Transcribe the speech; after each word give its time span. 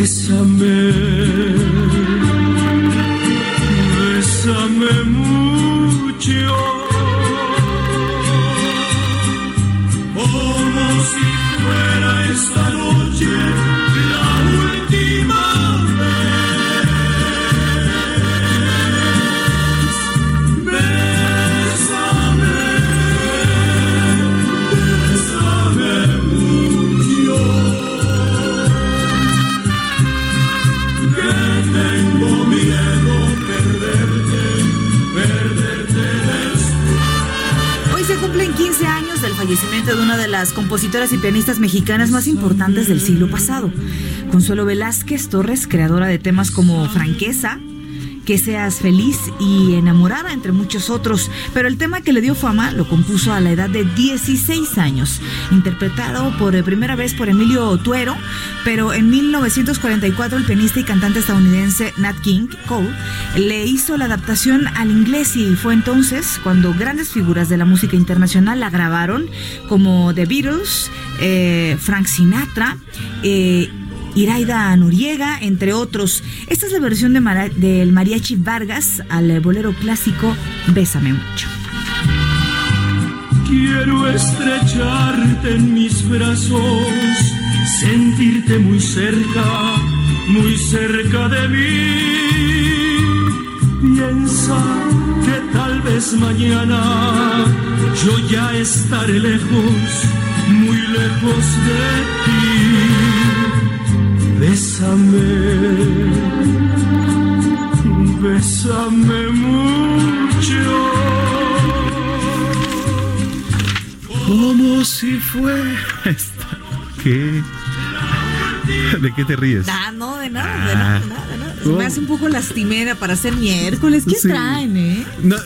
Bésame, 0.00 1.19
fallecimiento 39.40 39.96
de 39.96 40.02
una 40.02 40.18
de 40.18 40.28
las 40.28 40.52
compositoras 40.52 41.14
y 41.14 41.16
pianistas 41.16 41.58
mexicanas 41.58 42.10
más 42.10 42.26
importantes 42.26 42.88
del 42.88 43.00
siglo 43.00 43.30
pasado, 43.30 43.72
Consuelo 44.30 44.66
Velázquez 44.66 45.30
Torres, 45.30 45.66
creadora 45.66 46.08
de 46.08 46.18
temas 46.18 46.50
como 46.50 46.86
Franqueza, 46.90 47.58
que 48.30 48.38
seas 48.38 48.76
feliz 48.76 49.18
y 49.40 49.74
enamorada, 49.74 50.32
entre 50.32 50.52
muchos 50.52 50.88
otros. 50.88 51.32
Pero 51.52 51.66
el 51.66 51.78
tema 51.78 52.00
que 52.00 52.12
le 52.12 52.20
dio 52.20 52.36
fama 52.36 52.70
lo 52.70 52.88
compuso 52.88 53.32
a 53.32 53.40
la 53.40 53.50
edad 53.50 53.68
de 53.68 53.82
16 53.84 54.78
años, 54.78 55.20
interpretado 55.50 56.30
por 56.38 56.54
eh, 56.54 56.62
primera 56.62 56.94
vez 56.94 57.12
por 57.12 57.28
Emilio 57.28 57.76
Tuero, 57.78 58.14
pero 58.64 58.94
en 58.94 59.10
1944 59.10 60.38
el 60.38 60.44
pianista 60.44 60.78
y 60.78 60.84
cantante 60.84 61.18
estadounidense 61.18 61.92
Nat 61.96 62.20
King 62.20 62.46
Cole 62.68 62.94
le 63.36 63.66
hizo 63.66 63.96
la 63.96 64.04
adaptación 64.04 64.68
al 64.76 64.92
inglés 64.92 65.34
y 65.34 65.56
fue 65.56 65.74
entonces 65.74 66.38
cuando 66.44 66.72
grandes 66.72 67.10
figuras 67.10 67.48
de 67.48 67.56
la 67.56 67.64
música 67.64 67.96
internacional 67.96 68.60
la 68.60 68.70
grabaron, 68.70 69.26
como 69.68 70.14
The 70.14 70.26
Beatles, 70.26 70.88
eh, 71.20 71.76
Frank 71.80 72.06
Sinatra, 72.06 72.76
eh, 73.24 73.68
Iraida 74.14 74.74
Noriega, 74.76 75.38
entre 75.40 75.72
otros. 75.72 76.22
Esta 76.48 76.66
es 76.66 76.72
la 76.72 76.80
versión 76.80 77.12
de 77.12 77.20
del 77.56 77.92
Mariachi 77.92 78.36
Vargas 78.36 79.02
al 79.08 79.40
bolero 79.40 79.72
clásico 79.74 80.36
Bésame 80.68 81.12
mucho. 81.12 81.48
Quiero 83.46 84.08
estrecharte 84.08 85.56
en 85.56 85.74
mis 85.74 86.08
brazos, 86.08 86.86
sentirte 87.80 88.58
muy 88.58 88.80
cerca, 88.80 89.74
muy 90.28 90.56
cerca 90.56 91.28
de 91.28 91.48
mí. 91.48 92.20
Piensa 93.80 94.56
que 95.24 95.52
tal 95.52 95.80
vez 95.82 96.12
mañana 96.14 97.44
yo 98.04 98.18
ya 98.28 98.56
estaré 98.56 99.18
lejos, 99.18 100.04
muy 100.48 100.80
lejos 100.98 101.44
de 101.66 101.82
ti. 102.24 102.49
Bésame, 104.50 105.28
bésame 108.20 109.28
mucho. 109.30 110.64
Como 114.26 114.84
si 114.84 115.12
fue. 115.18 115.54
esta- 116.04 116.58
¿Qué? 117.00 117.42
¿De 119.00 119.12
qué 119.14 119.24
te 119.24 119.36
ríes? 119.36 119.66
Ah, 119.68 119.92
no, 119.92 120.16
de 120.16 120.30
nada, 120.30 120.66
de 120.66 120.74
nada, 120.74 120.98
de 121.00 121.06
nada, 121.06 121.26
de 121.26 121.38
nada. 121.38 121.78
Me 121.78 121.86
hace 121.86 122.00
un 122.00 122.06
poco 122.06 122.28
lastimera 122.28 122.96
para 122.96 123.14
ser 123.14 123.36
miércoles. 123.36 124.02
¿Qué 124.04 124.16
Sí. 124.16 124.28
traen, 124.28 124.76
eh? 124.76 125.06
No. 125.22 125.36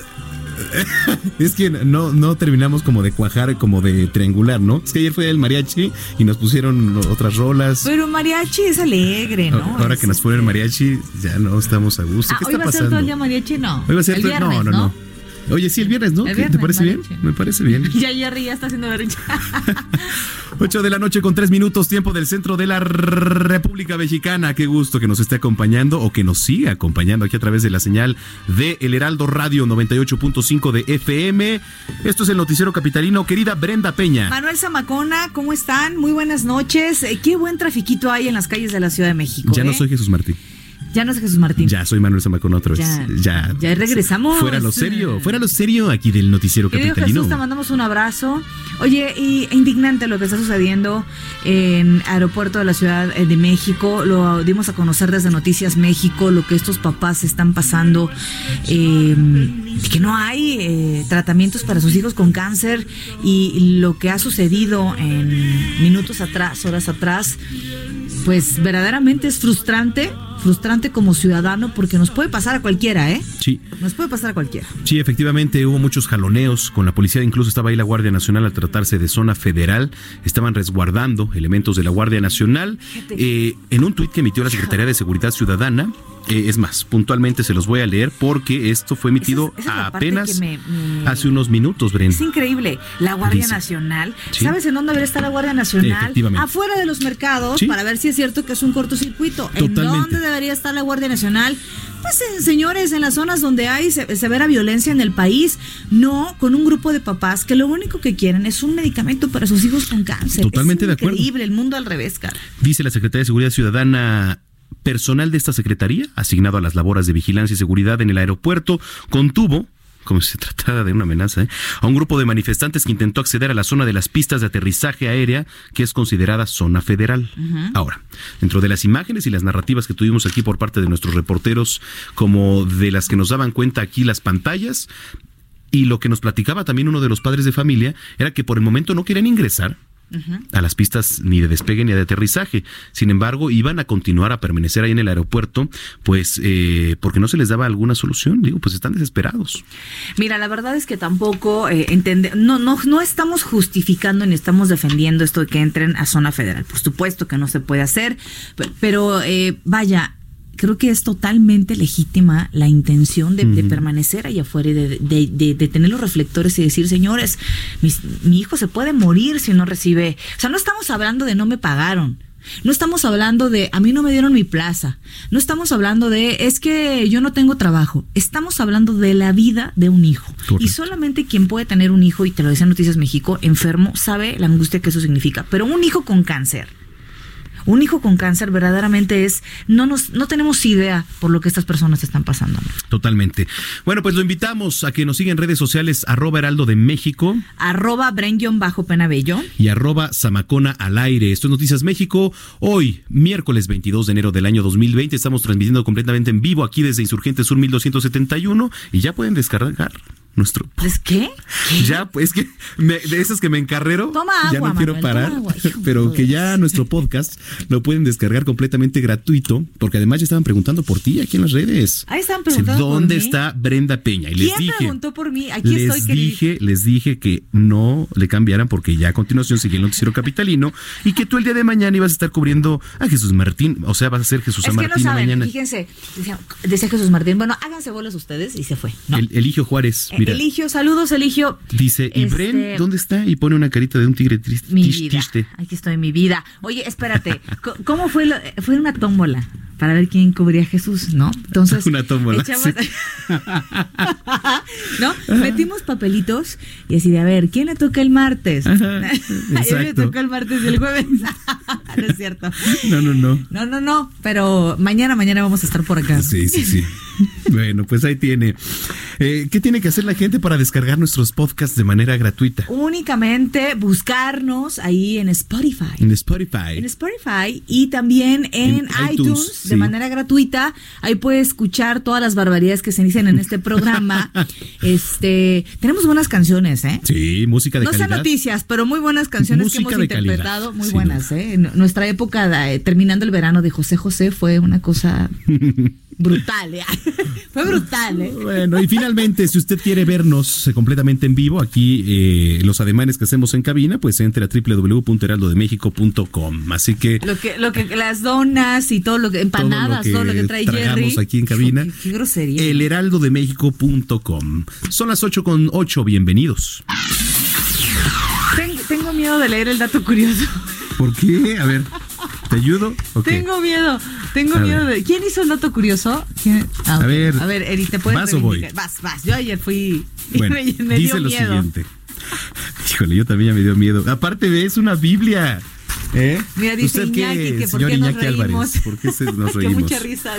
Es 1.39 1.55
que 1.55 1.71
no, 1.71 2.13
no 2.13 2.37
terminamos 2.37 2.83
como 2.83 3.03
de 3.03 3.13
cuajar, 3.13 3.57
como 3.57 3.81
de 3.81 4.07
triangular, 4.07 4.61
¿no? 4.61 4.83
Es 4.85 4.93
que 4.93 5.01
ayer 5.01 5.13
fue 5.13 5.29
el 5.31 5.39
mariachi 5.39 5.93
y 6.19 6.25
nos 6.25 6.37
pusieron 6.37 6.97
otras 7.11 7.37
rolas. 7.37 7.83
Pero 7.85 8.07
mariachi 8.07 8.63
es 8.63 8.79
alegre, 8.79 9.51
¿no? 9.51 9.63
Ahora 9.79 9.95
Es- 9.95 10.01
que 10.01 10.07
nos 10.07 10.21
fueron 10.21 10.41
el 10.41 10.47
mariachi, 10.47 10.99
ya 11.23 11.39
no 11.39 11.59
estamos 11.59 11.99
a 11.99 12.05
gusto. 12.05 12.35
Ah, 12.35 12.39
¿Qué 12.39 12.45
hoy 12.47 12.53
está 12.55 12.65
va 12.65 12.69
a 12.69 12.73
ser 12.73 12.89
todo 12.89 12.99
el 12.99 13.07
día 13.07 13.17
mariachi, 13.17 13.59
no. 13.59 13.85
Hoy 13.89 13.95
va 13.95 14.01
a 14.01 14.05
ser 14.05 14.17
el 14.17 14.23
todo- 14.23 14.31
viernes, 14.31 14.65
no, 14.65 14.65
no, 14.65 14.71
no. 14.71 15.04
Oye, 15.51 15.69
sí, 15.71 15.81
el 15.83 15.89
viernes, 15.89 16.13
¿no? 16.13 16.23
El 16.27 16.31
¿Qué- 16.31 16.35
viernes, 16.43 16.53
¿Te 16.53 16.59
parece 16.61 16.85
bien? 16.85 17.01
Me 17.23 17.33
parece 17.33 17.65
bien. 17.65 17.91
Ya 17.95 18.13
Jerry 18.13 18.45
ya 18.45 18.53
está 18.55 18.67
haciendo 18.67 18.89
berrinche. 18.89 19.19
8 20.59 20.83
de 20.83 20.91
la 20.91 20.99
noche 20.99 21.21
con 21.21 21.35
3 21.35 21.51
minutos, 21.51 21.89
tiempo 21.89 22.13
del 22.13 22.27
centro 22.27 22.57
de 22.57 22.67
la 22.67 22.79
República 22.81 23.97
Mexicana. 23.99 24.55
Qué 24.55 24.67
gusto 24.67 25.01
que 25.01 25.09
nos 25.09 25.19
esté 25.21 25.35
acompañando 25.37 26.01
o 26.01 26.13
que 26.13 26.23
nos 26.25 26.39
siga 26.39 26.73
acompañando 26.73 27.25
aquí 27.25 27.37
a 27.37 27.41
través 27.41 27.63
de 27.63 27.71
la 27.71 27.81
señal 27.81 28.17
de 28.47 28.79
El 28.81 28.95
Heraldo 28.95 29.27
Radio 29.27 29.67
98.5 29.67 30.71
de 30.73 30.85
FM. 30.95 31.61
Esto 32.05 32.23
es 32.23 32.29
el 32.29 32.37
Noticiero 32.37 32.73
Capitalino. 32.73 33.27
Querida 33.27 33.55
Brenda 33.55 33.93
Peña. 33.97 34.31
Manuel 34.31 34.57
Zamacona, 34.57 35.31
¿cómo 35.33 35.53
están? 35.53 35.97
Muy 35.97 36.13
buenas 36.13 36.45
noches. 36.45 37.03
Eh, 37.03 37.19
Qué 37.23 37.37
buen 37.37 37.59
trafiquito 37.59 38.13
hay 38.13 38.29
en 38.29 38.35
las 38.35 38.47
calles 38.49 38.73
de 38.73 38.81
la 38.81 38.91
Ciudad 38.91 39.09
de 39.09 39.15
México. 39.15 39.53
Ya 39.55 39.65
no 39.65 39.73
¿eh? 39.73 39.75
soy 39.75 39.89
Jesús 39.89 40.09
Martín. 40.09 40.37
Ya 40.95 41.05
no 41.05 41.11
es 41.13 41.19
Jesús 41.19 41.39
Martín. 41.39 41.69
Ya 41.69 41.85
soy 41.85 41.99
Manuel 41.99 42.23
Zamacón 42.23 42.55
otra 42.55 42.75
vez. 42.75 42.89
Ya, 43.21 43.49
Ya, 43.49 43.55
ya 43.59 43.75
regresamos. 43.75 44.39
Fuera 44.39 44.61
lo 44.61 44.71
serio, 44.71 45.19
fuera 45.21 45.39
lo 45.41 45.49
serio 45.49 45.91
aquí 45.91 46.13
del 46.13 46.31
Noticiero 46.31 46.71
Querido 46.71 46.91
Capitalino. 46.91 47.23
Jesús, 47.23 47.31
te 47.31 47.37
mandamos 47.37 47.71
un 47.71 47.81
abrazo. 47.81 48.41
Oye, 48.79 49.13
y 49.17 49.49
indignante 49.51 50.07
lo 50.07 50.19
que 50.19 50.27
está 50.27 50.37
sucediendo 50.37 51.05
en 51.45 52.03
aeropuerto 52.07 52.61
de 52.61 52.65
la 52.65 52.75
Ciudad 52.75 53.11
eh, 53.17 53.27
de 53.27 53.37
México. 53.37 54.05
Lo 54.05 54.45
dimos 54.45 54.69
a 54.69 54.73
conocer 54.73 55.11
desde 55.11 55.31
Noticias 55.31 55.77
México, 55.77 56.31
lo 56.31 56.47
que 56.47 56.55
estos 56.55 56.79
papás 56.79 57.25
están 57.25 57.55
pasando, 57.55 58.09
eh, 58.69 59.17
que 59.91 59.99
no 59.99 60.17
hay 60.17 60.59
eh, 60.61 61.07
tratamientos 61.09 61.65
para 61.65 61.81
sus 61.81 61.97
hijos 61.97 62.15
con 62.15 62.31
cáncer 62.31 62.87
y 63.23 63.79
lo 63.81 63.99
que 63.99 64.11
ha 64.11 64.19
sucedido 64.19 64.95
en 64.97 65.29
minutos 65.83 66.21
atrás, 66.21 66.65
horas 66.65 66.89
atrás, 66.89 67.39
pues 68.25 68.63
verdaderamente 68.63 69.29
es 69.29 69.39
frustrante, 69.39 70.13
frustrante 70.39 70.91
como 70.91 71.15
ciudadano 71.15 71.73
porque 71.75 71.99
nos 71.99 72.11
puede 72.11 72.29
pasar 72.29 72.57
a 72.57 72.63
cualquiera, 72.63 73.11
¿eh? 73.11 73.23
Sí. 73.41 73.61
Nos 73.81 73.95
puede 73.95 74.09
pasar 74.09 74.31
a 74.31 74.35
cualquiera. 74.35 74.67
Sí, 74.85 74.99
efectivamente 74.99 75.65
hubo 75.67 75.79
muchos 75.79 76.07
jaloneos 76.07 76.71
con 76.71 76.87
la 76.87 76.95
policía, 76.95 77.23
incluso 77.23 77.49
estaba 77.49 77.71
ahí 77.71 77.77
la 77.77 77.85
Guardia 77.85 78.11
Nacional 78.11 78.45
al 78.45 78.53
tratarse 78.53 78.99
de 78.99 79.09
zona 79.09 79.35
federal, 79.35 79.91
estaban 80.25 80.55
resguardando 80.55 81.31
elementos 81.35 81.77
de 81.77 81.85
la 81.85 81.91
Guardia 81.91 82.21
Nacional. 82.21 82.79
Eh, 83.11 83.55
en 83.71 83.85
un 83.85 83.95
tuit 83.95 84.11
que 84.11 84.21
emitió 84.21 84.45
la 84.45 84.51
Secretaría 84.51 84.87
de 84.87 84.95
Seguridad 84.95 85.31
Ciudadana, 85.31 85.93
eh, 86.29 86.45
es 86.49 86.57
más, 86.59 86.85
puntualmente 86.85 87.45
se 87.45 87.53
los 87.55 87.67
voy 87.67 87.81
a 87.81 87.87
leer 87.87 88.11
porque 88.19 88.71
esto 88.71 88.97
fue 88.97 89.11
emitido 89.11 89.53
Esa 89.57 89.61
es- 89.61 89.67
esa 89.67 89.81
es 89.83 89.87
apenas 89.95 90.33
que 90.33 90.41
me- 90.41 90.59
me- 90.59 91.09
hace 91.09 91.29
unos 91.29 91.49
minutos, 91.51 91.93
Brenda. 91.93 92.15
Es 92.15 92.21
increíble. 92.21 92.79
La 93.01 93.15
Guardia 93.15 93.43
Dice. 93.43 93.53
Nacional. 93.55 94.15
Sí. 94.31 94.45
¿Sabes 94.45 94.65
en 94.67 94.75
dónde 94.75 94.91
debería 94.93 95.05
estar 95.07 95.23
la 95.23 95.29
Guardia 95.29 95.53
Nacional? 95.55 96.13
Afuera 96.39 96.79
de 96.79 96.87
los 96.87 97.01
mercados 97.03 97.61
Sí. 97.61 97.67
para 97.67 97.83
ver 97.83 97.99
si 97.99 98.09
es 98.09 98.17
cierto 98.17 98.45
que 98.45 98.53
es 98.55 98.63
un 98.63 98.73
cortocircuito. 98.73 99.51
¿En 99.55 99.75
dónde 99.75 100.21
debería 100.21 100.53
estar 100.53 100.75
la 100.75 100.83
Guardia 100.83 101.09
Nacional? 101.09 101.57
Pues 102.03 102.23
señores, 102.45 102.93
en 102.93 103.01
las 103.01 103.15
zonas 103.15 103.41
donde 103.41 103.67
hay 103.69 103.91
severa 103.91 104.47
violencia 104.47 104.93
en 104.93 105.01
el 105.01 105.11
país, 105.11 105.59
no 105.91 106.37
con 106.39 106.55
un 106.55 106.67
grupo 106.67 106.93
de 106.93 107.01
papás 107.01 107.47
que 107.47 107.57
lo 107.57 107.67
único 107.67 107.99
que 108.01 108.15
quieren 108.15 108.45
es 108.45 108.63
un 108.63 108.75
medicamento 108.75 109.31
para 109.31 109.47
sus 109.47 109.65
hijos 109.65 109.87
con 109.87 110.05
cáncer. 110.05 110.45
Totalmente 110.45 110.87
de 110.87 110.93
acuerdo. 110.93 111.17
Increíble, 111.17 111.45
el 111.45 111.51
mundo 111.51 111.79
al 111.79 111.87
revés, 111.87 112.19
cara. 112.19 112.37
Dice 112.61 112.83
la 112.83 112.91
Secretaría 112.91 113.21
de 113.23 113.25
Seguridad 113.25 113.51
Ciudadana 113.51 114.43
personal 114.85 115.33
de 115.33 115.39
esta 115.39 115.53
secretaría, 115.53 116.07
asignado 116.15 116.59
a 116.59 116.61
las 116.61 116.77
labores 116.77 117.07
de 117.07 117.13
vigilancia 117.13 117.55
y 117.55 117.57
seguridad 117.57 118.01
en 118.01 118.11
el 118.11 118.19
aeropuerto, 118.19 118.81
contuvo 119.11 119.67
como 120.05 120.21
si 120.21 120.33
se 120.33 120.39
tratara 120.39 120.85
de 120.85 120.93
una 120.93 121.03
amenaza, 121.03 121.43
¿eh? 121.43 121.49
a 121.81 121.87
un 121.87 121.95
grupo 121.95 122.19
de 122.19 122.27
manifestantes 122.27 122.85
que 122.85 122.93
intentó 122.93 123.21
acceder 123.21 123.51
a 123.51 123.55
la 123.55 123.65
zona 123.65 123.87
de 123.87 123.93
las 123.93 124.09
pistas 124.09 124.43
de 124.43 124.49
aterrizaje 124.49 125.09
aérea, 125.09 125.47
que 125.73 125.83
es 125.83 125.93
considerada 125.93 126.47
zona 126.47 126.83
federal. 126.83 127.31
Ahora, 127.73 128.03
dentro 128.41 128.61
de 128.61 128.69
las 128.69 128.85
imágenes 128.85 129.27
y 129.27 129.31
las 129.31 129.43
narrativas 129.43 129.87
que 129.87 129.95
tuvimos 129.95 130.27
aquí 130.27 130.43
por 130.43 130.59
parte 130.59 130.81
de 130.81 130.89
nuestros 130.89 131.15
reporteros, 131.15 131.81
como 132.15 132.65
de 132.67 132.91
las 132.91 133.09
que 133.09 133.17
nos 133.17 133.31
daban 133.31 133.51
cuenta 133.51 133.81
aquí 133.81 134.05
las 134.05 134.21
pantallas, 134.21 134.89
y 135.71 135.87
lo 135.87 135.99
que 135.99 136.09
nos 136.09 136.21
platicaba 136.21 136.65
también 136.65 136.89
uno 136.89 137.01
de 137.01 137.09
los 137.09 137.21
padres 137.21 137.45
de 137.45 137.53
familia, 137.53 137.95
era 138.19 138.33
que 138.33 138.45
por 138.45 138.59
el 138.59 138.63
momento 138.63 138.95
no 138.95 139.05
querían 139.05 139.27
ingresar 139.27 139.77
a 140.53 140.63
las 140.63 140.75
pistas 140.75 141.21
ni 141.23 141.41
de 141.41 141.49
despegue 141.49 141.85
ni 141.85 141.93
de 141.93 142.01
aterrizaje. 142.01 142.65
Sin 142.93 143.11
embargo, 143.11 143.51
iban 143.51 143.79
a 143.79 143.85
continuar 143.85 144.33
a 144.33 144.41
permanecer 144.41 144.85
ahí 144.85 144.93
en 144.93 144.99
el 144.99 145.09
aeropuerto, 145.09 145.69
pues 146.03 146.41
eh, 146.43 146.97
porque 147.01 147.21
no 147.21 147.29
se 147.29 147.37
les 147.37 147.49
daba 147.49 147.67
alguna 147.67 147.95
solución. 147.95 148.43
Digo, 148.43 148.59
pues 148.59 148.75
están 148.75 148.93
desesperados. 148.93 149.65
Mira, 150.17 150.39
la 150.39 150.49
verdad 150.49 150.77
es 150.77 150.87
que 150.87 150.97
tampoco 150.97 151.69
eh, 151.69 151.87
no, 152.37 152.59
no, 152.59 152.79
no 152.85 153.01
estamos 153.01 153.43
justificando 153.43 154.27
ni 154.27 154.35
estamos 154.35 154.69
defendiendo 154.69 155.25
esto 155.25 155.41
de 155.41 155.47
que 155.47 155.61
entren 155.61 155.97
a 155.97 156.07
zona 156.07 156.33
federal. 156.33 156.65
Por 156.65 156.79
supuesto 156.79 157.27
que 157.27 157.39
no 157.39 157.49
se 157.49 157.61
puede 157.61 157.83
hacer, 157.83 158.17
pero 158.81 159.23
eh, 159.23 159.59
vaya, 159.65 160.17
creo 160.57 160.79
que 160.79 160.91
es 160.91 161.03
totalmente 161.03 161.77
legítima 161.77 162.49
la 162.53 162.69
intención 162.69 163.37
de, 163.37 163.45
permanecer 163.65 164.27
allá 164.27 164.43
afuera 164.43 164.71
y 164.71 164.75
de, 164.75 165.69
tener 165.69 165.91
los 165.91 166.01
reflectores 166.01 166.59
y 166.59 166.63
decir, 166.63 166.89
señores, 166.89 167.39
mi 168.23 168.39
hijo 168.39 168.57
se 168.57 168.69
puede 168.69 168.93
morir 168.93 169.41
si 169.41 169.53
no 169.53 169.65
recibe. 169.65 170.17
O 170.37 170.41
sea, 170.41 170.51
no 170.51 170.57
estamos 170.57 170.91
hablando 170.91 171.25
de 171.25 171.35
no 171.35 171.47
me 171.47 171.59
pagaron. 171.59 172.19
No 172.63 172.73
estamos 172.73 173.05
hablando 173.05 173.51
de 173.51 173.71
a 173.73 173.81
mí 173.81 173.93
no 173.93 174.03
me 174.03 174.13
dieron 174.13 174.33
mi 174.33 174.45
plaza. 174.45 174.99
No 175.31 175.39
estamos 175.39 175.73
hablando 175.73 176.11
de 176.11 176.37
es 176.41 176.61
que 176.61 177.09
yo 177.09 177.21
no 177.21 177.33
tengo 177.33 177.57
trabajo. 177.57 178.05
Estamos 178.15 178.61
hablando 178.61 178.93
de 178.93 179.15
la 179.15 179.33
vida 179.33 179.73
de 179.77 179.89
un 179.89 180.05
hijo. 180.05 180.33
Y 180.59 180.69
solamente 180.69 181.27
quien 181.27 181.49
puede 181.49 181.67
tener 181.67 181.91
un 181.91 182.03
hijo, 182.03 182.27
y 182.27 182.31
te 182.31 182.43
lo 182.43 182.51
decía 182.51 182.67
Noticias 182.67 182.97
México, 182.97 183.39
enfermo, 183.43 183.93
sabe 183.97 184.37
la 184.39 184.47
angustia 184.47 184.81
que 184.81 184.91
eso 184.91 185.01
significa. 185.01 185.47
Pero 185.51 185.65
un 185.65 185.83
hijo 185.85 186.05
con 186.05 186.23
cáncer 186.23 186.69
un 187.67 187.83
hijo 187.83 188.01
con 188.01 188.17
cáncer 188.17 188.51
verdaderamente 188.51 189.25
es, 189.25 189.43
no 189.67 189.87
nos, 189.87 190.11
no 190.11 190.27
tenemos 190.27 190.65
idea 190.67 191.05
por 191.21 191.31
lo 191.31 191.41
que 191.41 191.49
estas 191.49 191.65
personas 191.65 192.03
están 192.03 192.25
pasando. 192.25 192.61
Totalmente. 192.89 193.47
Bueno, 193.85 194.03
pues 194.03 194.15
lo 194.15 194.21
invitamos 194.21 194.85
a 194.85 194.93
que 194.93 195.07
nos 195.07 195.17
siga 195.17 195.33
en 195.33 195.39
redes 195.39 195.59
sociales, 195.59 196.05
arroba 196.09 196.39
heraldo 196.39 196.67
de 196.67 196.77
México. 196.77 197.37
Arroba 197.57 198.11
Brenguion 198.11 198.59
bajo 198.59 198.85
Penabello. 198.85 199.41
Y 199.59 199.69
arroba 199.69 200.13
Samacona 200.13 200.73
al 200.73 200.99
aire. 200.99 201.33
Esto 201.33 201.49
es 201.49 201.51
Noticias 201.53 201.83
México. 201.83 202.33
Hoy, 202.61 203.03
miércoles 203.09 203.67
22 203.69 204.07
de 204.07 204.13
enero 204.13 204.33
del 204.33 204.47
año 204.47 204.63
2020, 204.63 205.17
estamos 205.17 205.43
transmitiendo 205.43 205.85
completamente 205.85 206.31
en 206.31 206.41
vivo 206.41 206.65
aquí 206.65 206.83
desde 206.83 207.03
Insurgente 207.03 207.45
Sur 207.45 207.59
1271 207.59 208.71
y 208.93 209.01
ya 209.01 209.13
pueden 209.13 209.35
descargar 209.35 209.93
nuestro. 210.37 210.69
¿Es 210.85 210.99
qué? 210.99 211.31
Ya, 211.87 212.07
pues 212.07 212.33
que 212.33 212.49
de 212.79 213.21
esas 213.21 213.41
que 213.41 213.49
me 213.49 213.59
encarrero. 213.59 214.09
Toma 214.09 214.33
ya 214.53 214.61
no 214.61 214.75
quiero 214.75 215.01
parar. 215.01 215.33
pero 215.85 216.13
que 216.13 216.27
ya 216.27 216.57
nuestro 216.57 216.85
podcast 216.85 217.39
lo 217.69 217.83
pueden 217.83 218.05
descargar 218.05 218.45
completamente 218.45 219.01
gratuito, 219.01 219.65
porque 219.79 219.99
además 219.99 220.21
ya 220.21 220.25
estaban 220.25 220.45
preguntando 220.45 220.83
por 220.83 221.01
ti 221.01 221.21
aquí 221.21 221.37
en 221.37 221.43
las 221.43 221.53
redes. 221.53 222.05
Ahí 222.09 222.21
están 222.21 222.43
preguntando. 222.45 222.87
¿Dónde 222.87 223.17
está 223.17 223.55
Brenda 223.57 224.03
Peña? 224.03 224.31
Y 224.31 224.35
les 224.35 224.57
dije. 224.59 224.73
preguntó 224.79 225.15
por 225.15 225.33
mí? 225.33 225.51
Aquí 225.51 225.71
les 225.71 225.95
estoy, 225.95 226.17
dije, 226.17 226.59
les 226.61 226.85
dije 226.85 227.19
que 227.19 227.45
no 227.53 228.09
le 228.15 228.29
cambiaran 228.29 228.69
porque 228.69 228.97
ya 228.97 229.09
a 229.09 229.13
continuación 229.13 229.59
sigue 229.59 229.77
el 229.77 229.83
noticiero 229.83 230.13
capitalino 230.13 230.73
y 231.05 231.13
que 231.13 231.27
tú 231.27 231.39
el 231.39 231.45
día 231.45 231.55
de 231.55 231.65
mañana 231.65 231.97
ibas 231.97 232.13
a 232.13 232.15
estar 232.15 232.31
cubriendo 232.31 232.81
a 232.99 233.09
Jesús 233.09 233.33
Martín, 233.33 233.79
o 233.87 233.95
sea, 233.95 234.09
vas 234.09 234.21
a 234.21 234.25
ser 234.25 234.43
Jesús 234.43 234.67
es 234.67 234.75
Martín 234.75 235.05
no 235.05 235.13
mañana. 235.13 235.45
Fíjense, 235.45 235.87
decía, 236.63 236.89
Jesús 236.89 237.11
Martín, 237.11 237.39
bueno, 237.39 237.57
háganse 237.61 237.91
bolas 237.91 238.15
ustedes 238.15 238.57
y 238.57 238.65
se 238.65 238.77
fue. 238.77 238.93
El, 239.11 239.29
Eligio 239.33 239.65
Juárez. 239.65 240.11
Mira. 240.25 240.33
Eligio, 240.33 240.69
saludos, 240.69 241.13
Eligio. 241.13 241.59
Dice, 241.71 242.11
¿y 242.15 242.25
Bren 242.27 242.57
este, 242.59 242.79
dónde 242.79 242.97
está? 242.97 243.27
Y 243.27 243.37
pone 243.37 243.57
una 243.57 243.71
carita 243.71 243.99
de 243.99 244.07
un 244.07 244.15
tigre 244.15 244.39
triste. 244.39 244.73
Mi 244.73 244.89
vida. 244.89 245.21
Aquí 245.59 245.75
estoy, 245.75 245.97
mi 245.97 246.13
vida. 246.13 246.45
Oye, 246.63 246.87
espérate, 246.87 247.41
¿cómo 247.85 248.09
fue? 248.09 248.29
fue 248.63 248.79
una 248.79 248.93
tómbola 248.93 249.47
para 249.79 249.93
ver 249.93 250.09
quién 250.09 250.33
cubría 250.33 250.63
a 250.63 250.65
Jesús, 250.65 251.13
¿no? 251.15 251.31
Entonces, 251.47 251.85
una 251.89 252.03
tómbola. 252.05 252.43
¿No? 255.01 255.15
Metimos 255.37 255.83
papelitos 255.83 256.59
y 256.89 256.97
así 256.97 257.11
de, 257.11 257.19
a 257.19 257.25
ver, 257.25 257.51
¿quién 257.51 257.67
le 257.67 257.75
toca 257.75 258.01
el 258.01 258.11
martes? 258.11 258.67
Ajá, 258.67 259.01
le 259.81 259.95
toca 259.95 260.21
el 260.21 260.29
martes 260.29 260.63
y 260.63 260.69
el 260.69 260.79
jueves. 260.79 261.07
no 261.97 262.07
es 262.07 262.17
cierto. 262.17 262.51
No, 262.89 263.03
no, 263.03 263.15
no. 263.15 263.47
No, 263.51 263.67
no, 263.67 263.81
no, 263.81 264.13
pero 264.23 264.77
mañana, 264.79 265.17
mañana 265.17 265.43
vamos 265.43 265.63
a 265.65 265.67
estar 265.67 265.83
por 265.83 265.99
acá. 265.99 266.23
Sí, 266.23 266.49
sí, 266.49 266.65
sí. 266.65 266.85
bueno, 267.51 267.85
pues 267.85 268.05
ahí 268.05 268.17
tiene. 268.17 268.55
Eh, 269.19 269.49
¿Qué 269.51 269.61
tiene 269.61 269.81
que 269.81 269.89
hacer 269.89 270.05
la 270.05 270.14
gente 270.15 270.41
para 270.41 270.57
descargar 270.57 270.99
nuestros 270.99 271.33
podcasts 271.33 271.77
de 271.77 271.85
manera 271.85 272.17
gratuita? 272.17 272.65
Únicamente 272.69 273.75
buscarnos 273.75 274.79
ahí 274.79 275.19
en 275.19 275.29
Spotify. 275.29 275.85
En 275.99 276.11
Spotify. 276.11 276.77
En 276.77 276.85
Spotify 276.85 277.63
y 277.67 277.89
también 277.89 278.49
en, 278.53 278.89
iTunes, 279.11 279.69
de 279.69 279.77
manera 279.77 280.09
gratuita. 280.09 280.75
Ahí 281.03 281.15
puede 281.15 281.41
escuchar 281.41 282.01
todas 282.01 282.21
las 282.21 282.35
barbaridades 282.35 282.83
que 282.83 282.93
se 282.93 283.03
dicen 283.05 283.29
en 283.29 283.39
este 283.39 283.59
programa. 283.59 284.31
este, 284.83 285.65
tenemos 285.81 286.07
buenas 286.07 286.29
canciones, 286.29 286.85
¿eh? 286.85 287.01
Sí, 287.05 287.47
música 287.49 287.79
de 287.81 287.87
calidad. 287.87 288.09
No 288.09 288.15
sé 288.15 288.17
noticias, 288.19 288.65
pero 288.65 288.87
muy 288.87 289.01
buenas 289.01 289.29
canciones 289.29 289.73
que 289.73 289.79
hemos 289.79 289.93
interpretado, 289.93 290.73
muy 290.73 290.91
buenas, 290.91 291.31
¿eh? 291.33 291.57
Nuestra 291.57 292.07
época, 292.07 292.73
eh, 292.73 292.79
terminando 292.79 293.25
el 293.25 293.31
verano 293.31 293.63
de 293.63 293.71
José 293.71 293.97
José, 293.97 294.31
fue 294.31 294.59
una 294.59 294.81
cosa 294.81 295.31
brutal, 296.19 296.75
¿eh? 296.75 296.85
Fue 297.53 297.65
brutal, 297.65 298.21
¿eh? 298.21 298.33
Bueno, 298.33 298.81
y 298.81 298.89
finalmente, 298.89 299.47
si 299.49 299.59
usted 299.59 299.81
quiere 299.81 300.05
vernos 300.05 300.71
completamente 300.75 301.25
en 301.27 301.35
vivo, 301.35 301.61
aquí 301.61 302.05
eh, 302.07 302.61
los 302.65 302.81
ademanes 302.81 303.19
que 303.19 303.25
hacemos 303.25 303.55
en 303.55 303.63
cabina, 303.63 303.99
pues 303.99 304.21
entre 304.21 304.45
a 304.45 304.49
www.heraldodemexico.com. 304.49 306.73
Así 306.73 306.95
que. 306.95 307.19
Lo 307.25 307.37
que, 307.39 307.59
lo 307.59 307.73
que 307.73 307.85
las 307.97 308.23
donas 308.23 308.93
y 308.93 309.01
todo 309.01 309.19
lo 309.19 309.31
que, 309.31 309.41
empanadas, 309.41 310.07
todo 310.11 310.25
lo 310.25 310.33
que, 310.33 310.45
trae 310.45 310.67
Jerry. 310.67 311.15
aquí 311.19 311.39
en 311.39 311.47
cabina. 311.47 311.87
Qué, 312.03 312.11
grosería. 312.11 312.63
Elheraldodemexico.com. 312.63 314.65
Son 314.89 315.09
las 315.09 315.23
8 315.23 315.45
con 315.45 315.69
8, 315.73 316.05
bienvenidos. 316.05 316.85
tengo 318.89 319.13
miedo 319.13 319.39
de 319.39 319.49
leer 319.49 319.69
el 319.69 319.79
dato 319.79 320.03
curioso. 320.05 320.45
¿Por 320.99 321.15
qué? 321.15 321.59
A 321.59 321.65
ver. 321.65 321.85
¿Te 322.49 322.57
ayudo? 322.57 322.95
Tengo 323.25 323.61
miedo, 323.61 323.99
tengo 324.35 324.59
miedo 324.59 324.85
de. 324.85 325.03
¿Quién 325.03 325.23
hizo 325.27 325.43
el 325.43 325.49
dato 325.49 325.73
curioso? 325.73 326.27
Ah, 326.87 326.97
a 326.97 327.07
ver. 327.07 327.37
A 327.41 327.47
ver, 327.47 327.63
Eri, 327.63 327.87
¿te 327.87 327.99
puedes 327.99 328.21
¿Vas 328.21 328.35
o 328.35 328.41
voy? 328.41 328.67
Vas, 328.75 329.01
vas. 329.01 329.23
Yo 329.25 329.35
ayer 329.35 329.59
fui. 329.59 330.05
Bueno, 330.37 330.57
me, 330.79 330.97
dice 330.97 331.21
lo 331.21 331.29
siguiente. 331.29 331.85
Híjole, 332.91 333.15
yo 333.15 333.27
también 333.27 333.51
ya 333.51 333.55
me 333.55 333.61
dio 333.61 333.77
miedo. 333.77 334.05
Aparte 334.11 334.49
de, 334.51 334.65
es 334.65 334.79
una 334.79 334.95
Biblia. 334.95 335.61
¿Eh? 336.15 336.41
Mira, 336.57 336.75
dice 336.77 337.05
¿Usted 337.05 337.19
Iñaki 337.19 337.37
qué, 337.37 337.57
que 337.59 337.69
por 337.69 337.87
qué 337.87 337.99
nos 337.99 338.15
reímos. 338.15 338.41
Álvarez, 338.51 338.81
¿por 338.83 338.99
qué 338.99 339.13
se 339.13 339.25
nos 339.27 339.55
reímos? 339.55 339.83
mucha 339.83 339.99
risa. 339.99 340.33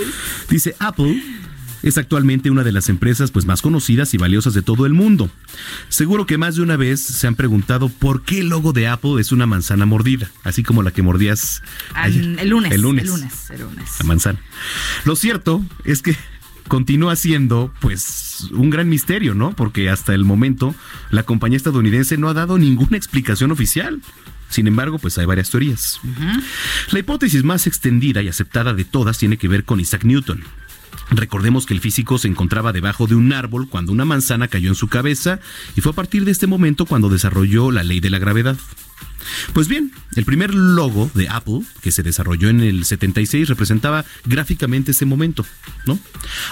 Dice 0.50 0.76
Apple 0.80 1.22
es 1.84 1.98
actualmente 1.98 2.50
una 2.50 2.64
de 2.64 2.72
las 2.72 2.90
empresas 2.90 3.32
pues 3.32 3.46
más 3.46 3.62
conocidas 3.62 4.14
y 4.14 4.18
valiosas 4.18 4.54
de 4.54 4.62
todo 4.62 4.86
el 4.86 4.94
mundo. 4.94 5.30
Seguro 5.90 6.26
que 6.26 6.38
más 6.38 6.56
de 6.56 6.62
una 6.62 6.78
vez 6.78 7.02
se 7.02 7.28
han 7.28 7.36
preguntado 7.36 7.90
por 7.90 8.24
qué 8.24 8.40
el 8.40 8.50
logo 8.50 8.74
de 8.74 8.88
Apple 8.88 9.20
es 9.20 9.32
una 9.32 9.46
manzana 9.46 9.86
mordida, 9.86 10.30
así 10.44 10.64
como 10.64 10.84
la 10.84 10.92
que 10.92 11.02
mordías 11.02 11.62
ayer, 11.94 12.40
el, 12.40 12.50
lunes, 12.50 12.72
el 12.72 12.82
lunes. 12.82 13.04
El 13.04 13.10
lunes. 13.10 13.50
El 13.50 13.62
lunes. 13.62 13.92
La 14.00 14.06
manzana. 14.06 14.40
Lo 15.06 15.16
cierto 15.16 15.64
es 15.84 16.02
que 16.02 16.16
continúa 16.68 17.16
siendo 17.16 17.74
pues 17.80 18.48
un 18.52 18.70
gran 18.70 18.90
misterio, 18.90 19.34
¿no? 19.34 19.56
Porque 19.56 19.90
hasta 19.90 20.14
el 20.14 20.26
momento 20.26 20.76
la 21.10 21.24
compañía 21.24 21.58
estadounidense 21.58 22.18
no 22.18 22.30
ha 22.30 22.34
dado 22.34 22.58
ninguna 22.58 22.98
explicación 22.98 23.52
oficial. 23.52 24.02
Sin 24.50 24.68
embargo, 24.68 25.00
pues 25.00 25.18
hay 25.18 25.26
varias 25.26 25.50
teorías. 25.50 26.00
La 26.92 27.00
hipótesis 27.00 27.44
más 27.44 27.68
extendida 27.68 28.22
y 28.22 28.28
aceptada 28.28 28.74
de 28.74 28.86
todas 28.86 29.18
tiene 29.18 29.38
que 29.38 29.48
ver 29.48 29.66
con 29.66 29.80
Isaac 29.80 30.04
Newton, 30.04 30.44
Recordemos 31.12 31.66
que 31.66 31.74
el 31.74 31.82
físico 31.82 32.18
se 32.18 32.28
encontraba 32.28 32.74
debajo 32.74 33.08
de 33.08 33.16
un 33.16 33.32
árbol 33.34 33.68
cuando 33.70 33.92
una 33.92 34.06
manzana 34.06 34.48
cayó 34.48 34.70
en 34.70 34.76
su 34.76 34.88
cabeza 34.88 35.40
y 35.76 35.82
fue 35.82 35.92
a 35.92 35.96
partir 35.96 36.26
de 36.26 36.32
este 36.32 36.48
momento 36.48 36.86
cuando 36.86 37.10
desarrolló 37.10 37.72
la 37.72 37.84
ley 37.84 38.00
de 38.00 38.10
la 38.10 38.20
gravedad. 38.20 38.58
Pues 39.54 39.68
bien, 39.68 39.92
el 40.16 40.26
primer 40.26 40.54
logo 40.54 41.10
de 41.14 41.30
Apple, 41.30 41.62
que 41.82 41.92
se 41.92 42.04
desarrolló 42.04 42.50
en 42.50 42.62
el 42.62 42.86
76, 42.86 43.50
representaba 43.50 44.06
gráficamente 44.26 44.92
ese 44.92 45.06
momento, 45.06 45.46
¿no? 45.86 46.00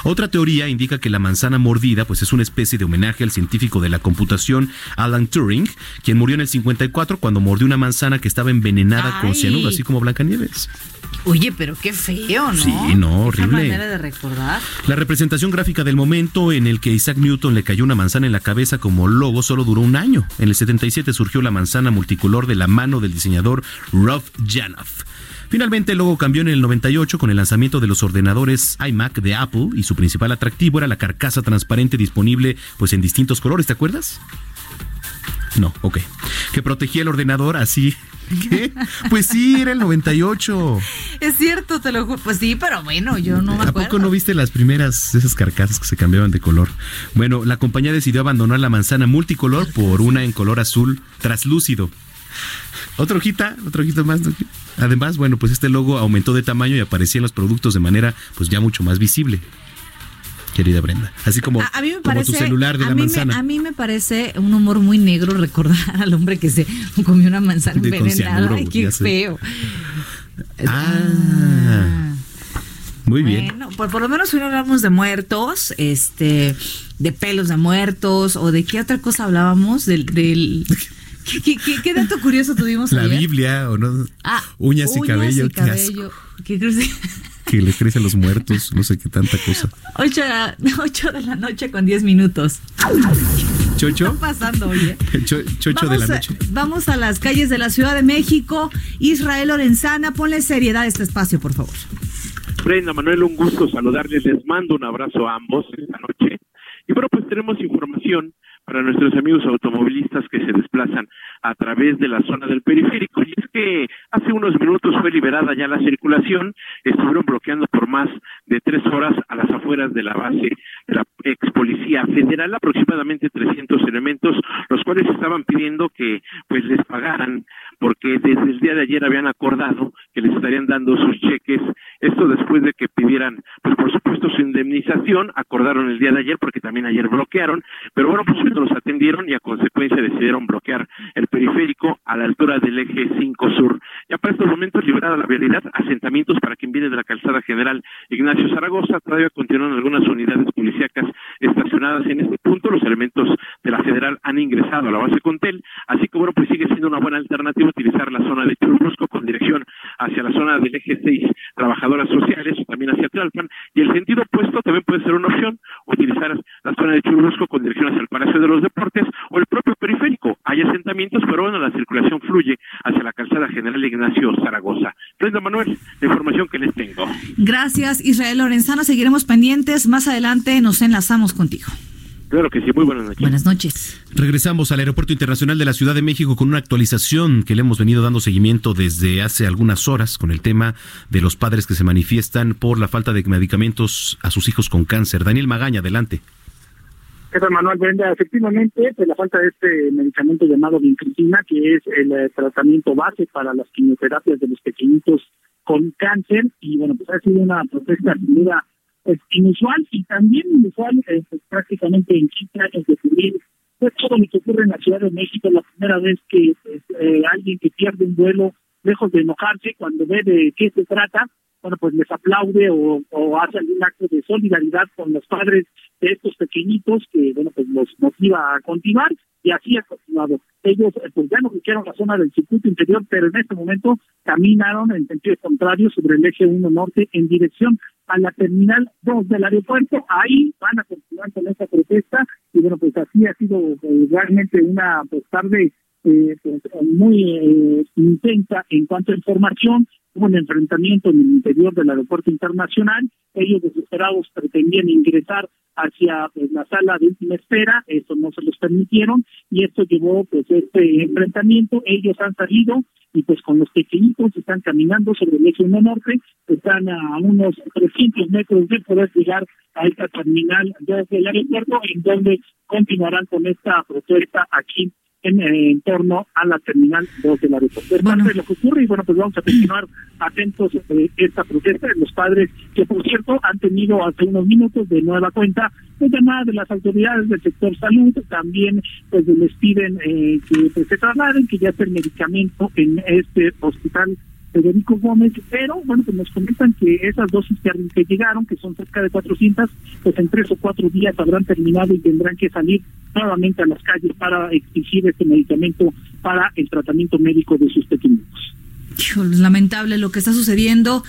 Otra 0.03 0.29
teoría 0.29 0.67
indica 0.67 0.99
que 0.99 1.09
la 1.09 1.19
manzana 1.19 1.57
mordida 1.57 2.05
pues 2.05 2.21
es 2.21 2.33
una 2.33 2.43
especie 2.43 2.77
de 2.77 2.85
homenaje 2.85 3.23
al 3.23 3.31
científico 3.31 3.79
de 3.81 3.89
la 3.89 3.99
computación 3.99 4.69
Alan 4.97 5.27
Turing, 5.27 5.69
quien 6.03 6.17
murió 6.17 6.35
en 6.35 6.41
el 6.41 6.47
54 6.47 7.17
cuando 7.17 7.39
mordió 7.39 7.65
una 7.65 7.77
manzana 7.77 8.19
que 8.19 8.27
estaba 8.27 8.51
envenenada 8.51 9.21
con 9.21 9.35
cianuro, 9.35 9.69
así 9.69 9.83
como 9.83 9.99
Blancanieves. 9.99 10.69
Oye, 11.25 11.53
pero 11.57 11.75
qué 11.81 11.93
feo, 11.93 12.51
¿no? 12.51 12.61
Sí, 12.61 12.73
no, 12.95 13.25
horrible. 13.25 13.51
manera 13.51 13.87
de 13.87 13.97
recordar. 13.97 14.61
La 14.87 14.95
representación 14.95 15.51
gráfica 15.51 15.83
del 15.83 15.95
momento 15.95 16.51
en 16.51 16.67
el 16.67 16.81
que 16.81 16.91
Isaac 16.91 17.17
Newton 17.17 17.53
le 17.53 17.63
cayó 17.63 17.83
una 17.83 17.95
manzana 17.95 18.25
en 18.25 18.33
la 18.33 18.41
cabeza 18.41 18.77
como 18.77 19.07
logo 19.07 19.41
solo 19.41 19.63
duró 19.63 19.81
un 19.81 19.95
año. 19.95 20.27
En 20.37 20.49
el 20.49 20.55
77 20.55 21.13
surgió 21.13 21.41
la 21.41 21.51
manzana 21.51 21.91
multicolor 21.91 22.45
de 22.47 22.55
la 22.55 22.62
mano 22.67 22.99
del 22.99 23.13
diseñador 23.13 23.63
Rob 23.91 24.23
Janoff. 24.47 25.03
Finalmente 25.49 25.91
el 25.91 25.99
logo 25.99 26.17
cambió 26.17 26.41
en 26.41 26.47
el 26.47 26.61
98 26.61 27.19
con 27.19 27.29
el 27.29 27.37
lanzamiento 27.37 27.79
de 27.79 27.87
los 27.87 28.01
ordenadores 28.01 28.77
iMac 28.85 29.21
de 29.21 29.35
Apple 29.35 29.69
y 29.75 29.83
su 29.83 29.95
principal 29.95 30.31
atractivo 30.31 30.79
era 30.79 30.87
la 30.87 30.97
carcasa 30.97 31.41
transparente 31.43 31.95
disponible 31.95 32.57
pues 32.77 32.93
en 32.93 33.01
distintos 33.01 33.39
colores, 33.39 33.67
¿te 33.67 33.73
acuerdas? 33.73 34.19
No, 35.55 35.71
ok. 35.81 35.99
Que 36.53 36.63
protegía 36.63 37.03
el 37.03 37.07
ordenador 37.07 37.57
así 37.57 37.95
¿Qué? 38.49 38.71
Pues 39.09 39.27
sí, 39.27 39.61
era 39.61 39.73
el 39.73 39.79
98. 39.79 40.79
Es 41.19 41.35
cierto, 41.37 41.81
te 41.81 41.91
lo 41.91 42.05
juro. 42.05 42.19
Pues 42.23 42.37
sí, 42.37 42.55
pero 42.55 42.83
bueno, 42.83 43.17
yo 43.17 43.41
no 43.41 43.55
me 43.55 43.63
acuerdo. 43.63 43.79
¿A 43.81 43.83
poco 43.83 43.99
no 43.99 44.09
viste 44.09 44.33
las 44.33 44.51
primeras 44.51 45.13
esas 45.15 45.35
carcasas 45.35 45.79
que 45.79 45.85
se 45.85 45.97
cambiaban 45.97 46.31
de 46.31 46.39
color? 46.39 46.69
Bueno, 47.13 47.45
la 47.45 47.57
compañía 47.57 47.91
decidió 47.91 48.21
abandonar 48.21 48.59
la 48.59 48.69
manzana 48.69 49.07
multicolor 49.07 49.71
por 49.71 50.01
una 50.01 50.23
en 50.23 50.31
color 50.31 50.59
azul 50.59 51.01
traslúcido. 51.19 51.89
Otra 52.97 53.17
hojita, 53.17 53.55
otra 53.65 53.81
hojita 53.81 54.03
más. 54.03 54.21
Además, 54.77 55.17
bueno, 55.17 55.37
pues 55.37 55.51
este 55.51 55.69
logo 55.69 55.97
aumentó 55.97 56.33
de 56.33 56.43
tamaño 56.43 56.75
y 56.75 56.79
aparecía 56.79 57.19
en 57.19 57.23
los 57.23 57.31
productos 57.31 57.73
de 57.73 57.79
manera 57.79 58.13
pues 58.35 58.49
ya 58.49 58.59
mucho 58.59 58.83
más 58.83 58.99
visible 58.99 59.39
querida 60.53 60.81
Brenda. 60.81 61.11
Así 61.25 61.41
como, 61.41 61.61
tu 62.25 62.31
celular 62.31 62.77
de 62.77 62.85
la 62.85 62.95
manzana. 62.95 63.37
a 63.37 63.43
mí 63.43 63.59
me 63.59 63.73
parece 63.73 64.33
un 64.37 64.53
humor 64.53 64.79
muy 64.79 64.97
negro 64.97 65.33
recordar 65.33 66.01
al 66.01 66.13
hombre 66.13 66.37
que 66.37 66.49
se 66.49 66.65
comió 67.03 67.27
una 67.27 67.41
manzana 67.41 67.81
envenenada. 67.83 68.55
Ay, 68.55 68.67
qué 68.67 68.91
feo. 68.91 69.39
Ah. 70.67 70.99
ah. 71.67 72.13
Muy 73.05 73.21
bien. 73.21 73.47
Bueno, 73.47 73.69
por, 73.75 73.89
por 73.89 74.01
lo 74.01 74.07
menos 74.07 74.33
hoy 74.33 74.39
no 74.39 74.45
hablamos 74.45 74.81
de 74.81 74.89
muertos, 74.89 75.73
este, 75.77 76.55
de 76.99 77.11
pelos 77.11 77.49
de 77.49 77.57
muertos, 77.57 78.37
o 78.37 78.51
de 78.51 78.63
qué 78.63 78.79
otra 78.79 78.99
cosa 78.99 79.25
hablábamos, 79.25 79.85
del, 79.85 80.05
del 80.05 80.65
¿Qué, 81.43 81.57
qué, 81.83 81.93
dato 81.93 82.19
curioso 82.19 82.55
tuvimos 82.55 82.91
La 82.91 83.07
Biblia, 83.07 83.69
o 83.69 83.77
no. 83.77 84.05
Ah, 84.23 84.43
uñas, 84.57 84.95
y 84.95 85.01
cabello. 85.01 85.45
Y 85.45 85.49
cabello. 85.49 86.11
¿Qué, 86.43 86.59
que 87.45 87.61
le 87.61 87.71
crecen 87.73 88.03
los 88.03 88.15
muertos, 88.15 88.73
no 88.73 88.83
sé 88.83 88.97
qué 88.97 89.09
tanta 89.09 89.37
cosa. 89.45 89.69
8 89.97 91.11
de 91.11 91.21
la 91.21 91.35
noche 91.35 91.69
con 91.69 91.85
10 91.85 92.03
minutos. 92.03 92.61
¿Chocho? 93.77 94.05
¿Qué 94.05 94.13
está 94.13 94.19
pasando, 94.19 94.69
oye? 94.69 94.97
chocho 95.59 95.87
de 95.87 95.99
la 95.99 96.07
noche. 96.07 96.35
vamos 96.51 96.89
a 96.89 96.97
las 96.97 97.19
calles 97.19 97.49
de 97.49 97.57
la 97.57 97.69
Ciudad 97.69 97.95
de 97.95 98.03
México. 98.03 98.71
Israel 98.99 99.49
Lorenzana, 99.49 100.13
ponle 100.13 100.41
seriedad 100.41 100.83
a 100.83 100.87
este 100.87 101.03
espacio, 101.03 101.39
por 101.39 101.53
favor. 101.53 101.73
Brenda, 102.63 102.93
Manuel, 102.93 103.23
un 103.23 103.35
gusto 103.35 103.69
saludarles. 103.69 104.25
Les 104.25 104.45
mando 104.45 104.75
un 104.75 104.83
abrazo 104.85 105.27
a 105.27 105.35
ambos 105.35 105.65
esta 105.77 105.97
noche. 105.99 106.39
Y 106.87 106.93
bueno, 106.93 107.07
pues 107.11 107.27
tenemos 107.27 107.59
información 107.59 108.33
para 108.65 108.81
nuestros 108.81 109.13
amigos 109.15 109.45
automovilistas 109.45 110.27
que 110.29 110.39
se 110.39 110.51
desplazan 110.51 111.07
a 111.41 111.55
través 111.55 111.97
de 111.99 112.07
la 112.07 112.21
zona 112.23 112.47
del 112.47 112.61
periférico. 112.61 113.21
Y 113.23 113.33
es 113.35 113.47
que 113.51 113.87
hace 114.11 114.31
unos 114.31 114.59
minutos 114.59 114.95
fue 115.01 115.11
liberada 115.11 115.53
ya 115.55 115.67
la 115.67 115.79
circulación, 115.79 116.53
estuvieron 116.83 117.25
bloqueando 117.25 117.67
por 117.67 117.87
más 117.87 118.09
de 118.45 118.59
tres 118.61 118.85
horas 118.87 119.15
a 119.27 119.35
las 119.35 119.49
afueras 119.49 119.93
de 119.93 120.03
la 120.03 120.13
base 120.13 120.49
de 120.87 120.95
la 120.95 121.03
ex 121.23 121.51
policía 121.51 122.05
federal, 122.05 122.53
aproximadamente 122.53 123.29
300 123.29 123.81
elementos, 123.87 124.35
los 124.69 124.83
cuales 124.83 125.07
estaban 125.09 125.43
pidiendo 125.43 125.89
que 125.89 126.21
pues 126.47 126.63
les 126.65 126.83
pagaran 126.85 127.45
porque 127.79 128.19
desde 128.19 128.49
el 128.49 128.59
día 128.59 128.75
de 128.75 128.81
ayer 128.81 129.03
habían 129.03 129.27
acordado 129.27 129.93
que 130.13 130.21
les 130.21 130.33
estarían 130.33 130.67
dando 130.67 130.95
sus 130.97 131.19
cheques, 131.19 131.61
esto 132.03 132.27
después 132.27 132.61
de 132.63 132.73
que 132.73 132.87
pidieran, 132.89 133.41
pues 133.61 133.75
por 133.75 133.91
supuesto 133.91 134.29
su 134.29 134.41
indemnización, 134.41 135.31
acordaron 135.35 135.89
el 135.89 135.99
día 135.99 136.11
de 136.11 136.19
ayer 136.19 136.37
porque 136.37 136.59
también 136.59 136.85
ayer 136.85 137.07
bloquearon, 137.07 137.63
pero 137.93 138.09
bueno, 138.09 138.23
pues 138.25 138.43
los 138.43 138.71
atendieron 138.71 139.29
y 139.29 139.33
a 139.33 139.39
consecuencia 139.39 140.01
decidieron 140.01 140.45
bloquear 140.45 140.87
el 141.15 141.27
periférico 141.27 141.99
a 142.05 142.17
la 142.17 142.25
altura 142.25 142.59
del 142.59 142.79
eje 142.79 143.09
5 143.19 143.49
sur. 143.51 143.79
Ya 144.09 144.17
para 144.17 144.33
estos 144.33 144.47
momentos 144.47 144.83
liberada 144.85 145.17
la 145.17 145.25
vialidad, 145.25 145.63
asentamientos 145.73 146.37
para 146.41 146.55
quien 146.55 146.71
viene 146.71 146.89
de 146.89 146.95
la 146.95 147.03
calzada 147.03 147.41
general 147.41 147.81
Ignacio 148.09 148.49
Zaragoza, 148.49 148.99
todavía 148.99 149.29
continúan 149.29 149.73
algunas 149.73 150.07
unidades 150.07 150.51
policíacas 150.53 151.05
estacionadas 151.39 152.05
en 152.07 152.19
este 152.19 152.37
punto, 152.37 152.69
los 152.69 152.83
elementos 152.83 153.29
de 153.63 153.71
la 153.71 153.81
federal 153.81 154.19
han 154.23 154.39
ingresado 154.39 154.89
a 154.89 154.91
la 154.91 154.97
base 154.97 155.21
Contel, 155.21 155.63
así 155.87 156.07
que 156.07 156.17
bueno, 156.17 156.33
pues 156.33 156.49
sigue 156.49 156.67
siendo 156.67 156.87
una 156.87 156.99
buena 156.99 157.17
alternativa 157.17 157.69
utilizar 157.69 158.11
la 158.11 158.19
zona 158.19 158.45
de 158.45 158.55
Churubusco 158.57 159.07
con 159.07 159.25
dirección 159.25 159.63
hacia 159.99 160.23
la 160.23 160.31
zona 160.31 160.59
del 160.59 160.75
eje 160.75 160.99
6, 161.03 161.29
trabajadoras 161.55 162.09
sociales, 162.09 162.57
también 162.67 162.91
hacia 162.91 163.09
Tlalpan, 163.09 163.49
y 163.73 163.81
el 163.81 163.93
sentido 163.93 164.23
opuesto 164.23 164.61
también 164.61 164.83
puede 164.85 165.03
ser 165.03 165.13
una 165.13 165.27
opción, 165.27 165.59
utilizar 165.85 166.39
la 166.63 166.73
zona 166.73 166.93
de 166.93 167.01
Churubusco 167.01 167.47
con 167.47 167.63
dirección 167.63 167.87
hacia 167.89 168.01
el 168.01 168.07
Palacio 168.07 168.39
de 168.39 168.47
los 168.47 168.61
Deportes 168.61 169.05
o 169.29 169.39
el 169.39 169.45
propio 169.45 169.75
periférico. 169.75 170.37
Hay 170.43 170.61
asentamientos, 170.61 171.21
pero 171.25 171.43
bueno, 171.43 171.59
la 171.59 171.71
circulación 171.71 172.19
fluye 172.21 172.57
hacia 172.83 173.03
la 173.03 173.13
calzada 173.13 173.47
general 173.49 173.83
Ignacio 173.83 174.33
Zaragoza. 174.43 174.95
Brenda 175.19 175.39
Manuel, 175.39 175.77
la 176.01 176.07
información 176.07 176.47
que 176.47 176.59
les 176.59 176.73
tengo. 176.73 177.05
Gracias, 177.37 178.03
Israel 178.03 178.39
Lorenzana. 178.39 178.83
Seguiremos 178.83 179.25
pendientes. 179.25 179.87
Más 179.87 180.07
adelante 180.07 180.61
nos 180.61 180.81
enlazamos 180.81 181.33
contigo. 181.33 181.67
Claro 182.33 182.49
que 182.49 182.61
sí, 182.61 182.71
muy 182.73 182.83
buenas 182.83 183.03
noches. 183.03 183.21
Buenas 183.21 183.45
noches. 183.45 184.03
Regresamos 184.15 184.71
al 184.71 184.79
Aeropuerto 184.79 185.13
Internacional 185.13 185.59
de 185.59 185.65
la 185.65 185.73
Ciudad 185.73 185.93
de 185.93 186.01
México 186.01 186.35
con 186.35 186.47
una 186.47 186.57
actualización 186.57 187.43
que 187.43 187.53
le 187.53 187.61
hemos 187.61 187.77
venido 187.77 188.01
dando 188.01 188.19
seguimiento 188.19 188.73
desde 188.73 189.21
hace 189.21 189.45
algunas 189.45 189.87
horas 189.87 190.17
con 190.17 190.31
el 190.31 190.41
tema 190.41 190.73
de 191.11 191.21
los 191.21 191.35
padres 191.35 191.67
que 191.67 191.75
se 191.75 191.83
manifiestan 191.83 192.55
por 192.55 192.79
la 192.79 192.87
falta 192.87 193.13
de 193.13 193.23
medicamentos 193.25 194.17
a 194.23 194.31
sus 194.31 194.49
hijos 194.49 194.67
con 194.67 194.83
cáncer. 194.85 195.23
Daniel 195.23 195.47
Magaña, 195.47 195.81
adelante. 195.81 196.21
¿Qué 197.31 197.39
Manuel 197.51 197.77
Brenda? 197.77 198.11
Efectivamente, 198.11 198.91
pues 198.95 199.07
la 199.07 199.13
falta 199.13 199.37
de 199.37 199.49
este 199.49 199.91
medicamento 199.91 200.47
llamado 200.47 200.79
vincristina, 200.79 201.39
que 201.47 201.75
es 201.75 201.83
el 201.85 202.11
eh, 202.13 202.31
tratamiento 202.35 202.95
base 202.95 203.27
para 203.31 203.53
las 203.53 203.67
quimioterapias 203.69 204.39
de 204.39 204.47
los 204.47 204.59
pequeñitos 204.61 205.21
con 205.63 205.93
cáncer, 205.97 206.45
y 206.61 206.79
bueno, 206.79 206.95
pues 206.95 207.07
ha 207.11 207.19
sido 207.19 207.41
una 207.41 207.63
protesta 207.65 208.15
sin 208.15 208.33
duda 208.33 208.65
pues, 209.03 209.19
inusual 209.31 209.87
y 209.91 210.03
también 210.03 210.45
inusual 210.51 210.97
eh, 211.07 211.21
pues, 211.29 211.41
prácticamente 211.49 212.17
en 212.17 212.27
15 212.27 212.59
años 212.59 212.85
de 212.87 212.97
cubrir 212.97 213.33
pues 213.79 213.93
todo 213.95 214.17
lo 214.17 214.25
que 214.31 214.37
ocurre 214.37 214.63
en 214.63 214.69
la 214.69 214.77
Ciudad 214.77 215.01
de 215.01 215.11
México, 215.11 215.49
la 215.51 215.61
primera 215.61 215.99
vez 215.99 216.17
que 216.29 216.53
pues, 216.63 216.81
eh, 216.99 217.21
alguien 217.31 217.59
que 217.59 217.69
pierde 217.69 218.05
un 218.05 218.15
vuelo, 218.15 218.53
lejos 218.83 219.11
de 219.11 219.21
enojarse, 219.21 219.75
cuando 219.77 220.05
ve 220.05 220.21
de 220.23 220.53
qué 220.55 220.69
se 220.69 220.85
trata, 220.85 221.27
bueno, 221.61 221.77
pues 221.77 221.93
les 221.93 222.09
aplaude 222.11 222.69
o, 222.69 223.01
o 223.09 223.37
hace 223.39 223.57
algún 223.57 223.81
acto 223.83 224.07
de 224.09 224.21
solidaridad 224.23 224.83
con 224.95 225.13
los 225.13 225.25
padres 225.27 225.65
de 226.01 226.11
estos 226.11 226.35
pequeñitos 226.35 227.03
que, 227.11 227.33
bueno, 227.33 227.51
pues 227.55 227.67
los 227.69 227.89
motiva 227.99 228.55
a 228.55 228.61
continuar 228.61 229.11
y 229.43 229.51
así 229.51 229.77
ha 229.77 229.81
continuado. 229.83 230.39
Ellos, 230.63 230.93
eh, 230.97 231.09
pues 231.13 231.29
ya 231.29 231.37
no 231.41 231.51
quisieron 231.51 231.85
la 231.85 231.93
zona 231.93 232.17
del 232.17 232.31
circuito 232.31 232.67
interior, 232.67 233.03
pero 233.09 233.27
en 233.27 233.35
este 233.37 233.55
momento 233.55 233.97
caminaron 234.23 234.91
en 234.91 235.07
sentido 235.07 235.35
contrario 235.41 235.89
sobre 235.89 236.15
el 236.15 236.25
eje 236.25 236.45
1 236.45 236.69
norte 236.69 237.09
en 237.11 237.27
dirección 237.27 237.79
a 238.07 238.17
la 238.17 238.31
terminal 238.31 238.89
2 239.01 239.27
del 239.27 239.43
aeropuerto. 239.43 240.05
Ahí 240.09 240.53
van 240.59 240.79
a 240.79 240.83
continuar 240.83 241.31
con 241.31 241.47
esta 241.47 241.67
protesta 241.67 242.25
y 242.53 242.61
bueno, 242.61 242.77
pues 242.77 242.95
así 242.97 243.25
ha 243.25 243.33
sido 243.35 243.59
eh, 243.59 244.07
realmente 244.09 244.61
una 244.61 245.03
pues, 245.09 245.23
tarde 245.29 245.73
eh, 246.03 246.35
pues, 246.43 246.61
muy 246.81 247.23
eh, 247.23 247.85
intensa 247.95 248.65
en 248.69 248.85
cuanto 248.85 249.11
a 249.11 249.15
información. 249.15 249.87
Hubo 250.15 250.25
un 250.25 250.35
enfrentamiento 250.35 251.09
en 251.09 251.21
el 251.21 251.27
interior 251.27 251.73
del 251.73 251.89
aeropuerto 251.89 252.29
internacional. 252.29 253.09
Ellos 253.33 253.61
desesperados 253.61 254.29
pretendían 254.33 254.89
ingresar 254.89 255.49
hacia 255.75 256.29
pues, 256.33 256.51
la 256.51 256.65
sala 256.65 256.97
de 256.99 257.07
última 257.07 257.35
espera, 257.35 257.83
eso 257.87 258.15
no 258.15 258.31
se 258.31 258.43
los 258.43 258.55
permitieron 258.57 259.25
y 259.49 259.63
esto 259.63 259.83
llevó 259.83 260.23
pues 260.25 260.45
este 260.49 261.03
enfrentamiento. 261.03 261.81
Ellos 261.85 262.15
han 262.19 262.35
salido 262.35 262.83
y 263.13 263.23
pues 263.23 263.41
con 263.41 263.59
los 263.59 263.69
pequeñitos 263.69 264.35
están 264.35 264.61
caminando 264.61 265.13
sobre 265.13 265.37
el 265.37 265.45
eje 265.45 265.63
1 265.63 265.81
norte, 265.81 266.19
están 266.47 266.89
a 266.89 267.17
unos 267.19 267.55
300 267.73 268.29
metros 268.29 268.67
de 268.67 268.79
poder 268.81 269.11
llegar 269.13 269.45
a 269.75 269.87
esta 269.87 270.07
terminal 270.07 270.73
desde 270.79 271.17
el 271.17 271.27
aeropuerto, 271.27 271.79
en 271.93 272.01
donde 272.01 272.39
continuarán 272.65 273.25
con 273.25 273.45
esta 273.45 273.83
protesta 273.87 274.47
aquí 274.51 274.91
en, 275.23 275.81
torno 275.81 276.27
a 276.35 276.45
la 276.45 276.59
terminal 276.59 277.07
2 277.23 277.41
del 277.41 277.53
aeropuerto. 277.53 277.95
Es 277.95 278.03
parte 278.03 278.23
de 278.23 278.33
lo 278.33 278.43
que 278.43 278.53
ocurre 278.53 278.83
y 278.83 278.87
bueno, 278.87 279.03
pues 279.05 279.17
vamos 279.17 279.37
a 279.37 279.41
continuar 279.41 279.85
atentos 280.19 280.71
de 280.71 281.11
esta 281.17 281.43
protesta. 281.43 281.87
De 281.87 281.99
los 281.99 282.11
padres 282.11 282.49
que, 282.75 282.85
por 282.85 283.01
cierto, 283.03 283.39
han 283.41 283.59
tenido 283.59 284.05
hace 284.05 284.25
unos 284.25 284.45
minutos 284.45 284.87
de 284.89 285.01
nueva 285.01 285.31
cuenta 285.31 285.71
pues 285.97 286.11
llamada 286.11 286.43
de 286.45 286.53
las 286.53 286.69
autoridades 286.69 287.29
del 287.29 287.41
sector 287.41 287.75
salud, 287.77 288.13
también 288.29 288.81
pues 289.09 289.25
les 289.27 289.53
piden 289.55 289.97
eh, 290.05 290.39
que 290.49 290.69
pues, 290.73 290.87
se 290.87 290.97
trasladen, 290.97 291.47
que 291.47 291.57
ya 291.57 291.69
esté 291.69 291.83
el 291.83 291.91
medicamento 291.91 292.71
en 292.75 293.01
este 293.05 293.51
hospital 293.61 294.17
Federico 294.53 294.95
Gómez, 294.97 295.33
pero 295.49 295.81
bueno, 295.83 296.03
pues 296.03 296.15
nos 296.15 296.29
comentan 296.29 296.73
que 296.73 296.95
esas 297.01 297.29
dosis 297.31 297.57
que, 297.59 298.05
llegaron, 298.05 298.45
que 298.45 298.55
son 298.55 298.75
cerca 298.75 299.01
de 299.01 299.09
400, 299.09 299.69
pues 300.03 300.17
en 300.19 300.29
tres 300.29 300.51
o 300.51 300.55
cuatro 300.55 300.89
días 300.89 301.15
habrán 301.17 301.43
terminado 301.43 301.93
y 301.93 301.99
tendrán 301.99 302.37
que 302.37 302.49
salir 302.49 302.81
nuevamente 303.15 303.63
a 303.63 303.65
las 303.65 303.81
calles 303.81 304.13
para 304.17 304.49
exigir 304.51 305.07
este 305.07 305.25
medicamento 305.25 305.91
para 306.21 306.51
el 306.55 306.69
tratamiento 306.69 307.17
médico 307.19 307.57
de 307.57 307.67
sus 307.69 307.85
pequeños 307.87 308.21
lamentable 309.15 309.97
lo 309.97 310.11
que 310.11 310.19
está 310.19 310.33
sucediendo 310.33 311.03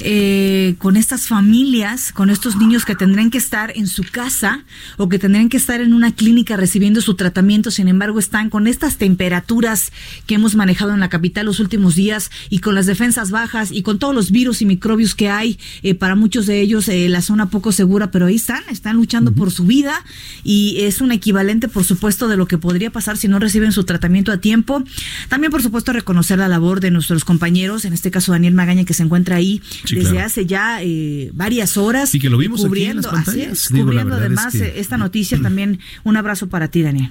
eh, 0.00 0.74
con 0.78 0.96
estas 0.96 1.26
familias, 1.26 2.12
con 2.12 2.30
estos 2.30 2.56
niños 2.56 2.84
que 2.84 2.94
tendrán 2.94 3.30
que 3.30 3.38
estar 3.38 3.72
en 3.76 3.86
su 3.86 4.04
casa 4.04 4.64
o 4.96 5.08
que 5.08 5.18
tendrán 5.18 5.48
que 5.48 5.56
estar 5.56 5.80
en 5.80 5.92
una 5.92 6.12
clínica 6.12 6.56
recibiendo 6.56 7.00
su 7.00 7.14
tratamiento, 7.14 7.70
sin 7.70 7.88
embargo 7.88 8.18
están 8.18 8.50
con 8.50 8.66
estas 8.66 8.96
temperaturas 8.96 9.92
que 10.26 10.36
hemos 10.36 10.54
manejado 10.54 10.94
en 10.94 11.00
la 11.00 11.08
capital 11.08 11.46
los 11.46 11.60
últimos 11.60 11.94
días 11.94 12.30
y 12.48 12.60
con 12.60 12.74
las 12.74 12.86
defensas 12.86 13.30
bajas 13.30 13.72
y 13.72 13.82
con 13.82 13.98
todos 13.98 14.14
los 14.14 14.30
virus 14.30 14.62
y 14.62 14.66
microbios 14.66 15.14
que 15.14 15.28
hay, 15.28 15.58
eh, 15.82 15.94
para 15.94 16.14
muchos 16.14 16.46
de 16.46 16.60
ellos 16.60 16.88
eh, 16.88 17.08
la 17.08 17.22
zona 17.22 17.50
poco 17.50 17.72
segura, 17.72 18.10
pero 18.10 18.26
ahí 18.26 18.36
están, 18.36 18.62
están 18.70 18.96
luchando 18.96 19.32
por 19.32 19.50
su 19.50 19.64
vida 19.64 20.04
y 20.44 20.76
es 20.80 21.00
un 21.00 21.12
equivalente, 21.12 21.68
por 21.68 21.84
supuesto, 21.84 22.28
de 22.28 22.36
lo 22.36 22.46
que 22.46 22.58
podría 22.58 22.90
pasar 22.90 23.16
si 23.16 23.28
no 23.28 23.38
reciben 23.38 23.72
su 23.72 23.84
tratamiento 23.84 24.32
a 24.32 24.38
tiempo. 24.38 24.82
También, 25.28 25.50
por 25.50 25.62
supuesto, 25.62 25.92
reconocer 25.92 26.38
la 26.38 26.48
labor 26.48 26.80
de 26.80 26.90
nuestros 26.90 27.17
compañeros, 27.24 27.84
en 27.84 27.92
este 27.92 28.10
caso 28.10 28.32
Daniel 28.32 28.54
Magaña, 28.54 28.84
que 28.84 28.94
se 28.94 29.02
encuentra 29.02 29.36
ahí 29.36 29.62
desde 29.90 30.20
hace 30.20 30.46
ya 30.46 30.82
eh, 30.82 31.30
varias 31.34 31.76
horas. 31.76 32.14
Y 32.14 32.18
que 32.20 32.30
lo 32.30 32.38
vimos 32.38 32.64
cubriendo, 32.64 33.10
aquí 33.10 33.46
cubriendo 33.70 34.16
además 34.16 34.54
esta 34.54 34.96
noticia. 34.96 35.40
También 35.40 35.78
un 36.04 36.16
abrazo 36.16 36.48
para 36.48 36.68
ti, 36.68 36.82
Daniel. 36.82 37.10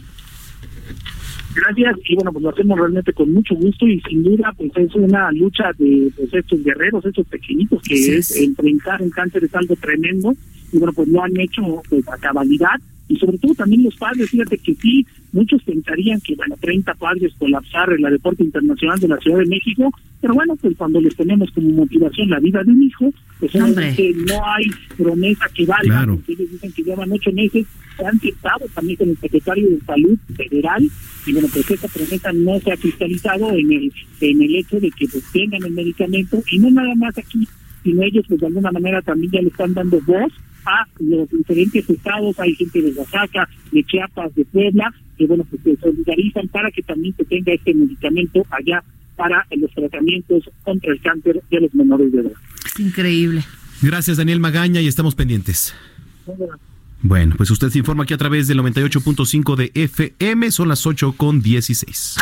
Gracias, 1.58 1.96
y 2.08 2.16
bueno, 2.16 2.32
pues 2.32 2.44
lo 2.44 2.50
hacemos 2.50 2.78
realmente 2.78 3.14
con 3.14 3.34
mucho 3.34 3.56
gusto 3.56 3.88
y 3.88 4.00
sin 4.02 4.22
duda, 4.22 4.54
pues 4.56 4.72
es 4.76 4.94
una 4.94 5.32
lucha 5.32 5.72
de 5.80 6.12
pues, 6.16 6.32
estos 6.32 6.64
guerreros, 6.64 7.04
estos 7.04 7.26
pequeñitos, 7.26 7.82
que 7.82 8.18
es 8.18 8.36
enfrentar 8.36 9.02
un 9.02 9.10
cáncer 9.10 9.44
es 9.44 9.56
algo 9.56 9.76
tremendo, 9.76 10.36
y 10.72 10.78
bueno, 10.78 10.94
pues 10.94 11.08
lo 11.08 11.24
han 11.24 11.36
hecho 11.40 11.64
pues, 11.90 12.08
a 12.10 12.18
cabalidad, 12.18 12.80
y 13.08 13.16
sobre 13.18 13.38
todo 13.38 13.54
también 13.56 13.84
los 13.84 13.96
padres, 13.96 14.30
fíjate 14.30 14.58
que 14.58 14.76
sí, 14.76 15.06
muchos 15.32 15.64
pensarían 15.64 16.20
que, 16.22 16.36
bueno, 16.36 16.56
30 16.60 16.94
padres 16.96 17.34
colapsar 17.38 17.92
el 17.92 18.04
aeropuerto 18.04 18.44
internacional 18.44 19.00
de 19.00 19.08
la 19.08 19.18
Ciudad 19.18 19.40
de 19.40 19.46
México, 19.46 19.90
pero 20.20 20.34
bueno, 20.34 20.56
pues 20.58 20.76
cuando 20.78 21.00
les 21.00 21.16
tenemos 21.16 21.50
como 21.52 21.70
motivación 21.70 22.30
la 22.30 22.40
vida 22.40 22.64
de 22.64 22.72
un 22.72 22.84
hijo, 22.84 23.14
pues 23.40 23.56
obviamente 23.56 24.14
no 24.28 24.46
hay 24.46 24.66
promesa 24.98 25.46
que 25.54 25.66
valga, 25.66 26.06
porque 26.06 26.34
ellos 26.34 26.52
dicen 26.52 26.72
que 26.74 26.84
llevan 26.84 27.12
ocho 27.12 27.32
meses, 27.32 27.66
se 27.96 28.06
han 28.06 28.20
sentado 28.20 28.66
también 28.74 28.98
con 28.98 29.10
el 29.10 29.18
secretario 29.18 29.70
de 29.70 29.80
Salud 29.82 30.18
Federal, 30.36 30.90
y 31.26 31.34
bueno, 31.34 31.48
pues 31.54 31.72
esta 31.72 31.88
promesa 31.88 32.34
no 32.34 32.60
se 32.60 32.72
ha 32.72 32.78
cristalizado 32.78 33.52
en 33.52 33.72
el, 33.72 33.94
en 34.22 34.42
el 34.42 34.56
hecho 34.56 34.80
de 34.80 34.92
que 34.92 35.08
pues, 35.08 35.24
tengan 35.32 35.64
el 35.64 35.72
medicamento, 35.72 36.42
y 36.52 36.60
no 36.60 36.72
nada 36.72 36.94
más 36.96 37.18
aquí, 37.18 37.48
sino 37.84 38.04
ellos 38.04 38.26
pues 38.28 38.40
de 38.42 38.48
alguna 38.48 38.72
manera 38.72 39.02
también 39.02 39.32
ya 39.32 39.42
le 39.42 39.48
están 39.48 39.74
dando 39.74 40.02
voz 40.02 40.34
a 40.68 40.88
los 41.00 41.30
diferentes 41.30 41.90
estados, 41.90 42.38
hay 42.40 42.54
gente 42.56 42.82
de 42.82 42.92
Oaxaca, 42.92 43.48
de 43.72 43.84
Chiapas, 43.84 44.36
de 44.36 44.46
Puebla, 44.46 44.94
que 45.18 45.26
bueno, 45.26 45.46
pues 45.50 45.62
se 45.64 45.78
solidarizan 45.78 46.48
para 46.50 46.70
que 46.72 46.84
también 46.84 47.16
se 47.16 47.26
tenga 47.26 47.54
este 47.54 47.74
medicamento 47.74 48.46
allá 48.52 48.84
para 49.16 49.46
los 49.52 49.72
tratamientos 49.72 50.44
contra 50.64 50.92
el 50.92 51.02
cáncer 51.02 51.42
de 51.50 51.62
los 51.62 51.74
menores 51.74 52.12
de 52.12 52.20
edad. 52.20 52.32
Es 52.66 52.80
increíble. 52.80 53.44
Gracias, 53.82 54.18
Daniel 54.18 54.40
Magaña, 54.40 54.82
y 54.82 54.88
estamos 54.88 55.16
pendientes. 55.16 55.74
Bueno, 56.26 56.58
pues 57.38 57.52
usted 57.52 57.70
se 57.70 57.78
informa 57.78 58.04
aquí 58.04 58.14
a 58.14 58.18
través 58.18 58.48
del 58.48 58.60
98.5 58.60 59.56
de 59.56 59.72
FM, 59.76 60.52
son 60.52 60.68
las 60.68 60.86
8 60.86 61.14
con 61.14 61.42
16. 61.42 62.16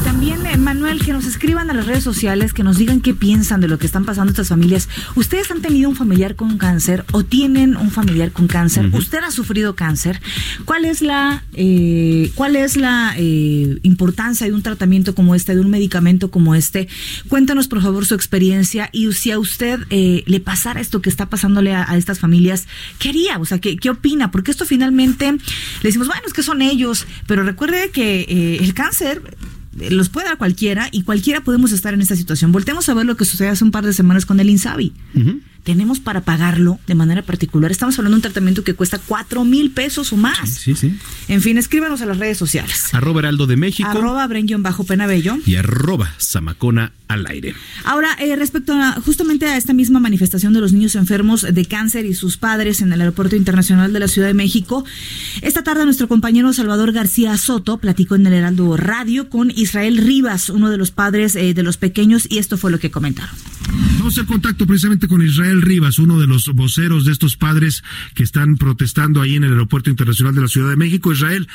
Y 0.00 0.04
también, 0.04 0.46
eh, 0.46 0.56
Manuel, 0.56 1.04
que 1.04 1.12
nos 1.12 1.26
escriban 1.26 1.70
a 1.70 1.74
las 1.74 1.86
redes 1.86 2.04
sociales, 2.04 2.52
que 2.52 2.62
nos 2.62 2.78
digan 2.78 3.00
qué 3.00 3.14
piensan 3.14 3.60
de 3.60 3.68
lo 3.68 3.78
que 3.78 3.86
están 3.86 4.04
pasando 4.04 4.30
estas 4.30 4.48
familias. 4.48 4.88
¿Ustedes 5.16 5.50
han 5.50 5.60
tenido 5.60 5.88
un 5.88 5.96
familiar 5.96 6.36
con 6.36 6.56
cáncer 6.56 7.04
o 7.12 7.24
tienen 7.24 7.76
un 7.76 7.90
familiar 7.90 8.30
con 8.30 8.46
cáncer? 8.46 8.90
¿Usted 8.92 9.18
ha 9.18 9.30
sufrido 9.30 9.74
cáncer? 9.74 10.20
¿Cuál 10.64 10.84
es 10.84 11.02
la, 11.02 11.44
eh, 11.54 12.30
cuál 12.36 12.56
es 12.56 12.76
la 12.76 13.14
eh, 13.16 13.78
importancia 13.82 14.46
de 14.46 14.52
un 14.52 14.62
tratamiento 14.62 15.14
como 15.14 15.34
este, 15.34 15.54
de 15.54 15.60
un 15.60 15.70
medicamento 15.70 16.30
como 16.30 16.54
este? 16.54 16.88
Cuéntanos, 17.28 17.66
por 17.66 17.82
favor, 17.82 18.06
su 18.06 18.14
experiencia 18.14 18.88
y 18.92 19.12
si 19.12 19.32
a 19.32 19.38
usted 19.38 19.80
le 19.90 20.40
pasara 20.40 20.80
esto 20.80 21.02
que 21.02 21.10
está 21.10 21.26
pasándole 21.28 21.74
a, 21.74 21.96
estas 21.96 22.20
familias, 22.20 22.66
¿qué 22.98 23.08
haría? 23.08 23.38
O 23.38 23.44
sea, 23.44 23.58
¿qué, 23.58 23.76
qué 23.76 23.95
opina? 23.96 24.30
Porque 24.30 24.50
esto 24.50 24.64
finalmente 24.64 25.32
le 25.32 25.38
decimos, 25.82 26.08
bueno, 26.08 26.22
es 26.26 26.32
que 26.32 26.42
son 26.42 26.62
ellos, 26.62 27.06
pero 27.26 27.42
recuerde 27.42 27.90
que 27.90 28.20
eh, 28.20 28.58
el 28.60 28.74
cáncer 28.74 29.22
eh, 29.80 29.90
los 29.90 30.08
puede 30.08 30.28
dar 30.28 30.38
cualquiera 30.38 30.88
y 30.92 31.02
cualquiera 31.02 31.42
podemos 31.42 31.72
estar 31.72 31.94
en 31.94 32.00
esta 32.00 32.16
situación. 32.16 32.52
Voltemos 32.52 32.88
a 32.88 32.94
ver 32.94 33.06
lo 33.06 33.16
que 33.16 33.24
sucedió 33.24 33.52
hace 33.52 33.64
un 33.64 33.70
par 33.70 33.84
de 33.84 33.92
semanas 33.92 34.26
con 34.26 34.40
el 34.40 34.50
Insabi 34.50 34.92
tenemos 35.66 35.98
para 35.98 36.20
pagarlo 36.20 36.78
de 36.86 36.94
manera 36.94 37.22
particular. 37.22 37.72
Estamos 37.72 37.98
hablando 37.98 38.14
de 38.14 38.18
un 38.18 38.22
tratamiento 38.22 38.62
que 38.62 38.74
cuesta 38.74 39.00
cuatro 39.04 39.44
mil 39.44 39.72
pesos 39.72 40.12
o 40.12 40.16
más. 40.16 40.48
Sí, 40.48 40.76
sí. 40.76 40.96
En 41.26 41.42
fin, 41.42 41.58
escríbanos 41.58 42.00
a 42.02 42.06
las 42.06 42.18
redes 42.18 42.38
sociales. 42.38 42.94
Arroba 42.94 43.18
Heraldo 43.18 43.48
de 43.48 43.56
México. 43.56 43.88
Arroba 43.88 44.28
bajo 44.58 44.84
Penabello. 44.84 45.36
Y 45.44 45.56
arroba 45.56 46.14
Zamacona 46.20 46.92
al 47.08 47.26
aire. 47.26 47.54
Ahora, 47.84 48.16
eh, 48.20 48.36
respecto 48.36 48.72
a 48.74 48.92
justamente 49.00 49.46
a 49.46 49.56
esta 49.56 49.72
misma 49.72 49.98
manifestación 49.98 50.52
de 50.52 50.60
los 50.60 50.72
niños 50.72 50.94
enfermos 50.94 51.42
de 51.42 51.64
cáncer 51.64 52.06
y 52.06 52.14
sus 52.14 52.36
padres 52.36 52.80
en 52.80 52.92
el 52.92 53.00
Aeropuerto 53.00 53.34
Internacional 53.34 53.92
de 53.92 54.00
la 54.00 54.08
Ciudad 54.08 54.28
de 54.28 54.34
México, 54.34 54.84
esta 55.42 55.64
tarde 55.64 55.84
nuestro 55.84 56.06
compañero 56.06 56.52
Salvador 56.52 56.92
García 56.92 57.36
Soto 57.38 57.78
platicó 57.78 58.14
en 58.14 58.26
el 58.26 58.34
Heraldo 58.34 58.76
Radio 58.76 59.28
con 59.28 59.50
Israel 59.50 59.98
Rivas, 59.98 60.48
uno 60.48 60.70
de 60.70 60.76
los 60.76 60.92
padres 60.92 61.34
eh, 61.34 61.54
de 61.54 61.62
los 61.64 61.76
pequeños, 61.76 62.26
y 62.28 62.38
esto 62.38 62.56
fue 62.56 62.70
lo 62.70 62.78
que 62.78 62.90
comentaron. 62.92 63.34
Vamos 63.98 64.18
a 64.18 64.20
hacer 64.20 64.26
contacto 64.26 64.66
precisamente 64.66 65.08
con 65.08 65.22
Israel 65.22 65.55
Rivas, 65.62 65.98
uno 65.98 66.18
de 66.18 66.26
los 66.26 66.48
voceros 66.54 67.04
de 67.04 67.12
estos 67.12 67.36
padres 67.36 67.82
que 68.14 68.22
están 68.22 68.56
protestando 68.56 69.20
ahí 69.20 69.36
en 69.36 69.44
el 69.44 69.52
Aeropuerto 69.52 69.90
Internacional 69.90 70.34
de 70.34 70.42
la 70.42 70.48
Ciudad 70.48 70.70
de 70.70 70.76
México. 70.76 71.12
Israel, 71.12 71.48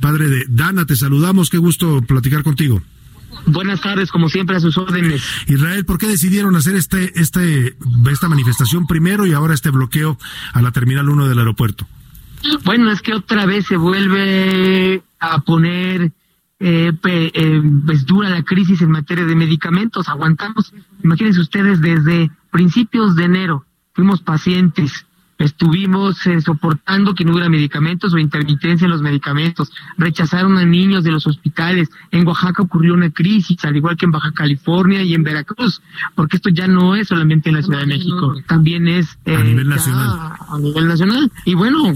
padre 0.00 0.28
de 0.28 0.44
Dana, 0.48 0.86
te 0.86 0.96
saludamos, 0.96 1.50
qué 1.50 1.58
gusto 1.58 2.02
platicar 2.02 2.42
contigo. 2.42 2.82
Buenas 3.46 3.80
tardes, 3.80 4.10
como 4.10 4.28
siempre, 4.28 4.56
a 4.56 4.60
sus 4.60 4.76
órdenes. 4.78 5.22
Israel, 5.46 5.84
¿por 5.84 5.98
qué 5.98 6.06
decidieron 6.06 6.56
hacer 6.56 6.74
este, 6.74 7.20
este, 7.20 7.76
esta 8.10 8.28
manifestación 8.28 8.86
primero 8.86 9.26
y 9.26 9.32
ahora 9.32 9.54
este 9.54 9.70
bloqueo 9.70 10.18
a 10.52 10.62
la 10.62 10.72
Terminal 10.72 11.08
1 11.08 11.28
del 11.28 11.38
aeropuerto? 11.38 11.86
Bueno, 12.64 12.90
es 12.90 13.02
que 13.02 13.14
otra 13.14 13.46
vez 13.46 13.66
se 13.66 13.76
vuelve 13.76 15.02
a 15.20 15.40
poner 15.40 16.12
eh, 16.58 16.92
eh, 17.04 17.62
pues 17.84 18.06
dura 18.06 18.30
la 18.30 18.42
crisis 18.42 18.80
en 18.82 18.90
materia 18.90 19.24
de 19.24 19.34
medicamentos. 19.34 20.08
Aguantamos, 20.08 20.72
imagínense 21.02 21.40
ustedes, 21.40 21.80
desde 21.80 22.30
principios 22.56 23.14
de 23.16 23.24
enero 23.24 23.66
fuimos 23.92 24.22
pacientes 24.22 25.06
Estuvimos 25.38 26.26
eh, 26.26 26.40
soportando 26.40 27.14
que 27.14 27.22
no 27.24 27.32
hubiera 27.32 27.50
medicamentos 27.50 28.14
o 28.14 28.18
intermitencia 28.18 28.86
en 28.86 28.90
los 28.90 29.02
medicamentos. 29.02 29.70
Rechazaron 29.98 30.56
a 30.56 30.64
niños 30.64 31.04
de 31.04 31.10
los 31.10 31.26
hospitales. 31.26 31.90
En 32.10 32.26
Oaxaca 32.26 32.62
ocurrió 32.62 32.94
una 32.94 33.10
crisis, 33.10 33.62
al 33.66 33.76
igual 33.76 33.98
que 33.98 34.06
en 34.06 34.12
Baja 34.12 34.32
California 34.32 35.02
y 35.02 35.12
en 35.12 35.22
Veracruz, 35.22 35.82
porque 36.14 36.36
esto 36.36 36.48
ya 36.48 36.66
no 36.66 36.96
es 36.96 37.08
solamente 37.08 37.50
en 37.50 37.56
la 37.56 37.62
Ciudad 37.62 37.80
de 37.80 37.86
México, 37.86 38.34
también 38.46 38.88
es 38.88 39.18
a 39.26 39.42
nivel 39.42 39.68
nacional. 39.68 40.32
A 40.48 40.58
nivel 40.58 40.88
nacional. 40.88 41.30
Y 41.44 41.54
bueno, 41.54 41.92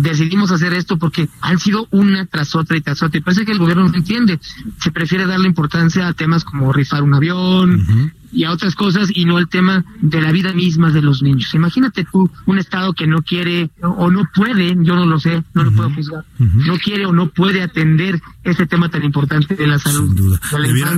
decidimos 0.00 0.50
hacer 0.50 0.72
esto 0.72 0.96
porque 0.96 1.28
han 1.42 1.60
sido 1.60 1.86
una 1.92 2.26
tras 2.26 2.56
otra 2.56 2.76
y 2.76 2.80
tras 2.80 3.00
otra. 3.04 3.18
Y 3.18 3.22
parece 3.22 3.44
que 3.44 3.52
el 3.52 3.58
gobierno 3.58 3.88
no 3.88 3.94
entiende. 3.94 4.40
Se 4.78 4.90
prefiere 4.90 5.26
darle 5.26 5.46
importancia 5.46 6.08
a 6.08 6.12
temas 6.12 6.42
como 6.42 6.72
rifar 6.72 7.04
un 7.04 7.14
avión, 7.14 8.12
y 8.32 8.44
a 8.44 8.50
otras 8.50 8.74
cosas 8.74 9.08
y 9.14 9.24
no 9.24 9.36
al 9.36 9.48
tema 9.48 9.84
de 10.00 10.20
la 10.20 10.32
vida 10.32 10.52
misma 10.52 10.90
de 10.90 11.02
los 11.02 11.22
niños. 11.22 11.54
Imagínate 11.54 12.06
tú 12.10 12.30
un 12.46 12.58
Estado 12.58 12.92
que 12.92 13.06
no 13.06 13.22
quiere 13.22 13.70
o 13.82 14.10
no 14.10 14.28
puede, 14.34 14.76
yo 14.80 14.94
no 14.94 15.06
lo 15.06 15.18
sé, 15.18 15.42
no 15.54 15.64
lo 15.64 15.72
puedo 15.72 15.90
juzgar, 15.90 16.24
no 16.38 16.78
quiere 16.78 17.06
o 17.06 17.12
no 17.12 17.28
puede 17.28 17.62
atender 17.62 18.20
ese 18.42 18.66
tema 18.66 18.88
tan 18.88 19.04
importante 19.04 19.54
de 19.54 19.66
la 19.66 19.78
salud. 19.78 20.06
Sin 20.06 20.16
duda. 20.16 20.40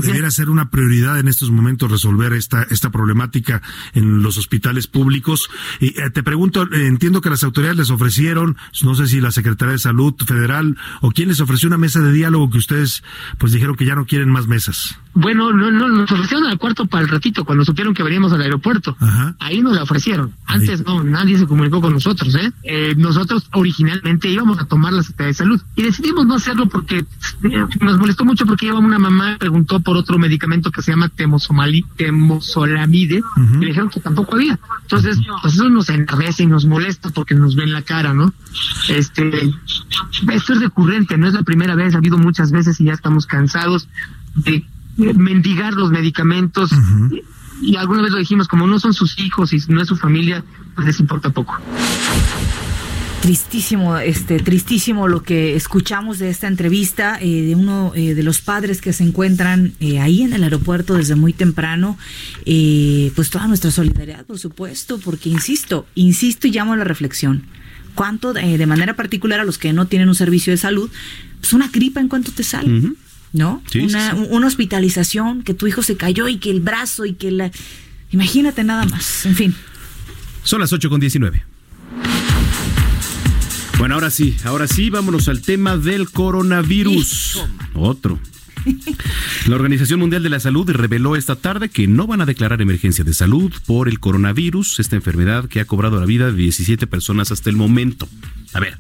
debiera, 0.01 0.31
ser 0.31 0.49
una 0.49 0.71
prioridad 0.71 1.19
en 1.19 1.29
estos 1.29 1.51
momentos 1.51 1.91
resolver 1.91 2.33
esta, 2.33 2.63
esta 2.65 2.91
problemática 2.91 3.63
en 3.95 4.23
los 4.23 4.39
hospitales 4.39 4.87
públicos. 4.87 5.49
Y 5.81 5.89
eh, 6.01 6.11
te 6.13 6.23
pregunto, 6.23 6.63
eh, 6.63 6.87
entiendo 6.87 7.21
que 7.21 7.31
las 7.31 7.43
autoridades 7.45 7.79
les 7.79 7.91
ofrecieron, 7.91 8.57
no 8.83 8.95
sé 8.95 9.07
si 9.09 9.21
la 9.21 9.33
Secretaría 9.33 9.73
de 9.73 9.79
Salud 9.79 10.15
Federal 10.25 10.77
o 11.01 11.11
quién 11.11 11.29
les 11.29 11.41
ofreció 11.41 11.69
una 11.69 11.79
mesa 11.79 12.01
de 12.01 12.13
diálogo 12.13 12.51
que 12.51 12.59
ustedes 12.59 13.03
pues 13.39 13.53
dijeron 13.53 13.77
que 13.77 13.87
ya 13.87 13.95
no 13.95 14.07
quieren 14.07 14.31
más 14.31 14.47
mesas. 14.47 14.99
Bueno, 15.15 15.53
no, 15.53 15.71
no, 15.71 15.89
nos 15.89 16.11
ofrecieron 16.11 16.47
al 16.47 16.59
cuarto 16.59 16.87
para 16.87 17.05
el 17.05 17.11
ratito 17.11 17.45
cuando 17.45 17.65
supieron 17.65 17.93
que 17.93 18.03
veníamos 18.03 18.33
al 18.33 18.41
aeropuerto. 18.41 18.97
Ahí 19.39 19.61
nos 19.61 19.75
la 19.75 19.83
ofrecieron. 19.83 20.33
Antes 20.47 20.85
no, 20.87 21.03
nadie 21.05 21.39
se 21.39 21.47
comunicó 21.47 21.81
con 21.81 21.93
nosotros, 21.93 22.35
¿eh? 22.35 22.53
¿eh? 22.63 22.95
Nosotros 22.97 23.49
originalmente 23.53 24.29
íbamos 24.29 24.59
a 24.59 24.65
tomar 24.65 24.93
la 24.93 25.03
Secretaría 25.03 25.29
de 25.29 25.35
Salud 25.35 25.61
y 25.77 25.83
decidimos 25.83 26.27
no 26.27 26.35
hacerlo 26.35 26.67
porque 26.67 26.99
eh, 26.99 27.67
nos 27.81 27.99
molestó 27.99 28.25
mucho 28.25 28.47
porque 28.47 28.67
iba 28.67 28.79
una 28.79 28.99
mamá 28.99 29.37
preguntó 29.39 29.81
por 29.81 29.97
otro 29.97 30.19
medicamento 30.19 30.71
que 30.71 30.83
se 30.83 30.93
llama 30.93 31.09
temosomali, 31.09 31.85
temosolamide 31.97 33.23
y 33.37 33.57
le 33.59 33.67
dijeron 33.67 33.91
que 33.91 34.01
tampoco 34.01 34.37
había. 34.37 34.59
Entonces, 34.83 35.19
pues 35.43 35.55
eso 35.55 35.69
nos 35.69 35.89
enrarece 35.91 36.45
y 36.45 36.47
nos 36.47 36.65
molesta 36.65 37.11
porque 37.11 37.35
nos 37.35 37.55
ven 37.55 37.73
la 37.73 37.83
cara, 37.83 38.15
¿no? 38.15 38.33
Este, 38.89 39.53
esto 40.33 40.53
es 40.53 40.61
recurrente, 40.61 41.19
no 41.19 41.29
es 41.29 41.35
la 41.35 41.43
primera 41.43 41.75
vez, 41.75 41.95
ha 41.95 41.99
habido 41.99 42.17
muchas 42.19 42.51
veces 42.51 42.81
y 42.81 42.85
ya 42.85 42.93
estamos 42.93 43.27
cansados 43.27 43.89
de 44.35 44.65
mendigar 44.97 45.75
los 45.75 45.91
medicamentos. 45.91 46.71
y, 47.63 47.77
alguna 47.77 48.03
vez 48.03 48.13
lo 48.13 48.19
dijimos, 48.19 48.49
como 48.49 48.67
no 48.67 48.79
son 48.79 48.95
sus 48.95 49.19
hijos 49.19 49.53
y 49.53 49.59
no 49.69 49.81
es 49.81 49.89
su 49.89 49.97
familia, 49.97 50.45
pues 50.75 50.87
les 50.87 51.01
importa 51.01 51.31
poco. 51.31 51.59
Tristísimo, 53.23 53.99
este, 53.99 54.41
tristísimo 54.41 55.07
lo 55.07 55.23
que 55.23 55.55
escuchamos 55.55 56.19
de 56.19 56.29
esta 56.29 56.49
entrevista 56.49 57.19
eh, 57.21 57.43
de 57.43 57.55
uno 57.55 57.93
eh, 57.95 58.15
de 58.15 58.25
los 58.25 58.41
padres 58.41 58.81
que 58.81 58.93
se 58.93 59.05
encuentran 59.05 59.75
eh, 59.79 60.01
ahí 60.01 60.23
en 60.23 60.33
el 60.33 60.43
aeropuerto 60.43 60.95
desde 60.95 61.15
muy 61.15 61.33
temprano. 61.33 61.97
pues 62.45 63.31
toda 63.31 63.47
nuestra 63.47 63.71
solidaridad, 63.71 64.27
por 64.27 64.41
supuesto, 64.41 64.99
porque 64.99 65.29
insisto, 65.29 65.87
insisto 65.95 66.49
y 66.49 66.51
llamo 66.51 66.73
a 66.73 66.77
la 66.77 66.83
reflexión. 66.83 67.45
¿Cuánto, 67.95 68.33
de 68.33 68.67
manera 68.67 68.97
particular, 68.97 69.39
a 69.39 69.45
los 69.45 69.57
que 69.57 69.73
no 69.73 69.87
tienen 69.87 70.09
un 70.09 70.17
servicio 70.17 70.53
de 70.53 70.57
salud, 70.57 70.91
pues 71.41 71.53
una 71.53 71.69
gripa 71.69 72.01
en 72.01 72.09
cuanto 72.09 72.33
te 72.33 72.43
sale? 72.43 72.93
¿No? 73.33 73.63
una, 73.75 74.15
una, 74.15 74.47
hospitalización, 74.47 75.43
que 75.43 75.55
tu 75.55 75.67
hijo 75.67 75.83
se 75.83 75.97
cayó 75.97 76.29
y 76.29 76.39
que 76.39 76.51
el 76.51 76.61
brazo 76.61 77.05
y 77.07 77.15
que 77.15 77.31
la... 77.31 77.51
Imagínate 78.11 78.63
nada 78.63 78.85
más, 78.85 79.25
en 79.25 79.35
fin. 79.35 79.55
Son 80.43 80.61
las 80.61 80.73
8 80.73 80.91
con 80.91 81.01
19. 81.01 81.43
Bueno, 83.79 83.95
ahora 83.95 84.11
sí, 84.11 84.37
ahora 84.45 84.69
sí, 84.69 84.91
vámonos 84.91 85.29
al 85.29 85.41
tema 85.41 85.77
del 85.77 86.11
coronavirus. 86.11 87.43
Otro. 87.75 88.19
La 89.47 89.57
Organización 89.57 89.99
Mundial 89.99 90.23
de 90.23 90.29
la 90.29 90.39
Salud 90.39 90.71
reveló 90.71 91.17
esta 91.17 91.37
tarde 91.37 91.69
que 91.69 91.89
no 91.89 92.07
van 92.07 92.21
a 92.21 92.27
declarar 92.27 92.63
emergencia 92.63 93.03
de 93.03 93.13
salud 93.13 93.53
por 93.67 93.89
el 93.89 93.99
coronavirus, 93.99 94.79
esta 94.79 94.95
enfermedad 94.95 95.49
que 95.49 95.61
ha 95.61 95.65
cobrado 95.65 95.99
la 95.99 96.07
vida 96.07 96.27
de 96.27 96.37
17 96.37 96.87
personas 96.87 97.33
hasta 97.33 97.51
el 97.51 97.57
momento. 97.57 98.09
A 98.53 98.61
ver, 98.61 98.79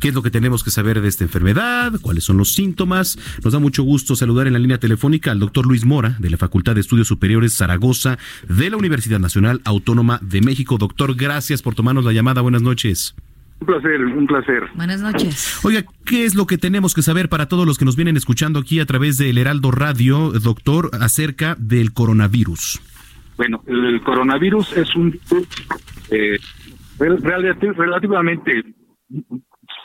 qué 0.00 0.08
es 0.08 0.14
lo 0.14 0.22
que 0.22 0.30
tenemos 0.30 0.64
que 0.64 0.70
saber 0.70 1.00
de 1.00 1.08
esta 1.08 1.24
enfermedad, 1.24 1.92
cuáles 2.00 2.24
son 2.24 2.38
los 2.38 2.54
síntomas. 2.54 3.18
Nos 3.44 3.52
da 3.52 3.58
mucho 3.58 3.82
gusto 3.82 4.16
saludar 4.16 4.46
en 4.46 4.54
la 4.54 4.58
línea 4.58 4.78
telefónica 4.78 5.30
al 5.30 5.38
doctor 5.38 5.66
Luis 5.66 5.84
Mora, 5.84 6.16
de 6.18 6.30
la 6.30 6.36
Facultad 6.36 6.74
de 6.74 6.80
Estudios 6.80 7.06
Superiores 7.06 7.56
Zaragoza, 7.56 8.18
de 8.48 8.70
la 8.70 8.76
Universidad 8.76 9.20
Nacional 9.20 9.60
Autónoma 9.64 10.18
de 10.22 10.40
México. 10.40 10.78
Doctor, 10.78 11.14
gracias 11.14 11.62
por 11.62 11.74
tomarnos 11.74 12.04
la 12.04 12.12
llamada. 12.12 12.40
Buenas 12.40 12.62
noches. 12.62 13.14
Un 13.60 13.66
placer, 13.66 14.00
un 14.00 14.26
placer. 14.26 14.62
Buenas 14.74 15.02
noches. 15.02 15.60
Oiga, 15.62 15.84
¿qué 16.06 16.24
es 16.24 16.34
lo 16.34 16.46
que 16.46 16.56
tenemos 16.56 16.94
que 16.94 17.02
saber 17.02 17.28
para 17.28 17.46
todos 17.46 17.66
los 17.66 17.76
que 17.76 17.84
nos 17.84 17.94
vienen 17.94 18.16
escuchando 18.16 18.58
aquí 18.58 18.80
a 18.80 18.86
través 18.86 19.18
del 19.18 19.36
Heraldo 19.36 19.70
Radio, 19.70 20.32
doctor, 20.32 20.90
acerca 20.98 21.56
del 21.58 21.92
coronavirus? 21.92 22.80
Bueno, 23.36 23.62
el 23.66 24.00
coronavirus 24.00 24.76
es 24.78 24.96
un 24.96 25.18
eh, 26.10 26.38
relativamente 26.98 28.64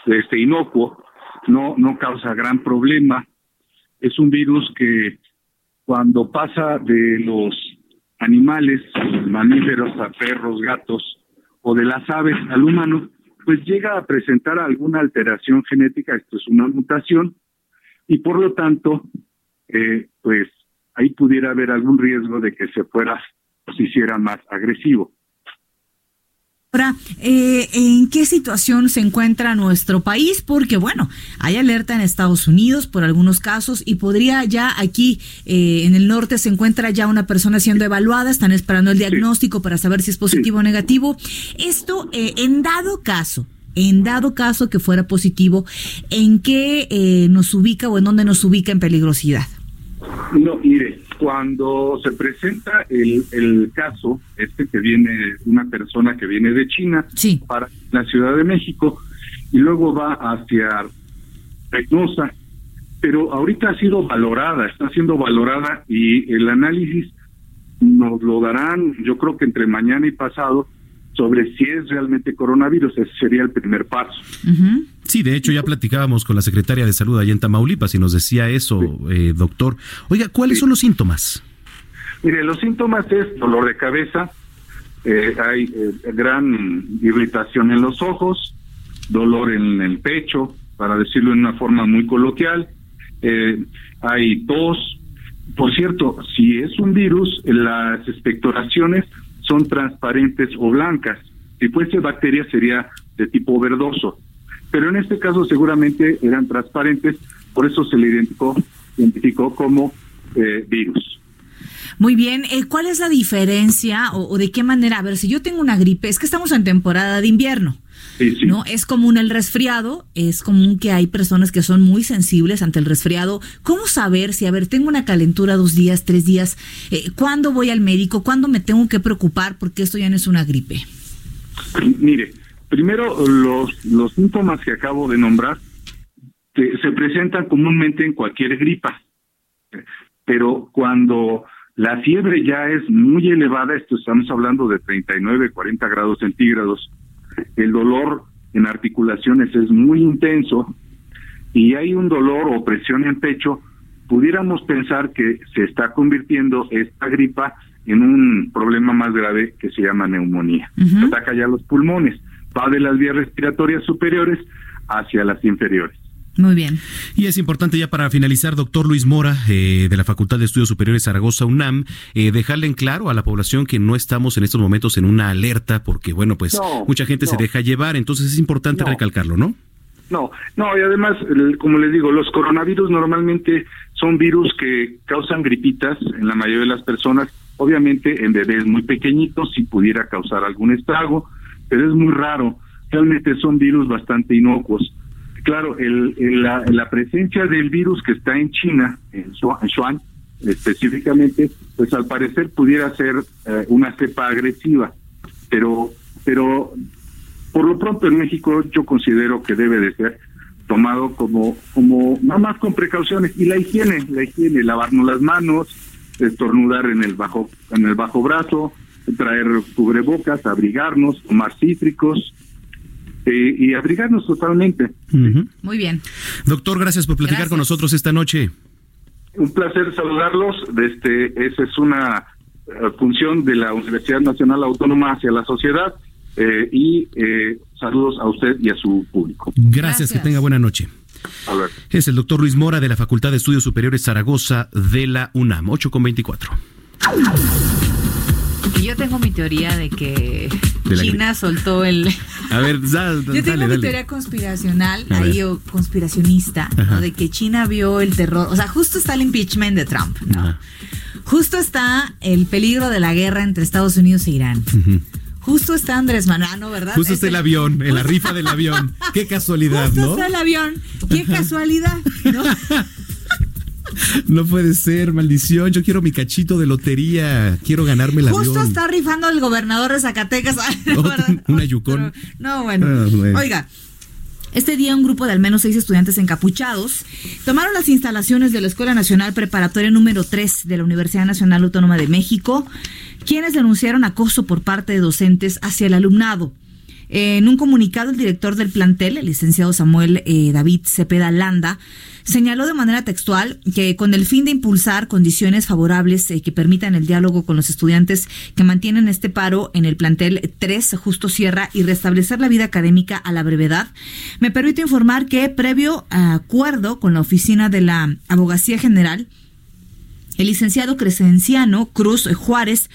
este 0.06 0.39
inocuo, 0.39 1.04
no, 1.48 1.76
no 1.78 1.98
causa 1.98 2.34
gran 2.34 2.60
problema. 2.63 3.26
Es 4.00 4.20
un 4.20 4.30
virus 4.30 4.72
que 4.76 5.20
cuando 5.86 6.32
pasa 6.32 6.80
de 6.80 7.20
los 7.20 7.56
animales, 8.20 8.82
mamíferos 9.28 10.00
a 10.00 10.10
perros, 10.10 10.62
gatos, 10.62 11.18
o 11.62 11.74
de 11.74 11.84
las 11.84 12.08
aves 12.10 12.36
al 12.50 12.63
humano, 12.63 13.10
pues 13.44 13.63
llega 13.65 13.98
a 13.98 14.06
presentar 14.06 14.60
alguna 14.60 15.00
alteración 15.00 15.63
genética, 15.63 16.15
esto 16.15 16.38
es 16.38 16.48
una 16.48 16.68
mutación, 16.68 17.36
y 18.08 18.20
por 18.20 18.39
lo 18.39 18.54
tanto, 18.54 19.04
eh, 19.68 20.08
pues 20.22 20.48
ahí 20.96 21.10
pudiera 21.10 21.52
haber 21.52 21.72
algún 21.72 21.98
riesgo 21.98 22.39
de 22.39 22.56
que 22.56 22.68
se 22.68 22.84
fuera 22.84 23.22
o 23.68 23.74
se 23.74 23.84
hiciera 23.84 24.18
más 24.18 24.39
agresivo. 24.50 25.12
Ahora, 26.76 26.96
eh, 27.22 27.70
¿en 27.72 28.10
qué 28.10 28.26
situación 28.26 28.90
se 28.90 29.00
encuentra 29.00 29.56
nuestro 29.56 30.02
país? 30.02 30.42
Porque, 30.42 30.76
bueno, 30.76 31.10
hay 31.40 31.56
alerta 31.56 31.96
en 31.96 32.02
Estados 32.02 32.50
Unidos 32.50 32.86
por 32.86 33.06
algunos 33.06 33.40
casos 33.40 33.82
y 33.86 33.96
podría 33.96 34.44
ya 34.44 34.74
aquí 34.78 35.22
eh, 35.46 35.84
en 35.86 35.96
el 35.96 36.10
norte 36.10 36.38
se 36.38 36.50
encuentra 36.50 36.90
ya 36.90 37.08
una 37.08 37.28
persona 37.28 37.62
siendo 37.62 37.86
evaluada, 37.86 38.30
están 38.30 38.52
esperando 38.52 38.92
el 38.92 38.98
diagnóstico 38.98 39.62
para 39.62 39.78
saber 39.78 40.02
si 40.02 40.12
es 40.12 40.18
positivo 40.18 40.58
o 40.58 40.64
negativo. 40.64 41.16
Esto, 41.58 42.10
eh, 42.12 42.34
en 42.36 42.62
dado 42.62 43.02
caso, 43.04 43.48
en 43.76 44.04
dado 44.04 44.36
caso 44.36 44.70
que 44.70 44.80
fuera 44.80 45.08
positivo, 45.08 45.64
¿en 46.10 46.40
qué 46.40 47.30
nos 47.32 47.54
ubica 47.54 47.88
o 47.88 47.98
en 47.98 48.04
dónde 48.04 48.26
nos 48.26 48.44
ubica 48.44 48.74
en 48.74 48.82
peligrosidad? 48.82 49.48
No, 50.34 50.58
mire, 50.58 51.00
cuando 51.17 51.99
se 52.04 52.12
presenta 52.12 52.86
el, 52.89 53.23
el 53.32 53.71
caso, 53.73 54.19
este 54.38 54.67
que 54.67 54.80
viene, 54.80 55.36
una 55.45 55.65
persona 55.65 56.15
que 56.17 56.25
viene 56.25 56.51
de 56.51 56.67
China 56.67 57.06
para 57.47 57.67
la 57.91 58.04
Ciudad 58.06 58.36
de 58.36 58.43
México 58.43 58.99
y 59.51 59.58
luego 59.58 59.93
va 59.93 60.13
hacia 60.13 60.86
Reynosa, 61.71 62.34
pero 63.01 63.34
ahorita 63.34 63.69
ha 63.69 63.80
sido 63.80 64.04
valorada, 64.08 64.67
está 64.67 64.89
siendo 64.89 65.17
valorada 65.17 65.84
y 65.88 66.32
el 66.32 66.49
análisis 66.49 67.12
nos 67.80 68.21
lo 68.21 68.39
darán, 68.39 68.95
yo 69.04 69.17
creo 69.17 69.38
que 69.38 69.45
entre 69.45 69.67
mañana 69.67 70.08
y 70.08 70.12
pasado, 70.12 70.67
sobre 71.13 71.56
si 71.56 71.63
es 71.63 71.88
realmente 71.88 72.36
coronavirus. 72.36 72.97
Ese 72.97 73.12
sería 73.19 73.43
el 73.43 73.51
primer 73.51 73.86
paso. 73.86 74.19
Sí, 75.08 75.24
de 75.24 75.36
hecho 75.36 75.52
ya 75.52 75.63
platicábamos 75.63 76.26
con 76.26 76.36
la 76.36 76.41
secretaria 76.41 76.86
de 76.86 76.94
Salud 76.94 77.20
allá 77.20 77.32
en 77.32 77.39
Tamaulipas 77.39 77.94
y 77.96 78.00
nos 78.00 78.13
decía 78.13 78.50
eso, 78.50 78.82
eh, 79.10 79.34
doctor. 79.36 79.78
Oiga, 80.10 80.30
¿cuáles 80.30 80.60
son 80.60 80.70
los 80.70 80.80
síntomas? 80.80 81.44
Mire, 82.24 82.44
los 82.44 82.60
síntomas 82.60 83.06
es 83.12 83.38
dolor 83.38 83.68
de 83.68 83.78
cabeza, 83.78 84.32
eh, 85.04 85.36
hay 85.44 85.65
eh, 85.65 86.12
gran 86.13 87.00
irritación 87.02 87.72
en 87.72 87.82
los 87.82 88.02
ojos, 88.02 88.56
dolor 89.10 89.52
en 89.52 89.82
el 89.82 90.00
pecho, 90.00 90.56
para 90.76 90.98
decirlo 90.98 91.34
en 91.34 91.39
una 91.39 91.54
forma 91.54 91.86
muy 91.86 92.06
coloquial, 92.06 92.68
hay 94.02 94.46
tos. 94.46 95.00
Por 95.56 95.74
cierto, 95.74 96.18
si 96.36 96.60
es 96.60 96.78
un 96.80 96.94
virus, 96.94 97.41
las 97.46 98.08
expectoraciones 98.08 99.06
son 99.41 99.68
transparentes 99.68 100.50
o 100.60 100.70
blancas. 100.70 101.20
Si 101.60 101.70
fuese 101.70 102.00
bacteria 102.00 102.46
sería 102.52 102.89
de 103.18 103.28
tipo 103.28 103.60
verdoso. 103.60 104.20
Pero 104.76 104.90
en 104.90 104.98
este 104.98 105.18
caso 105.20 105.46
seguramente 105.46 106.20
eran 106.22 106.50
transparentes, 106.50 107.16
por 107.54 107.66
eso 107.66 107.86
se 107.86 107.96
le 107.96 108.10
identificó, 108.10 108.62
identificó 108.98 109.56
como 109.56 109.94
eh, 110.36 110.66
virus. 110.68 111.18
Muy 111.98 112.16
bien, 112.16 112.44
eh, 112.52 112.66
¿cuál 112.68 112.88
es 112.88 113.00
la 113.00 113.08
diferencia 113.08 114.12
o, 114.12 114.38
de 114.38 114.52
qué 114.52 114.64
manera? 114.64 115.00
A 115.00 115.02
ver, 115.02 115.16
si 115.16 115.30
yo 115.30 115.42
tengo 115.42 115.62
una 115.62 115.78
gripe, 115.78 116.10
es 116.10 116.20
que 116.20 116.26
estamos 116.26 116.52
en 116.52 116.66
temporada 116.66 117.22
de 117.22 117.28
invierno. 117.28 117.78
¿No? 118.46 118.66
Es 118.66 118.86
común 118.86 119.18
el 119.18 119.30
resfriado, 119.30 120.06
es 120.14 120.44
común 120.44 120.78
que 120.78 120.92
hay 120.92 121.08
personas 121.08 121.54
que 121.54 121.62
son 121.62 121.80
muy 121.80 122.04
sensibles 122.04 122.62
ante 122.62 122.80
el 122.80 122.86
resfriado. 122.86 123.40
¿Cómo 123.64 123.88
saber 123.88 124.34
si, 124.34 124.46
a 124.46 124.52
ver, 124.52 124.68
tengo 124.68 124.90
una 124.90 125.06
calentura 125.06 125.56
dos 125.56 125.76
días, 125.76 126.04
tres 126.04 126.26
días, 126.26 126.58
eh, 126.92 127.12
cuándo 127.16 127.54
voy 127.54 127.70
al 127.70 127.80
médico, 127.80 128.24
cuándo 128.24 128.50
me 128.50 128.60
tengo 128.60 128.90
que 128.90 129.00
preocupar 129.00 129.58
porque 129.58 129.84
esto 129.84 129.98
ya 129.98 130.10
no 130.10 130.18
es 130.18 130.28
una 130.28 130.44
gripe? 130.44 130.82
Mire, 131.98 132.34
primero 132.69 133.15
los, 133.28 133.86
los 133.86 134.13
síntomas 134.13 134.62
que 134.62 134.71
acabo 134.71 135.08
de 135.08 135.17
nombrar 135.17 135.58
se 136.56 136.91
presentan 136.93 137.49
comúnmente 137.49 138.06
en 138.06 138.13
cualquier 138.13 138.56
gripa, 138.58 139.01
pero 140.23 140.69
cuando 140.71 141.43
la 141.75 141.97
fiebre 141.97 142.45
ya 142.45 142.69
es 142.69 142.89
muy 142.89 143.30
elevada, 143.30 143.75
esto 143.75 143.97
estamos 143.97 144.30
hablando 144.32 144.67
de 144.69 144.80
39, 144.80 145.51
40 145.51 145.88
grados 145.89 146.19
centígrados, 146.19 146.89
el 147.58 147.73
dolor 147.73 148.23
en 148.54 148.65
articulaciones 148.67 149.54
es 149.54 149.69
muy 149.69 150.01
intenso 150.01 150.73
y 151.54 151.75
hay 151.75 151.93
un 151.93 152.08
dolor 152.08 152.47
o 152.54 152.63
presión 152.63 153.04
en 153.04 153.19
pecho, 153.19 153.60
pudiéramos 154.08 154.62
pensar 154.63 155.12
que 155.12 155.39
se 155.54 155.63
está 155.63 155.91
convirtiendo 155.91 156.67
esta 156.71 157.08
gripa 157.10 157.56
en 157.86 158.01
un 158.01 158.51
problema 158.54 158.93
más 158.93 159.13
grave 159.13 159.54
que 159.60 159.69
se 159.71 159.82
llama 159.82 160.08
neumonía. 160.08 160.71
Ataca 161.06 161.34
ya 161.34 161.47
los 161.47 161.63
pulmones, 161.63 162.19
va 162.58 162.70
de 162.70 162.80
las 162.80 162.98
vías 162.98 163.15
respiratorias 163.15 163.84
superiores 163.84 164.39
hacia 164.88 165.24
las 165.24 165.44
inferiores. 165.44 165.98
Muy 166.38 166.54
bien. 166.54 166.80
Y 167.15 167.28
es 167.28 167.38
importante 167.38 167.78
ya 167.78 167.88
para 167.88 168.10
finalizar, 168.10 168.56
doctor 168.56 168.86
Luis 168.86 169.06
Mora, 169.06 169.36
eh, 169.48 169.88
de 169.89 169.98
la 169.98 170.04
Facultad 170.04 170.38
de 170.38 170.46
Estudios 170.46 170.68
Superiores 170.68 171.04
Zaragoza 171.04 171.46
UNAM, 171.46 171.86
eh, 172.13 172.32
dejarle 172.32 172.68
en 172.68 172.74
claro 172.74 173.10
a 173.10 173.13
la 173.13 173.24
población 173.24 173.65
que 173.65 173.80
no 173.80 173.96
estamos 173.96 174.38
en 174.38 174.44
estos 174.44 174.60
momentos 174.60 174.98
en 174.98 175.06
una 175.06 175.30
alerta, 175.30 175.84
porque 175.84 176.12
bueno, 176.12 176.38
pues 176.38 176.60
mucha 176.88 177.06
gente 177.06 177.26
se 177.26 177.38
deja 177.38 177.62
llevar, 177.62 177.96
entonces 177.96 178.34
es 178.34 178.38
importante 178.38 178.84
recalcarlo, 178.84 179.38
¿no? 179.38 179.56
No, 180.10 180.30
no, 180.56 180.78
y 180.78 180.82
además, 180.82 181.18
como 181.58 181.80
les 181.80 181.91
digo, 181.91 182.12
los 182.12 182.30
coronavirus 182.32 182.91
normalmente 182.91 183.65
son 183.94 184.18
virus 184.18 184.54
que 184.60 184.98
causan 185.06 185.41
gripitas 185.41 185.98
en 186.02 186.28
la 186.28 186.36
mayoría 186.36 186.60
de 186.60 186.65
las 186.68 186.84
personas, 186.84 187.30
obviamente 187.58 188.24
en 188.24 188.34
bebés 188.34 188.65
muy 188.65 188.84
pequeñitos 188.84 189.52
si 189.54 189.63
pudiera 189.63 190.08
causar 190.08 190.44
algún 190.44 190.74
estrago, 190.74 191.28
pero 191.76 191.90
es 191.90 191.96
muy 191.96 192.14
raro. 192.14 192.58
Realmente 192.90 193.36
son 193.36 193.58
virus 193.58 193.90
bastante 193.90 194.34
inocuos. 194.34 194.96
Claro, 195.44 195.78
el, 195.78 196.42
la, 196.42 196.90
presencia 196.90 197.46
del 197.46 197.70
virus 197.70 198.02
que 198.02 198.14
está 198.14 198.38
en 198.38 198.50
China, 198.52 198.98
en 199.12 199.32
Shuan 199.34 200.00
específicamente, 200.40 201.52
pues 201.76 201.94
al 201.94 202.06
parecer 202.06 202.50
pudiera 202.52 202.96
ser 202.96 203.16
eh, 203.46 203.66
una 203.68 203.92
cepa 203.98 204.28
agresiva, 204.28 204.94
pero 205.50 205.92
pero 206.24 206.72
por 207.52 207.66
lo 207.66 207.78
pronto 207.78 208.08
en 208.08 208.18
México 208.18 208.64
yo 208.72 208.86
considero 208.86 209.44
que 209.44 209.56
debe 209.56 209.80
de 209.80 209.94
ser 209.96 210.20
tomado 210.68 211.14
como 211.16 211.58
como 211.74 212.18
nada 212.22 212.40
más 212.40 212.58
con 212.58 212.74
precauciones 212.74 213.38
y 213.38 213.46
la 213.46 213.58
higiene, 213.58 214.06
la 214.10 214.24
higiene, 214.24 214.64
lavarnos 214.64 215.06
las 215.06 215.22
manos, 215.22 215.68
estornudar 216.20 216.86
en 216.86 217.04
el 217.04 217.16
bajo 217.16 217.50
en 217.72 217.86
el 217.86 217.96
bajo 217.96 218.22
brazo, 218.22 218.72
traer 219.18 219.46
cubrebocas, 219.76 220.46
abrigarnos, 220.46 221.22
tomar 221.24 221.58
cítricos, 221.60 222.34
eh, 223.26 223.56
y 223.58 223.74
abrigarnos 223.74 224.28
totalmente. 224.28 224.91
Muy 225.63 225.78
bien. 225.78 226.02
Doctor, 226.46 226.80
gracias 226.80 227.08
por 227.08 227.18
platicar 227.18 227.50
con 227.50 227.58
nosotros 227.58 227.91
esta 227.94 228.13
noche. 228.13 228.52
Un 229.34 229.52
placer 229.52 229.96
saludarlos. 229.96 230.56
Este, 230.80 231.48
esa 231.48 231.63
es 231.63 231.78
una 231.80 232.24
eh, 232.68 232.72
función 233.00 233.44
de 233.44 233.56
la 233.56 233.74
Universidad 233.74 234.22
Nacional 234.22 234.63
Autónoma 234.63 235.13
hacia 235.13 235.32
la 235.32 235.44
sociedad. 235.44 235.96
Eh, 236.38 236.70
y 236.72 237.08
saludos 237.80 238.20
a 238.20 238.28
usted 238.28 238.58
y 238.60 238.70
a 238.70 238.76
su 238.76 239.06
público. 239.12 239.52
Gracias, 239.56 240.12
que 240.12 240.20
tenga 240.20 240.39
buena 240.39 240.60
noche. 240.60 240.88
Es 241.89 242.08
el 242.08 242.15
doctor 242.15 242.39
Luis 242.41 242.56
Mora 242.56 242.80
de 242.80 242.89
la 242.89 242.96
Facultad 242.96 243.32
de 243.32 243.38
Estudios 243.38 243.63
Superiores 243.63 244.04
Zaragoza 244.04 244.70
de 244.72 245.08
la 245.08 245.32
UNAM, 245.34 245.70
8 245.70 245.89
con 245.89 246.04
24. 246.04 246.52
Yo 248.86 248.95
tengo 248.95 249.17
mi 249.17 249.32
teoría 249.32 249.76
de 249.76 249.89
que 249.89 250.48
China 250.95 251.34
soltó 251.34 251.84
el. 251.84 252.08
A 252.52 252.60
ver, 252.60 252.80
Yo 252.82 253.43
tengo 253.43 253.67
mi 253.67 253.80
teoría 253.80 254.06
conspiracional, 254.06 255.08
ahí 255.10 255.41
o 255.41 255.60
conspiracionista, 255.71 256.69
de 257.02 257.12
que 257.12 257.30
China 257.30 257.65
vio 257.65 258.00
el 258.00 258.15
terror. 258.15 258.48
O 258.52 258.56
sea, 258.56 258.67
justo 258.67 259.00
está 259.00 259.15
el 259.15 259.21
impeachment 259.21 259.76
de 259.76 259.86
Trump, 259.86 260.19
¿no? 260.21 260.56
Justo 261.24 261.58
está 261.58 262.13
el 262.21 262.45
peligro 262.45 262.89
de 262.89 263.00
la 263.00 263.15
guerra 263.15 263.41
entre 263.41 263.63
Estados 263.63 263.98
Unidos 263.98 264.28
e 264.28 264.32
Irán. 264.32 264.63
Justo 265.39 265.74
está 265.74 265.98
Andrés 265.98 266.28
Manano, 266.28 266.69
¿verdad? 266.69 266.93
Justo 266.95 267.13
está 267.13 267.28
el 267.28 267.36
avión, 267.36 267.82
en 267.82 267.95
la 267.95 268.04
rifa 268.04 268.34
del 268.34 268.48
avión. 268.48 268.95
Qué 269.13 269.26
casualidad, 269.26 269.86
Justo 269.88 270.02
¿no? 270.02 270.12
está 270.12 270.28
el 270.28 270.36
avión. 270.36 270.76
Qué 271.10 271.24
casualidad, 271.24 271.98
¿no? 272.24 272.43
No 274.28 274.46
puede 274.46 274.74
ser, 274.74 275.14
maldición. 275.14 275.72
Yo 275.72 275.84
quiero 275.84 276.02
mi 276.02 276.12
cachito 276.12 276.58
de 276.58 276.66
lotería. 276.66 277.58
Quiero 277.64 277.86
ganarme 277.86 278.22
la 278.22 278.32
Justo 278.32 278.62
está 278.62 278.88
rifando 278.88 279.30
el 279.30 279.40
gobernador 279.40 279.92
de 279.92 280.00
Zacatecas. 280.00 280.58
una 281.48 281.64
yucón. 281.66 282.14
no, 282.40 282.64
bueno. 282.64 282.88
Ah, 282.88 283.40
Oiga. 283.40 283.68
Este 284.54 284.78
día 284.78 284.96
un 284.96 285.04
grupo 285.04 285.26
de 285.26 285.34
al 285.34 285.40
menos 285.40 285.64
seis 285.64 285.76
estudiantes 285.76 286.18
encapuchados 286.18 287.04
tomaron 287.44 287.74
las 287.74 287.90
instalaciones 287.90 288.54
de 288.54 288.62
la 288.62 288.68
Escuela 288.68 288.94
Nacional 288.94 289.34
Preparatoria 289.34 289.92
número 289.92 290.24
3 290.24 290.62
de 290.64 290.78
la 290.78 290.86
Universidad 290.86 291.26
Nacional 291.26 291.66
Autónoma 291.66 291.98
de 291.98 292.08
México, 292.08 292.66
quienes 293.26 293.52
denunciaron 293.52 294.06
acoso 294.06 294.44
por 294.44 294.62
parte 294.62 294.94
de 294.94 295.00
docentes 295.00 295.60
hacia 295.62 295.88
el 295.88 295.94
alumnado. 295.94 296.54
En 297.10 297.48
un 297.48 297.58
comunicado, 297.58 298.10
el 298.10 298.18
director 298.18 298.56
del 298.56 298.70
plantel, 298.70 299.18
el 299.18 299.26
licenciado 299.26 299.74
Samuel 299.74 300.24
eh, 300.26 300.52
David 300.52 300.82
Cepeda 300.86 301.32
Landa, 301.32 301.78
señaló 302.24 302.65
de 302.65 302.74
manera 302.74 303.04
textual 303.04 303.60
que 303.76 303.96
con 303.96 304.13
el 304.13 304.26
fin 304.26 304.46
de 304.46 304.52
impulsar 304.52 305.08
condiciones 305.08 305.68
favorables 305.68 306.30
eh, 306.32 306.41
que 306.41 306.52
permitan 306.52 306.96
el 306.96 307.06
diálogo 307.06 307.46
con 307.46 307.56
los 307.56 307.70
estudiantes 307.70 308.28
que 308.56 308.63
mantienen 308.63 309.08
este 309.08 309.30
paro 309.30 309.70
en 309.74 309.86
el 309.86 309.96
plantel 309.96 310.54
3 310.58 310.96
Justo 310.98 311.30
Sierra 311.30 311.70
y 311.74 311.84
restablecer 311.84 312.39
la 312.39 312.50
vida 312.50 312.65
académica 312.65 313.18
a 313.18 313.32
la 313.32 313.44
brevedad, 313.44 313.89
me 314.39 314.52
permito 314.52 314.82
informar 314.82 315.28
que 315.28 315.48
previo 315.50 316.06
acuerdo 316.10 317.00
con 317.00 317.13
la 317.13 317.22
oficina 317.22 317.70
de 317.70 317.82
la 317.82 318.18
Abogacía 318.28 318.80
General, 318.80 319.28
el 320.38 320.48
licenciado 320.48 320.98
Crescenciano 320.98 321.86
Cruz 321.88 322.28
Juárez 322.34 322.89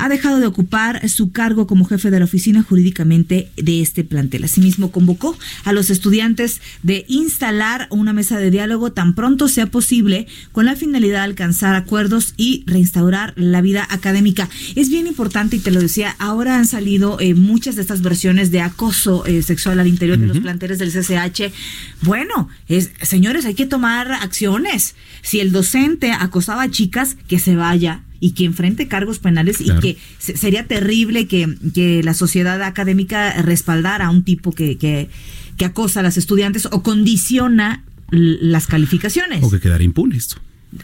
ha 0.00 0.08
dejado 0.08 0.40
de 0.40 0.46
ocupar 0.46 1.08
su 1.08 1.30
cargo 1.30 1.66
como 1.66 1.84
jefe 1.84 2.10
de 2.10 2.18
la 2.18 2.24
oficina 2.24 2.62
jurídicamente 2.62 3.50
de 3.56 3.82
este 3.82 4.02
plantel. 4.02 4.44
Asimismo, 4.44 4.90
convocó 4.90 5.36
a 5.64 5.72
los 5.72 5.90
estudiantes 5.90 6.62
de 6.82 7.04
instalar 7.06 7.86
una 7.90 8.14
mesa 8.14 8.38
de 8.38 8.50
diálogo 8.50 8.92
tan 8.92 9.14
pronto 9.14 9.46
sea 9.48 9.66
posible 9.66 10.26
con 10.52 10.64
la 10.64 10.74
finalidad 10.74 11.18
de 11.18 11.24
alcanzar 11.24 11.74
acuerdos 11.74 12.32
y 12.38 12.64
reinstaurar 12.66 13.34
la 13.36 13.60
vida 13.60 13.86
académica. 13.90 14.48
Es 14.74 14.88
bien 14.88 15.06
importante, 15.06 15.56
y 15.56 15.60
te 15.60 15.70
lo 15.70 15.80
decía, 15.80 16.16
ahora 16.18 16.56
han 16.56 16.66
salido 16.66 17.20
eh, 17.20 17.34
muchas 17.34 17.76
de 17.76 17.82
estas 17.82 18.00
versiones 18.00 18.50
de 18.50 18.62
acoso 18.62 19.26
eh, 19.26 19.42
sexual 19.42 19.80
al 19.80 19.86
interior 19.86 20.18
de 20.18 20.26
los 20.26 20.38
planteles 20.38 20.78
del 20.78 20.92
CCH. 20.92 21.52
Bueno, 22.00 22.48
es, 22.68 22.90
señores, 23.02 23.44
hay 23.44 23.54
que 23.54 23.66
tomar 23.66 24.12
acciones. 24.12 24.94
Si 25.20 25.40
el 25.40 25.52
docente 25.52 26.12
acosaba 26.12 26.62
a 26.62 26.70
chicas, 26.70 27.16
que 27.28 27.38
se 27.38 27.54
vaya 27.54 28.02
y 28.20 28.32
que 28.32 28.44
enfrente 28.44 28.86
cargos 28.86 29.18
penales 29.18 29.60
y 29.60 29.70
que 29.80 29.96
sería 30.18 30.66
terrible 30.66 31.26
que, 31.26 31.56
que, 31.74 32.02
la 32.02 32.14
sociedad 32.14 32.62
académica 32.62 33.32
respaldara 33.42 34.06
a 34.06 34.10
un 34.10 34.22
tipo 34.22 34.52
que, 34.52 34.76
que, 34.76 35.08
que 35.56 35.64
acosa 35.64 36.00
a 36.00 36.02
las 36.02 36.16
estudiantes 36.16 36.68
o 36.70 36.82
condiciona 36.82 37.82
las 38.10 38.66
calificaciones. 38.66 39.42
O 39.42 39.50
que 39.50 39.60
quedara 39.60 39.82
impune 39.82 40.16
esto 40.16 40.36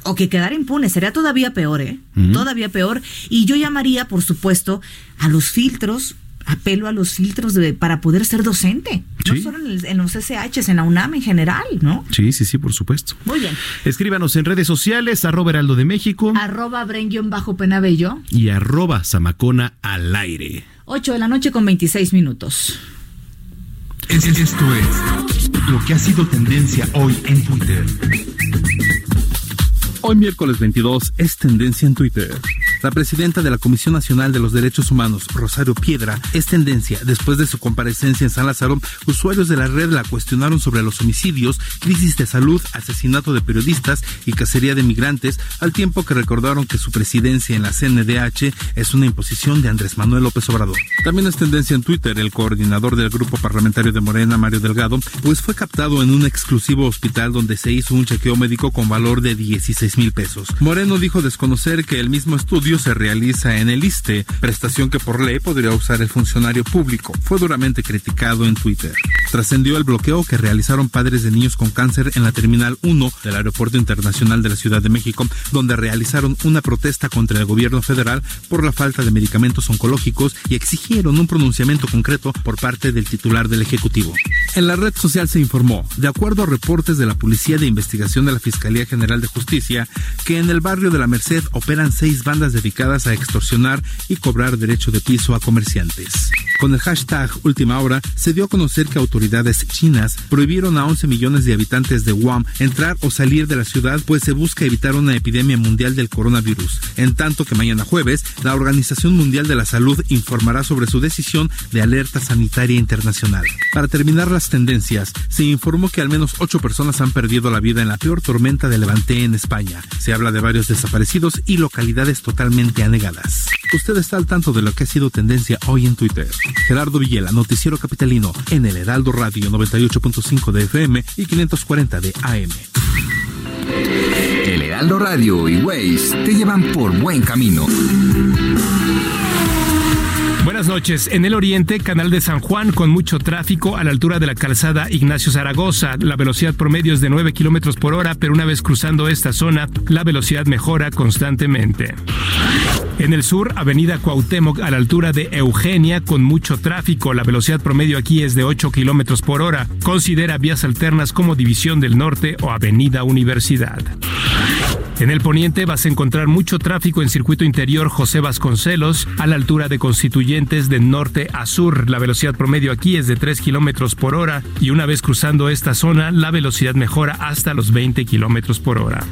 o 0.03 0.15
que 0.15 0.29
quedara 0.29 0.55
impune, 0.55 0.89
sería 0.89 1.13
todavía 1.13 1.53
peor, 1.55 1.81
¿eh? 1.81 1.99
Todavía 2.33 2.69
peor. 2.69 3.03
Y 3.29 3.45
yo 3.45 3.55
llamaría, 3.57 4.09
por 4.09 4.23
supuesto, 4.23 4.81
a 5.19 5.29
los 5.29 5.51
filtros 5.51 6.17
apelo 6.47 6.87
a 6.87 6.93
los 6.93 7.15
filtros 7.15 7.55
de, 7.55 7.75
para 7.75 8.01
poder 8.01 8.25
ser 8.25 8.43
docente, 8.43 9.03
no 9.27 9.37
solo 9.37 9.59
en, 9.59 9.99
los 9.99 10.13
SHs, 10.13 10.69
en 10.69 10.77
la 10.77 10.85
UNAM 10.85 11.15
en 11.15 11.23
general, 11.23 11.65
¿no? 11.81 12.05
Sí, 12.11 12.33
sí, 12.33 12.45
sí, 12.45 12.59
por 12.59 12.73
supuesto. 12.73 13.15
Muy 13.25 13.41
bien. 13.41 13.55
Escríbanos 13.85 14.37
en 14.37 14.45
redes 14.45 14.67
sociales, 14.67 15.25
arroba 15.25 15.51
heraldo 15.51 15.75
de 15.75 15.85
México. 15.85 16.33
Arroba 16.37 16.85
bren 16.85 17.11
bajo 17.31 17.57
penabello. 17.57 18.19
Y 18.31 18.49
arroba 18.49 19.05
zamacona 19.05 19.75
al 19.83 20.15
aire. 20.15 20.65
8 20.87 21.13
de 21.13 21.19
la 21.19 21.29
noche 21.29 21.51
con 21.51 21.65
26 21.65 22.13
minutos. 22.13 22.79
Esto 24.09 24.75
es 24.75 25.51
lo 25.69 25.85
que 25.85 25.95
ha 25.95 25.99
sido 25.99 26.27
tendencia 26.27 26.89
hoy 26.95 27.17
en 27.25 27.45
Twitter. 27.45 27.85
Hoy 30.03 30.15
miércoles 30.15 30.61
22 30.61 31.13
es 31.19 31.37
tendencia 31.37 31.89
en 31.89 31.95
Twitter. 31.95 32.31
La 32.87 32.93
presidenta 32.93 33.43
de 33.43 33.51
la 33.51 33.59
Comisión 33.59 33.95
Nacional 33.95 34.31
de 34.31 34.39
los 34.39 34.53
Derechos 34.53 34.93
Humanos, 34.93 35.27
Rosario 35.35 35.75
Piedra, 35.75 36.21
es 36.33 36.47
tendencia. 36.47 37.01
Después 37.03 37.37
de 37.37 37.49
su 37.49 37.59
comparecencia 37.59 38.25
en 38.25 38.31
San 38.31 38.47
Lázaro, 38.47 38.81
usuarios 39.07 39.49
de 39.49 39.57
la 39.57 39.67
red 39.67 39.91
la 39.91 40.05
cuestionaron 40.05 40.61
sobre 40.61 40.85
los 40.85 41.01
homicidios, 41.01 41.59
crisis 41.81 42.17
de 42.17 42.27
salud, 42.27 42.63
asesinato 42.75 43.35
de 43.35 43.41
periodistas 43.41 44.05
y 44.25 44.35
cacería 44.35 44.77
de 44.77 44.85
migrantes, 44.85 45.41
al 45.59 45.73
tiempo 45.73 46.05
que 46.05 46.15
recordaron 46.15 46.65
que 46.65 46.79
su 46.79 46.93
presidencia 46.93 47.57
en 47.57 47.63
la 47.63 47.73
CNDH 47.73 48.55
es 48.77 48.95
una 48.95 49.07
imposición 49.07 49.63
de 49.63 49.69
Andrés 49.69 49.99
Manuel 49.99 50.23
López 50.23 50.49
Obrador. 50.51 50.77
También 51.03 51.27
es 51.27 51.35
tendencia 51.35 51.75
en 51.75 51.83
Twitter 51.83 52.17
el 52.21 52.31
coordinador 52.31 52.95
del 52.95 53.11
grupo 53.11 53.37
parlamentario 53.37 53.91
de 53.91 54.01
Morena, 54.01 54.39
Mario 54.39 54.61
Delgado, 54.61 55.01
pues 55.25 55.43
fue 55.43 55.57
captado 55.57 56.05
en 56.05 56.11
un 56.11 56.25
exclusivo 56.25 56.87
hospital 56.87 57.33
donde 57.33 57.57
se 57.57 57.73
hizo 57.73 57.97
un 57.97 58.05
chequeo 58.05 58.37
médico 58.37 58.71
con 58.71 58.89
valor 58.89 59.23
de 59.23 59.35
16 59.35 59.99
mil 59.99 60.13
pesos. 60.13 60.47
Moreno 60.61 60.99
dijo 60.99 61.21
desconocer 61.21 61.85
que 61.85 61.99
el 61.99 62.11
mismo 62.11 62.37
estudio 62.37 62.76
se 62.79 62.95
realiza 62.95 63.59
en 63.59 63.69
el 63.69 63.85
ISTE, 63.85 64.27
prestación 64.41 64.91
que 64.91 64.99
por 64.99 65.21
ley 65.21 65.41
podría 65.41 65.71
usar 65.71 66.03
el 66.03 66.09
funcionario 66.09 66.65
público. 66.65 67.13
Fue 67.23 67.39
duramente 67.39 67.83
criticado 67.83 68.47
en 68.47 68.55
Twitter. 68.55 68.93
Trascendió 69.31 69.77
el 69.77 69.85
bloqueo 69.85 70.25
que 70.25 70.37
realizaron 70.37 70.89
padres 70.89 71.23
de 71.23 71.31
niños 71.31 71.57
con 71.57 71.71
cáncer 71.71 72.13
en 72.15 72.23
la 72.23 72.33
Terminal 72.33 72.79
1 72.83 73.13
del 73.25 73.37
Aeropuerto 73.37 73.77
Internacional 73.77 74.43
de 74.43 74.51
la 74.51 74.57
Ciudad 74.57 74.83
de 74.83 74.89
México, 74.89 75.27
donde 75.53 75.77
realizaron 75.77 76.37
una 76.45 76.63
protesta 76.63 77.09
contra 77.09 77.39
el 77.39 77.45
gobierno 77.47 77.83
federal 77.83 78.23
por 78.49 78.65
la 78.65 78.73
falta 78.73 79.03
de 79.03 79.11
medicamentos 79.11 79.69
oncológicos 79.71 80.35
y 80.49 80.55
exigieron 80.55 81.19
un 81.19 81.27
pronunciamiento 81.27 81.87
concreto 81.89 82.33
por 82.45 82.61
parte 82.61 82.93
del 82.93 83.05
titular 83.07 83.49
del 83.49 83.63
Ejecutivo. 83.63 84.13
En 84.55 84.67
la 84.67 84.77
red 84.77 84.95
social 84.95 85.29
se 85.29 85.41
informó, 85.41 85.87
de 85.97 86.09
acuerdo 86.09 86.43
a 86.43 86.47
reportes 86.47 86.99
de 86.99 87.07
la 87.07 87.15
Policía 87.15 87.59
de 87.59 87.67
Investigación 87.67 88.25
de 88.25 88.33
la 88.33 88.41
Fiscalía 88.41 88.87
General 88.87 89.21
de 89.21 89.27
Justicia, 89.27 89.89
que 90.25 90.39
en 90.39 90.51
el 90.51 90.61
barrio 90.61 90.91
de 90.91 90.99
la 90.99 91.07
Merced 91.07 91.45
operan 91.53 91.93
seis 91.93 92.25
bandas 92.25 92.53
de 92.53 92.56
dedicadas 92.57 93.07
a 93.07 93.13
extorsionar 93.13 93.83
y 94.09 94.17
cobrar 94.17 94.57
derecho 94.57 94.91
de 94.91 95.01
piso 95.01 95.35
a 95.35 95.41
comerciantes. 95.41 96.31
Con 96.59 96.73
el 96.73 96.81
hashtag 96.81 97.31
Última 97.43 97.79
Hora 97.81 98.01
se 98.15 98.33
dio 98.33 98.45
a 98.45 98.49
conocer 98.49 98.87
que 98.87 98.99
autoridades 98.99 99.67
chinas 99.69 100.17
prohibieron 100.31 100.79
a 100.79 100.87
11 100.87 101.07
millones 101.07 101.45
de 101.45 101.53
habitantes 101.53 102.05
de 102.07 102.13
Guam 102.13 102.45
entrar 102.59 102.97
o 103.01 103.11
salir 103.11 103.47
de 103.47 103.57
la 103.57 103.65
ciudad 103.65 104.01
pues 104.07 104.23
se 104.23 104.33
busca 104.33 104.65
evitar 104.65 104.95
una 104.95 105.15
epidemia 105.15 105.59
mundial 105.59 105.95
del 105.95 106.09
coronavirus. 106.09 106.81
En 106.97 107.15
tanto 107.15 107.45
que 107.45 107.55
mañana 107.55 107.85
jueves, 107.85 108.25
la 108.43 108.55
Organización 108.55 109.15
Mundial 109.17 109.47
de 109.47 109.55
la 109.55 109.67
Salud 109.67 110.03
informará 110.09 110.65
sobre 110.65 110.87
su 110.87 111.01
decisión 111.01 111.51
de 111.73 111.83
alerta 111.83 112.21
sanitaria 112.21 112.79
internacional. 112.79 113.45
Para 113.75 113.89
terminar 113.89 114.31
las 114.31 114.49
tendencias, 114.49 115.13
se 115.29 115.45
informó 115.45 115.91
que 115.91 116.01
al 116.01 116.09
menos 116.09 116.37
ocho 116.39 116.59
personas 116.59 117.03
han 117.03 117.13
perdido 117.13 117.51
la 117.51 117.61
vida 117.61 117.83
en 117.83 117.89
la 117.89 117.99
peor 117.99 118.23
tormenta 118.23 118.69
de 118.71 118.79
Levante 118.79 119.25
en 119.25 119.35
España. 119.35 119.83
Se 119.99 120.15
habla 120.15 120.33
de 120.33 120.41
varios 120.41 120.69
desaparecidos 120.69 121.43
y 121.45 121.59
localidades 121.59 122.23
totalmente 122.23 122.46
anegadas. 122.85 123.49
Usted 123.75 123.97
está 123.97 124.17
al 124.17 124.27
tanto 124.27 124.53
de 124.53 124.63
lo 124.63 124.73
que 124.73 124.85
ha 124.85 124.87
sido 124.87 125.11
tendencia 125.11 125.59
hoy 125.67 125.87
en 125.87 125.97
Twitter. 125.97 126.29
Gerardo 126.67 126.99
Villela, 126.99 127.33
Noticiero 127.33 127.79
Capitalino, 127.79 128.33
en 128.51 128.67
el 128.67 128.77
Heraldo 128.77 129.13
Radio 129.13 129.51
98.5 129.51 130.53
de 130.53 130.65
FM 130.65 131.05
y 131.17 131.27
540 131.27 132.01
de 132.01 132.13
AM. 132.23 132.51
El 134.47 134.63
Heraldo 134.63 134.99
Radio 134.99 135.49
y 135.49 135.63
Waze 135.63 136.25
te 136.25 136.35
llevan 136.35 136.63
por 136.73 136.97
buen 136.99 137.23
camino. 137.23 137.67
Buenas 140.47 140.69
noches. 140.69 141.09
En 141.11 141.25
el 141.25 141.35
oriente, 141.35 141.81
Canal 141.81 142.09
de 142.09 142.21
San 142.21 142.39
Juan 142.39 142.71
con 142.71 142.89
mucho 142.89 143.19
tráfico 143.19 143.77
a 143.77 143.83
la 143.83 143.91
altura 143.91 144.21
de 144.21 144.29
la 144.29 144.37
calzada 144.37 144.89
Ignacio 144.89 145.33
Zaragoza. 145.33 145.97
La 145.99 146.15
velocidad 146.15 146.55
promedio 146.55 146.95
es 146.95 147.01
de 147.01 147.11
9 147.11 147.33
kilómetros 147.33 147.75
por 147.75 147.95
hora, 147.95 148.15
pero 148.15 148.33
una 148.33 148.45
vez 148.45 148.63
cruzando 148.63 149.09
esta 149.09 149.33
zona, 149.33 149.69
la 149.89 150.05
velocidad 150.05 150.47
mejora 150.47 150.93
constantemente. 150.93 151.97
En 153.01 153.13
el 153.13 153.25
sur, 153.25 153.55
Avenida 153.57 153.99
Cuauhtémoc 153.99 154.61
a 154.61 154.71
la 154.71 154.77
altura 154.77 155.11
de 155.11 155.31
Eugenia 155.33 156.01
con 156.01 156.23
mucho 156.23 156.59
tráfico. 156.59 157.13
La 157.13 157.25
velocidad 157.25 157.61
promedio 157.61 157.99
aquí 157.99 158.23
es 158.23 158.37
de 158.37 158.45
8 158.45 158.71
kilómetros 158.71 159.23
por 159.23 159.43
hora. 159.43 159.67
Considera 159.83 160.39
vías 160.39 160.63
alternas 160.63 161.13
como 161.13 161.35
División 161.35 161.81
del 161.81 161.99
Norte 161.99 162.37
o 162.41 162.53
Avenida 162.53 163.03
Universidad. 163.03 163.83
En 164.99 165.11
el 165.11 165.21
poniente 165.21 165.67
vas 165.67 165.85
a 165.85 165.89
encontrar 165.89 166.27
mucho 166.27 166.59
tráfico 166.59 167.03
en 167.03 167.11
circuito 167.11 167.45
interior 167.45 167.91
José 167.91 168.21
Vasconcelos 168.21 169.07
a 169.19 169.27
la 169.27 169.35
altura 169.35 169.69
de 169.69 169.79
Constituyentes 169.79 170.71
de 170.71 170.81
norte 170.81 171.29
a 171.35 171.45
sur. 171.45 171.91
La 171.91 171.99
velocidad 171.99 172.35
promedio 172.35 172.73
aquí 172.73 172.97
es 172.97 173.07
de 173.07 173.17
3 173.17 173.43
kilómetros 173.43 173.95
por 173.95 174.15
hora 174.15 174.43
y 174.59 174.71
una 174.71 174.87
vez 174.87 175.03
cruzando 175.03 175.51
esta 175.51 175.75
zona 175.75 176.11
la 176.13 176.31
velocidad 176.31 176.75
mejora 176.75 177.13
hasta 177.13 177.53
los 177.53 177.73
20 177.73 178.07
kilómetros 178.07 178.59
por 178.59 178.79
hora. 178.79 179.05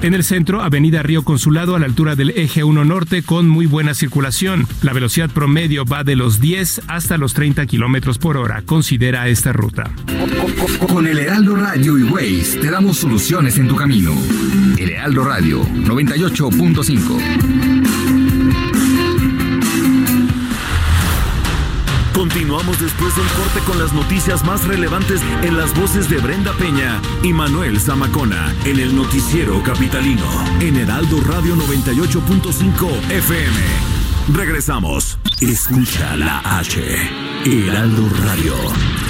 En 0.00 0.14
el 0.14 0.24
centro, 0.24 0.62
Avenida 0.62 1.02
Río 1.02 1.24
Consulado 1.24 1.76
a 1.76 1.78
la 1.78 1.84
altura 1.84 2.16
del 2.16 2.30
eje 2.30 2.64
1 2.64 2.86
norte 2.86 3.22
con 3.22 3.50
muy 3.50 3.66
buena 3.66 3.92
circulación. 3.92 4.66
La 4.80 4.94
velocidad 4.94 5.28
promedio 5.28 5.84
va 5.84 6.04
de 6.04 6.16
los 6.16 6.40
10 6.40 6.82
hasta 6.88 7.18
los 7.18 7.34
30 7.34 7.66
kilómetros 7.66 8.16
por 8.16 8.38
hora. 8.38 8.62
Considera 8.62 9.28
esta 9.28 9.52
ruta. 9.52 9.90
Con 10.88 11.06
el 11.06 11.18
Heraldo 11.18 11.54
Radio 11.54 11.98
y 11.98 12.04
Waze 12.04 12.60
te 12.60 12.70
damos 12.70 12.96
soluciones 12.96 13.58
en 13.58 13.68
tu 13.68 13.76
camino. 13.76 14.14
El 14.78 14.90
Heraldo 14.90 15.24
Radio 15.24 15.62
98.5. 15.64 17.60
Continuamos 22.12 22.80
después 22.80 23.16
del 23.16 23.26
corte 23.26 23.60
con 23.66 23.78
las 23.78 23.92
noticias 23.92 24.44
más 24.44 24.66
relevantes 24.66 25.20
en 25.42 25.56
las 25.56 25.74
voces 25.78 26.08
de 26.10 26.18
Brenda 26.18 26.52
Peña 26.54 27.00
y 27.22 27.32
Manuel 27.32 27.80
Zamacona 27.80 28.54
en 28.64 28.78
el 28.78 28.94
noticiero 28.94 29.62
capitalino 29.62 30.26
en 30.60 30.76
Heraldo 30.76 31.20
Radio 31.22 31.56
98.5 31.56 33.10
FM. 33.10 33.56
Regresamos. 34.34 35.18
Escucha 35.40 36.16
la 36.16 36.40
H. 36.58 36.80
Heraldo 37.44 38.08
Radio. 38.24 39.09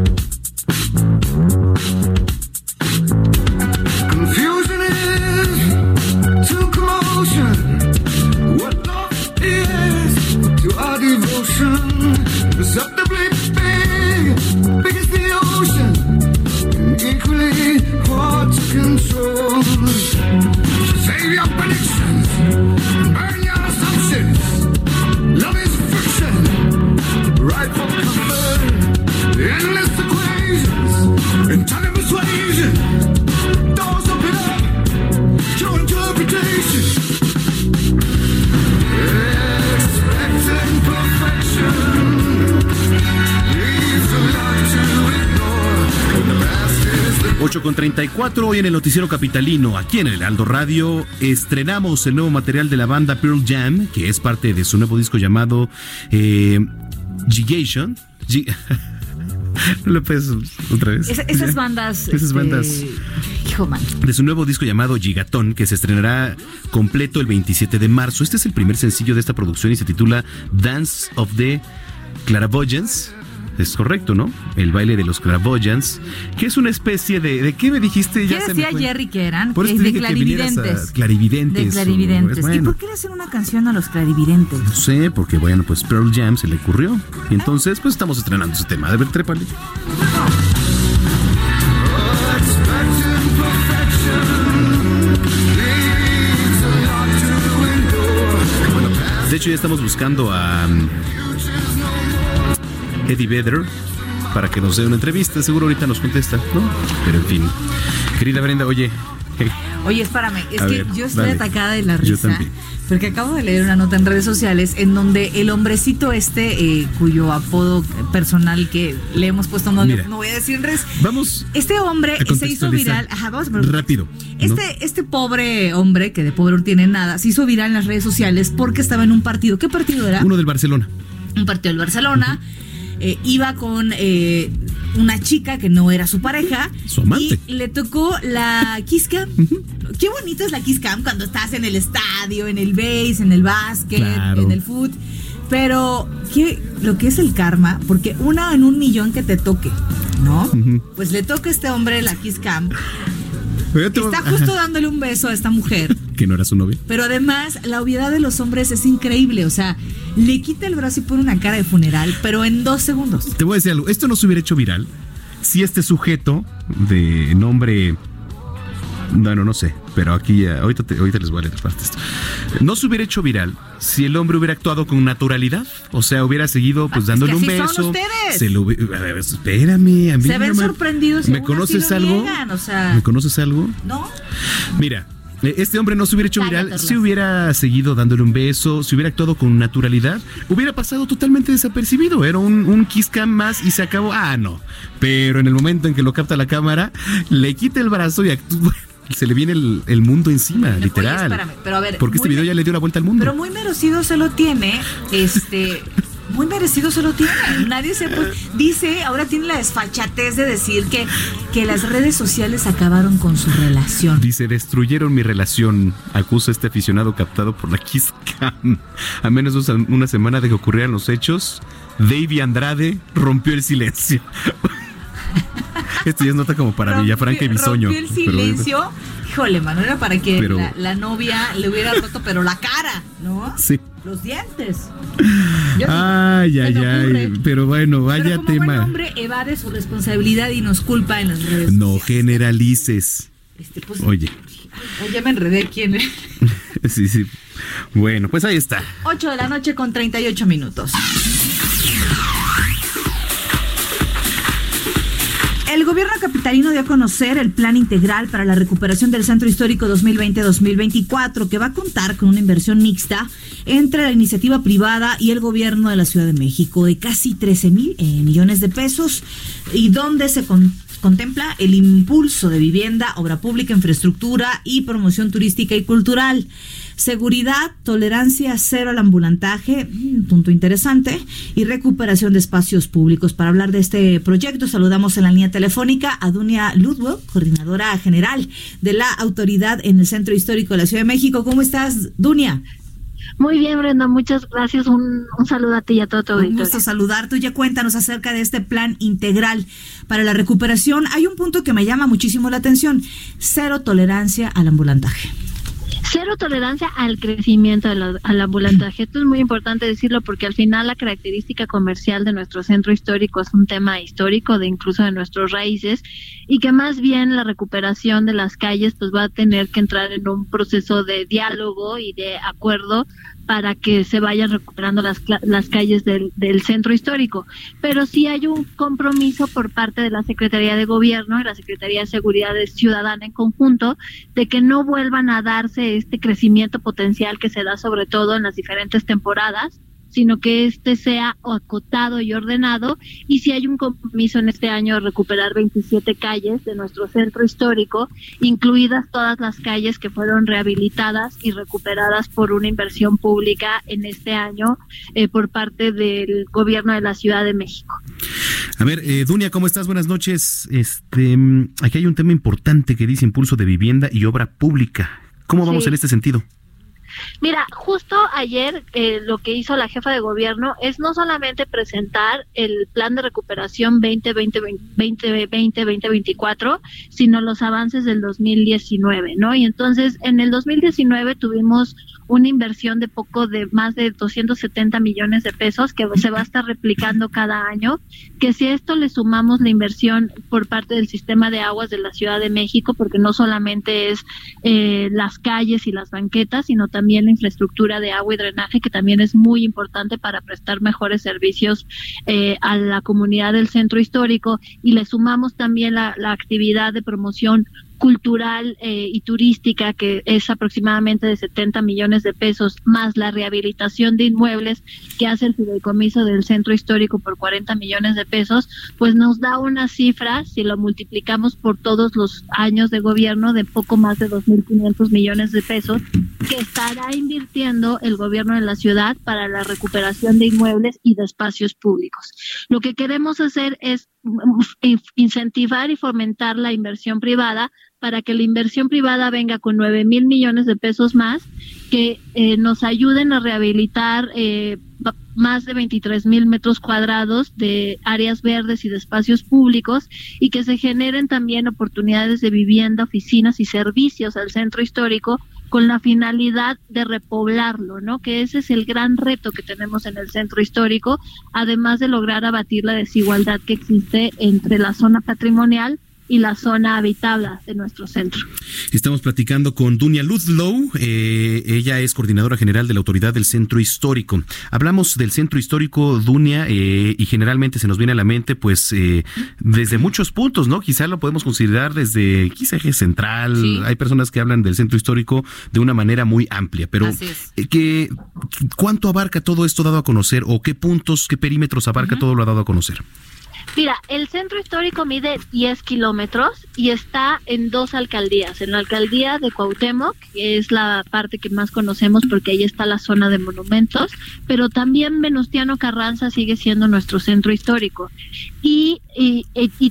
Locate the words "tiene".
126.63-126.85, 204.31-204.81, 207.13-207.31, 209.25-209.47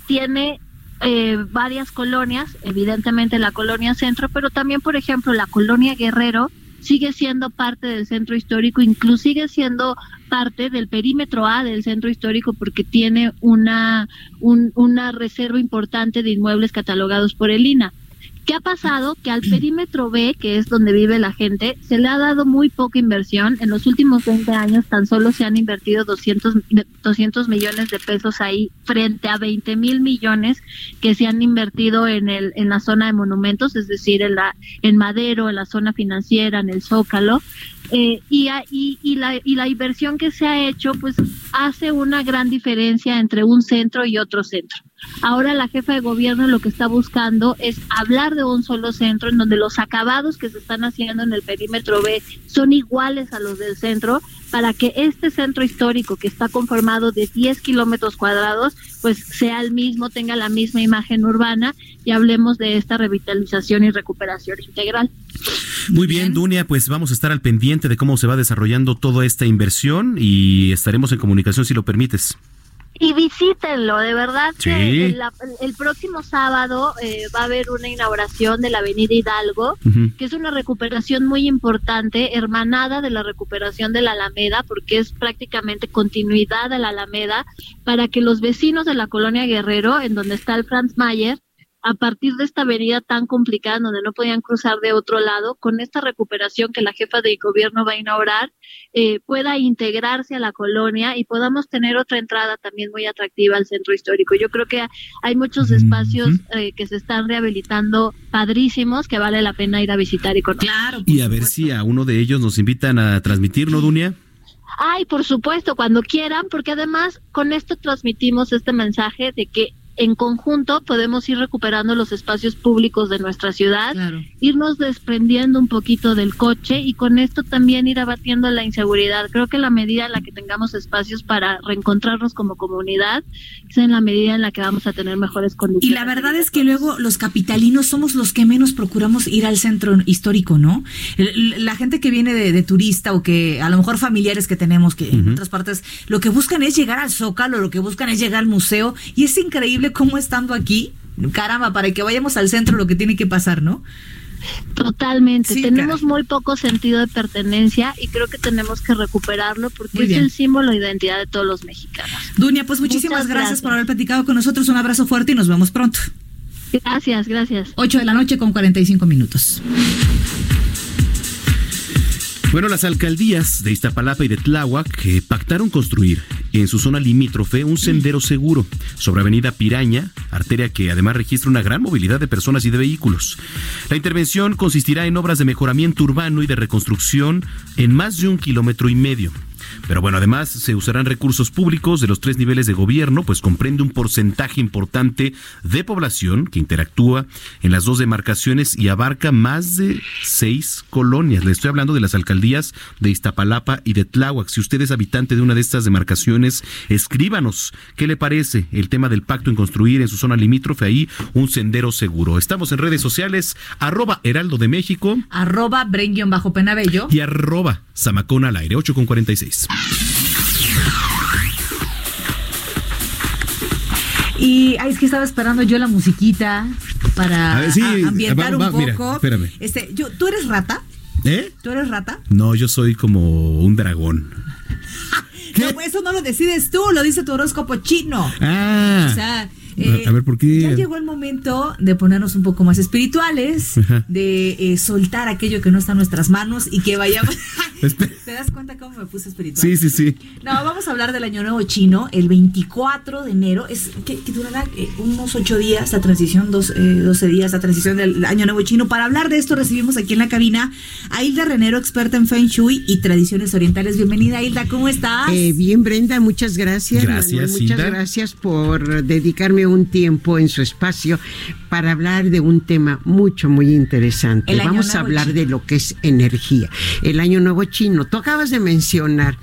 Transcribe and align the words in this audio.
tiene 0.06 0.60
eh, 1.00 1.38
varias 1.50 1.90
colonias, 1.90 2.56
evidentemente 2.62 3.38
la 3.38 3.52
colonia 3.52 3.94
centro, 3.94 4.28
pero 4.28 4.50
también, 4.50 4.82
por 4.82 4.96
ejemplo, 4.96 5.32
la 5.32 5.46
colonia 5.46 5.94
Guerrero 5.94 6.50
sigue 6.80 7.12
siendo 7.12 7.50
parte 7.50 7.86
del 7.86 8.06
centro 8.06 8.36
histórico, 8.36 8.80
incluso 8.80 9.22
sigue 9.22 9.48
siendo 9.48 9.96
parte 10.28 10.70
del 10.70 10.88
perímetro 10.88 11.46
A 11.46 11.64
del 11.64 11.82
centro 11.82 12.08
histórico 12.08 12.52
porque 12.52 12.84
tiene 12.84 13.32
una, 13.40 14.08
una 14.40 15.12
reserva 15.12 15.58
importante 15.58 16.22
de 16.22 16.30
inmuebles 16.30 16.72
catalogados 16.72 17.34
por 17.34 17.50
el 17.50 17.66
INA. 17.66 17.92
¿Qué 18.50 18.56
ha 18.56 18.60
pasado? 18.60 19.14
Que 19.14 19.30
al 19.30 19.42
perímetro 19.42 20.10
B, 20.10 20.34
que 20.36 20.58
es 20.58 20.66
donde 20.66 20.92
vive 20.92 21.20
la 21.20 21.32
gente, 21.32 21.78
se 21.82 21.98
le 21.98 22.08
ha 22.08 22.18
dado 22.18 22.44
muy 22.44 22.68
poca 22.68 22.98
inversión. 22.98 23.56
En 23.60 23.70
los 23.70 23.86
últimos 23.86 24.24
20 24.24 24.50
años 24.50 24.86
tan 24.86 25.06
solo 25.06 25.30
se 25.30 25.44
han 25.44 25.56
invertido 25.56 26.04
200, 26.04 26.56
200 27.00 27.48
millones 27.48 27.90
de 27.90 28.00
pesos 28.00 28.40
ahí 28.40 28.72
frente 28.82 29.28
a 29.28 29.38
20 29.38 29.76
mil 29.76 30.00
millones 30.00 30.64
que 31.00 31.14
se 31.14 31.28
han 31.28 31.42
invertido 31.42 32.08
en, 32.08 32.28
el, 32.28 32.52
la 32.56 32.80
zona 32.80 33.06
de 33.06 33.12
monumentos, 33.12 33.76
es 33.76 33.86
decir, 33.86 34.20
en, 34.20 34.34
la, 34.34 34.56
en 34.82 34.96
Madero, 34.96 35.48
en 35.48 35.54
la 35.54 35.64
zona 35.64 35.92
financiera, 35.92 36.58
en 36.58 36.70
el 36.70 36.82
Zócalo. 36.82 37.40
Eh, 37.92 38.20
y, 38.30 38.48
y, 39.00 39.14
la, 39.14 39.38
y 39.44 39.54
la 39.54 39.68
inversión 39.68 40.18
que 40.18 40.32
se 40.32 40.48
ha 40.48 40.68
hecho 40.68 40.90
pues 40.94 41.14
hace 41.52 41.92
una 41.92 42.24
gran 42.24 42.50
diferencia 42.50 43.20
entre 43.20 43.44
un 43.44 43.62
centro 43.62 44.04
y 44.04 44.18
otro 44.18 44.42
centro. 44.42 44.82
Ahora 45.22 45.54
la 45.54 45.68
jefa 45.68 45.94
de 45.94 46.00
gobierno 46.00 46.46
lo 46.46 46.60
que 46.60 46.68
está 46.68 46.86
buscando 46.86 47.56
es 47.58 47.78
hablar 47.90 48.34
de 48.34 48.44
un 48.44 48.62
solo 48.62 48.92
centro 48.92 49.28
en 49.28 49.38
donde 49.38 49.56
los 49.56 49.78
acabados 49.78 50.36
que 50.36 50.48
se 50.48 50.58
están 50.58 50.84
haciendo 50.84 51.22
en 51.22 51.32
el 51.32 51.42
perímetro 51.42 52.02
B 52.02 52.22
son 52.46 52.72
iguales 52.72 53.32
a 53.32 53.40
los 53.40 53.58
del 53.58 53.76
centro 53.76 54.22
para 54.50 54.72
que 54.72 54.92
este 54.96 55.30
centro 55.30 55.62
histórico 55.62 56.16
que 56.16 56.26
está 56.26 56.48
conformado 56.48 57.12
de 57.12 57.28
10 57.32 57.60
kilómetros 57.60 58.16
cuadrados 58.16 58.74
pues 59.00 59.18
sea 59.18 59.60
el 59.60 59.72
mismo, 59.72 60.10
tenga 60.10 60.36
la 60.36 60.48
misma 60.48 60.82
imagen 60.82 61.24
urbana 61.24 61.74
y 62.04 62.10
hablemos 62.12 62.58
de 62.58 62.76
esta 62.76 62.96
revitalización 62.96 63.84
y 63.84 63.90
recuperación 63.90 64.58
integral. 64.66 65.10
Muy 65.88 66.06
bien, 66.06 66.34
Dunia, 66.34 66.66
pues 66.66 66.88
vamos 66.88 67.10
a 67.10 67.14
estar 67.14 67.32
al 67.32 67.40
pendiente 67.40 67.88
de 67.88 67.96
cómo 67.96 68.16
se 68.16 68.26
va 68.26 68.36
desarrollando 68.36 68.96
toda 68.96 69.24
esta 69.24 69.46
inversión 69.46 70.16
y 70.18 70.72
estaremos 70.72 71.12
en 71.12 71.18
comunicación 71.18 71.64
si 71.64 71.74
lo 71.74 71.84
permites 71.84 72.36
y 73.02 73.14
visítenlo, 73.14 73.98
de 73.98 74.12
verdad 74.12 74.52
que 74.62 75.06
el, 75.06 75.74
próximo 75.74 76.22
sábado 76.22 76.92
eh, 77.02 77.22
va 77.34 77.40
a 77.40 77.44
haber 77.44 77.70
una 77.70 77.88
inauguración 77.88 78.60
de 78.60 78.68
la 78.68 78.80
Avenida 78.80 79.14
Hidalgo, 79.14 79.78
que 80.18 80.24
es 80.26 80.34
una 80.34 80.50
recuperación 80.50 81.24
muy 81.24 81.48
importante, 81.48 82.36
hermanada 82.36 83.00
de 83.00 83.08
la 83.08 83.22
recuperación 83.22 83.94
de 83.94 84.02
la 84.02 84.12
Alameda, 84.12 84.64
porque 84.68 84.98
es 84.98 85.12
prácticamente 85.12 85.88
continuidad 85.88 86.68
de 86.68 86.78
la 86.78 86.90
Alameda, 86.90 87.46
para 87.84 88.06
que 88.06 88.20
los 88.20 88.42
vecinos 88.42 88.84
de 88.84 88.92
la 88.92 89.06
colonia 89.06 89.46
Guerrero, 89.46 89.98
en 89.98 90.14
donde 90.14 90.34
está 90.34 90.54
el 90.54 90.64
Franz 90.64 90.98
Mayer, 90.98 91.38
a 91.82 91.94
partir 91.94 92.34
de 92.34 92.44
esta 92.44 92.62
avenida 92.62 93.00
tan 93.00 93.26
complicada 93.26 93.78
donde 93.78 94.02
no 94.02 94.12
podían 94.12 94.40
cruzar 94.40 94.78
de 94.82 94.92
otro 94.92 95.20
lado, 95.20 95.56
con 95.58 95.80
esta 95.80 96.00
recuperación 96.00 96.72
que 96.72 96.82
la 96.82 96.92
jefa 96.92 97.22
de 97.22 97.38
gobierno 97.42 97.84
va 97.84 97.92
a 97.92 97.96
inaugurar, 97.96 98.52
eh, 98.92 99.20
pueda 99.20 99.56
integrarse 99.58 100.34
a 100.34 100.38
la 100.38 100.52
colonia 100.52 101.16
y 101.16 101.24
podamos 101.24 101.68
tener 101.68 101.96
otra 101.96 102.18
entrada 102.18 102.56
también 102.56 102.90
muy 102.90 103.06
atractiva 103.06 103.56
al 103.56 103.66
centro 103.66 103.94
histórico. 103.94 104.34
Yo 104.34 104.50
creo 104.50 104.66
que 104.66 104.86
hay 105.22 105.36
muchos 105.36 105.70
espacios 105.70 106.28
eh, 106.54 106.72
que 106.72 106.86
se 106.86 106.96
están 106.96 107.28
rehabilitando 107.28 108.14
padrísimos 108.30 109.08
que 109.08 109.18
vale 109.18 109.40
la 109.42 109.52
pena 109.52 109.82
ir 109.82 109.90
a 109.90 109.96
visitar 109.96 110.36
y 110.36 110.42
conocer. 110.42 110.68
Claro, 110.68 111.02
y 111.06 111.20
a 111.20 111.28
ver 111.28 111.44
si 111.44 111.70
a 111.70 111.82
uno 111.82 112.04
de 112.04 112.20
ellos 112.20 112.40
nos 112.40 112.58
invitan 112.58 112.98
a 112.98 113.20
transmitir, 113.22 113.70
¿no, 113.70 113.80
Dunia? 113.80 114.14
Ay, 114.78 115.04
por 115.04 115.24
supuesto, 115.24 115.76
cuando 115.76 116.02
quieran, 116.02 116.46
porque 116.50 116.72
además 116.72 117.20
con 117.32 117.52
esto 117.52 117.76
transmitimos 117.76 118.52
este 118.52 118.72
mensaje 118.72 119.32
de 119.32 119.46
que 119.46 119.74
en 120.00 120.14
conjunto 120.14 120.80
podemos 120.80 121.28
ir 121.28 121.36
recuperando 121.36 121.94
los 121.94 122.10
espacios 122.10 122.56
públicos 122.56 123.10
de 123.10 123.18
nuestra 123.18 123.52
ciudad, 123.52 123.94
irnos 124.40 124.78
desprendiendo 124.78 125.58
un 125.58 125.68
poquito 125.68 126.14
del 126.14 126.34
coche 126.36 126.80
y 126.80 126.94
con 126.94 127.18
esto 127.18 127.42
también 127.42 127.86
ir 127.86 128.00
abatiendo 128.00 128.48
la 128.48 128.64
inseguridad. 128.64 129.28
Creo 129.30 129.46
que 129.46 129.58
la 129.58 129.68
medida 129.68 130.06
en 130.06 130.12
la 130.12 130.22
que 130.22 130.32
tengamos 130.32 130.72
espacios 130.72 131.22
para 131.22 131.58
reencontrarnos 131.66 132.32
como 132.32 132.56
comunidad 132.56 133.22
es 133.68 133.76
en 133.76 133.90
la 133.90 134.00
medida 134.00 134.34
en 134.34 134.40
la 134.40 134.52
que 134.52 134.62
vamos 134.62 134.86
a 134.86 134.94
tener 134.94 135.18
mejores 135.18 135.54
condiciones. 135.54 135.90
Y 135.90 135.92
la 135.92 136.06
verdad 136.06 136.34
es 136.34 136.50
que 136.50 136.64
luego 136.64 136.98
los 136.98 137.18
capitalinos 137.18 137.86
somos 137.86 138.14
los 138.14 138.32
que 138.32 138.46
menos 138.46 138.72
procuramos 138.72 139.26
ir 139.26 139.44
al 139.44 139.58
centro 139.58 139.98
histórico, 140.06 140.56
¿no? 140.56 140.82
La 141.18 141.76
gente 141.76 142.00
que 142.00 142.10
viene 142.10 142.32
de, 142.32 142.62
turista 142.62 143.12
o 143.12 143.22
que 143.22 143.60
a 143.60 143.68
lo 143.68 143.76
mejor 143.76 143.98
familiares 143.98 144.46
que 144.46 144.56
tenemos 144.56 144.94
que 144.94 145.10
en 145.10 145.28
otras 145.28 145.50
partes 145.50 145.84
lo 146.06 146.20
que 146.20 146.30
buscan 146.30 146.62
es 146.62 146.74
llegar 146.74 146.98
al 146.98 147.10
Zócalo, 147.10 147.58
lo 147.58 147.68
que 147.68 147.80
buscan 147.80 148.08
es 148.08 148.18
llegar 148.18 148.40
al 148.40 148.46
museo 148.46 148.94
y 149.14 149.24
es 149.24 149.36
increíble 149.36 149.89
cómo 149.92 150.18
estando 150.18 150.54
aquí, 150.54 150.92
caramba, 151.32 151.72
para 151.72 151.90
que 151.92 152.02
vayamos 152.02 152.36
al 152.36 152.48
centro 152.48 152.76
lo 152.76 152.86
que 152.86 152.94
tiene 152.94 153.16
que 153.16 153.26
pasar, 153.26 153.62
¿no? 153.62 153.82
Totalmente. 154.74 155.60
tenemos 155.60 156.02
muy 156.02 156.24
poco 156.24 156.56
sentido 156.56 157.00
de 157.00 157.06
pertenencia 157.06 157.94
y 158.00 158.08
creo 158.08 158.26
que 158.26 158.38
tenemos 158.38 158.80
que 158.80 158.94
recuperarlo 158.94 159.70
porque 159.70 160.04
es 160.04 160.12
el 160.12 160.30
símbolo 160.30 160.70
de 160.70 160.78
identidad 160.78 161.18
de 161.18 161.26
todos 161.26 161.46
los 161.46 161.64
mexicanos. 161.64 162.18
Dunia, 162.36 162.64
pues 162.64 162.80
muchísimas 162.80 163.26
gracias, 163.26 163.60
por 163.60 163.72
haber 163.72 163.86
platicado 163.86 164.24
con 164.24 164.34
nosotros. 164.34 164.68
Un 164.68 164.76
abrazo 164.76 165.06
fuerte 165.06 165.32
y 165.32 165.34
nos 165.34 165.48
vemos 165.48 165.70
pronto. 165.70 166.00
Gracias, 166.72 167.28
gracias. 167.28 167.70
8 167.74 167.98
de 167.98 168.04
la 168.04 168.14
noche 168.14 168.38
con 168.38 168.52
45 168.52 169.04
minutos. 169.04 169.60
Bueno, 172.52 172.68
las 172.68 172.82
alcaldías 172.82 173.62
de 173.62 173.70
Iztapalapa 173.70 174.24
y 174.24 174.28
de 174.28 174.36
Tláhuac 174.36 175.06
eh, 175.06 175.22
pactaron 175.22 175.70
construir 175.70 176.20
en 176.52 176.66
su 176.66 176.80
zona 176.80 176.98
limítrofe 176.98 177.62
un 177.62 177.78
sendero 177.78 178.20
seguro 178.20 178.66
sobre 178.96 179.20
Avenida 179.20 179.52
Piraña, 179.52 180.10
arteria 180.32 180.68
que 180.68 180.90
además 180.90 181.14
registra 181.14 181.48
una 181.48 181.62
gran 181.62 181.80
movilidad 181.80 182.18
de 182.18 182.26
personas 182.26 182.64
y 182.64 182.70
de 182.70 182.78
vehículos. 182.78 183.38
La 183.88 183.94
intervención 183.94 184.56
consistirá 184.56 185.06
en 185.06 185.16
obras 185.16 185.38
de 185.38 185.44
mejoramiento 185.44 186.02
urbano 186.02 186.42
y 186.42 186.48
de 186.48 186.56
reconstrucción 186.56 187.44
en 187.76 187.94
más 187.94 188.16
de 188.16 188.26
un 188.26 188.36
kilómetro 188.36 188.88
y 188.88 188.96
medio. 188.96 189.30
Pero 189.86 190.00
bueno, 190.00 190.18
además 190.18 190.48
se 190.48 190.74
usarán 190.74 191.06
recursos 191.06 191.50
públicos 191.50 192.00
de 192.00 192.06
los 192.06 192.20
tres 192.20 192.38
niveles 192.38 192.66
de 192.66 192.72
gobierno, 192.72 193.22
pues 193.22 193.40
comprende 193.40 193.82
un 193.82 193.90
porcentaje 193.90 194.60
importante 194.60 195.32
de 195.62 195.84
población 195.84 196.46
que 196.46 196.58
interactúa 196.58 197.26
en 197.62 197.72
las 197.72 197.84
dos 197.84 197.98
demarcaciones 197.98 198.78
y 198.78 198.88
abarca 198.88 199.32
más 199.32 199.76
de 199.76 200.00
seis 200.22 200.84
colonias. 200.90 201.44
Le 201.44 201.52
estoy 201.52 201.68
hablando 201.68 201.94
de 201.94 202.00
las 202.00 202.14
alcaldías 202.14 202.74
de 203.00 203.10
Iztapalapa 203.10 203.80
y 203.84 203.92
de 203.92 204.04
Tláhuac. 204.04 204.48
Si 204.48 204.60
usted 204.60 204.80
es 204.80 204.90
habitante 204.90 205.36
de 205.36 205.42
una 205.42 205.54
de 205.54 205.60
estas 205.60 205.84
demarcaciones, 205.84 206.64
escríbanos 206.88 207.72
qué 207.96 208.06
le 208.06 208.16
parece 208.16 208.66
el 208.72 208.88
tema 208.88 209.08
del 209.08 209.22
pacto 209.22 209.50
en 209.50 209.56
construir 209.56 210.02
en 210.02 210.08
su 210.08 210.16
zona 210.16 210.36
limítrofe 210.36 210.84
ahí 210.84 211.08
un 211.34 211.48
sendero 211.48 211.92
seguro. 211.92 212.38
Estamos 212.38 212.72
en 212.72 212.78
redes 212.78 213.00
sociales, 213.00 213.56
arroba 213.78 214.20
Heraldo 214.24 214.58
de 214.58 214.68
México, 214.68 215.18
arroba 215.30 215.86
bajo 216.26 216.52
penabello 216.52 217.08
y 217.10 217.20
arroba 217.20 217.82
Zamacona 217.96 218.48
al 218.48 218.56
aire, 218.56 218.76
8 218.76 218.94
con 218.94 219.06
46. 219.06 219.49
Y 224.38 224.76
ay, 224.78 224.90
es 224.92 224.98
que 224.98 225.04
estaba 225.04 225.24
esperando 225.24 225.62
yo 225.62 225.78
la 225.78 225.86
musiquita 225.86 226.66
para 227.14 227.62
ambientar 228.06 228.56
un 228.56 228.70
poco. 228.70 229.14
espérame. 229.14 229.50
Este, 229.60 229.90
yo, 229.92 230.08
¿tú 230.10 230.28
eres 230.28 230.46
rata? 230.46 230.82
¿Eh? 231.24 231.52
¿Tú 231.62 231.70
eres 231.70 231.88
rata? 231.88 232.20
No, 232.30 232.54
yo 232.54 232.66
soy 232.66 232.94
como 232.94 233.60
un 233.60 233.76
dragón. 233.76 234.32
No, 235.58 235.80
eso 235.80 236.00
no 236.00 236.12
lo 236.12 236.22
decides 236.22 236.70
tú, 236.70 236.80
lo 236.94 237.02
dice 237.02 237.24
tu 237.24 237.32
horóscopo 237.32 237.76
chino. 237.76 238.32
Ah. 238.40 239.08
O 239.10 239.14
sea, 239.14 239.50
A- 239.78 240.08
a 240.08 240.12
ver, 240.12 240.22
¿por 240.24 240.38
qué? 240.38 240.60
Ya 240.60 240.72
llegó 240.74 240.96
el 240.96 241.04
momento 241.04 241.74
de 241.78 241.94
ponernos 241.94 242.34
un 242.36 242.42
poco 242.42 242.64
más 242.64 242.78
espirituales, 242.78 243.78
Ajá. 243.78 244.04
de 244.08 244.72
eh, 244.72 244.76
soltar 244.78 245.28
aquello 245.28 245.60
que 245.60 245.70
no 245.70 245.78
está 245.78 245.92
en 245.92 245.98
nuestras 245.98 246.30
manos 246.30 246.68
y 246.70 246.80
que 246.80 246.96
vayamos. 246.96 247.36
¿Te 247.80 248.32
das 248.32 248.50
cuenta 248.50 248.76
cómo 248.76 248.98
me 248.98 249.06
puse 249.06 249.28
espiritual? 249.30 249.62
Sí, 249.62 249.76
sí, 249.76 249.88
sí. 249.88 250.14
No, 250.44 250.52
vamos 250.64 250.86
a 250.86 250.90
hablar 250.90 251.12
del 251.12 251.24
Año 251.24 251.42
Nuevo 251.42 251.62
Chino, 251.62 252.08
el 252.12 252.28
24 252.28 253.24
de 253.24 253.30
enero, 253.30 253.66
es 253.68 253.90
que, 254.04 254.18
que 254.20 254.32
durará 254.32 254.64
eh, 254.76 254.86
unos 254.98 255.34
8 255.34 255.56
días 255.58 255.92
la 255.92 256.00
transición, 256.00 256.50
dos, 256.50 256.70
eh, 256.76 256.78
12 256.78 257.26
días 257.28 257.52
la 257.52 257.60
transición 257.60 257.96
del 257.96 258.24
Año 258.26 258.44
Nuevo 258.44 258.60
Chino. 258.62 258.86
Para 258.88 259.06
hablar 259.06 259.30
de 259.30 259.38
esto 259.38 259.54
recibimos 259.54 259.96
aquí 259.96 260.12
en 260.12 260.18
la 260.18 260.28
cabina 260.28 260.70
a 261.10 261.24
Hilda 261.24 261.44
Renero, 261.46 261.78
experta 261.78 262.16
en 262.18 262.26
Feng 262.26 262.46
Shui 262.48 262.84
y 262.86 262.98
tradiciones 263.00 263.54
orientales. 263.54 263.96
Bienvenida 263.96 264.42
Hilda, 264.42 264.66
¿cómo 264.68 264.88
estás? 264.88 265.30
Eh, 265.32 265.52
bien, 265.56 265.82
Brenda, 265.82 266.20
muchas 266.20 266.56
gracias. 266.58 267.02
Gracias, 267.02 267.32
Manuel, 267.32 267.50
muchas 267.50 267.62
Hilda. 267.78 267.90
gracias 267.90 268.32
por 268.34 269.04
dedicarme 269.04 269.59
un 269.66 269.86
tiempo 269.86 270.38
en 270.38 270.48
su 270.48 270.62
espacio 270.62 271.18
para 271.68 271.92
hablar 271.92 272.30
de 272.30 272.40
un 272.40 272.60
tema 272.60 273.00
mucho, 273.04 273.48
muy 273.48 273.74
interesante. 273.74 274.52
El 274.52 274.58
Vamos 274.58 274.94
a 274.94 275.00
hablar 275.00 275.26
Chino. 275.26 275.34
de 275.40 275.46
lo 275.46 275.64
que 275.64 275.76
es 275.76 275.96
energía. 276.02 276.68
El 277.02 277.20
Año 277.20 277.40
Nuevo 277.40 277.64
Chino. 277.64 278.06
Tú 278.06 278.16
acabas 278.16 278.50
de 278.50 278.58
mencionar 278.60 279.38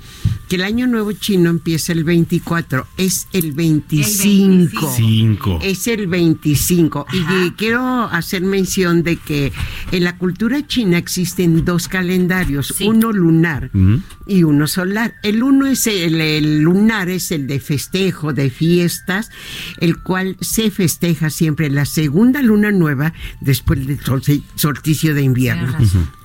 que 0.48 0.56
el 0.56 0.62
Año 0.62 0.86
Nuevo 0.86 1.12
Chino 1.12 1.50
empieza 1.50 1.92
el 1.92 2.04
24, 2.04 2.86
es 2.96 3.28
el 3.32 3.52
25. 3.52 4.92
Cinco. 4.96 5.58
Es 5.62 5.86
el 5.86 6.06
25. 6.06 7.06
Y 7.12 7.50
quiero 7.52 8.04
hacer 8.04 8.42
mención 8.42 9.02
de 9.02 9.16
que 9.16 9.52
en 9.92 10.04
la 10.04 10.16
cultura 10.16 10.66
china 10.66 10.98
existen 10.98 11.64
dos 11.64 11.88
calendarios, 11.88 12.74
uno 12.80 13.12
lunar 13.12 13.70
y 14.26 14.42
uno 14.42 14.66
solar. 14.66 15.14
El 15.22 15.42
uno 15.42 15.66
es 15.66 15.86
el, 15.86 16.20
el 16.20 16.60
lunar, 16.60 17.08
es 17.08 17.30
el 17.30 17.46
de 17.46 17.60
festejo, 17.60 18.32
de 18.32 18.50
fiestas, 18.50 19.30
el 19.80 19.98
cual 20.08 20.38
se 20.40 20.70
festeja 20.70 21.28
siempre 21.28 21.68
la 21.68 21.84
segunda 21.84 22.40
luna 22.40 22.72
nueva 22.72 23.12
después 23.42 23.86
del 23.86 24.00
solsticio 24.56 25.14
de 25.14 25.20
invierno. 25.22 25.76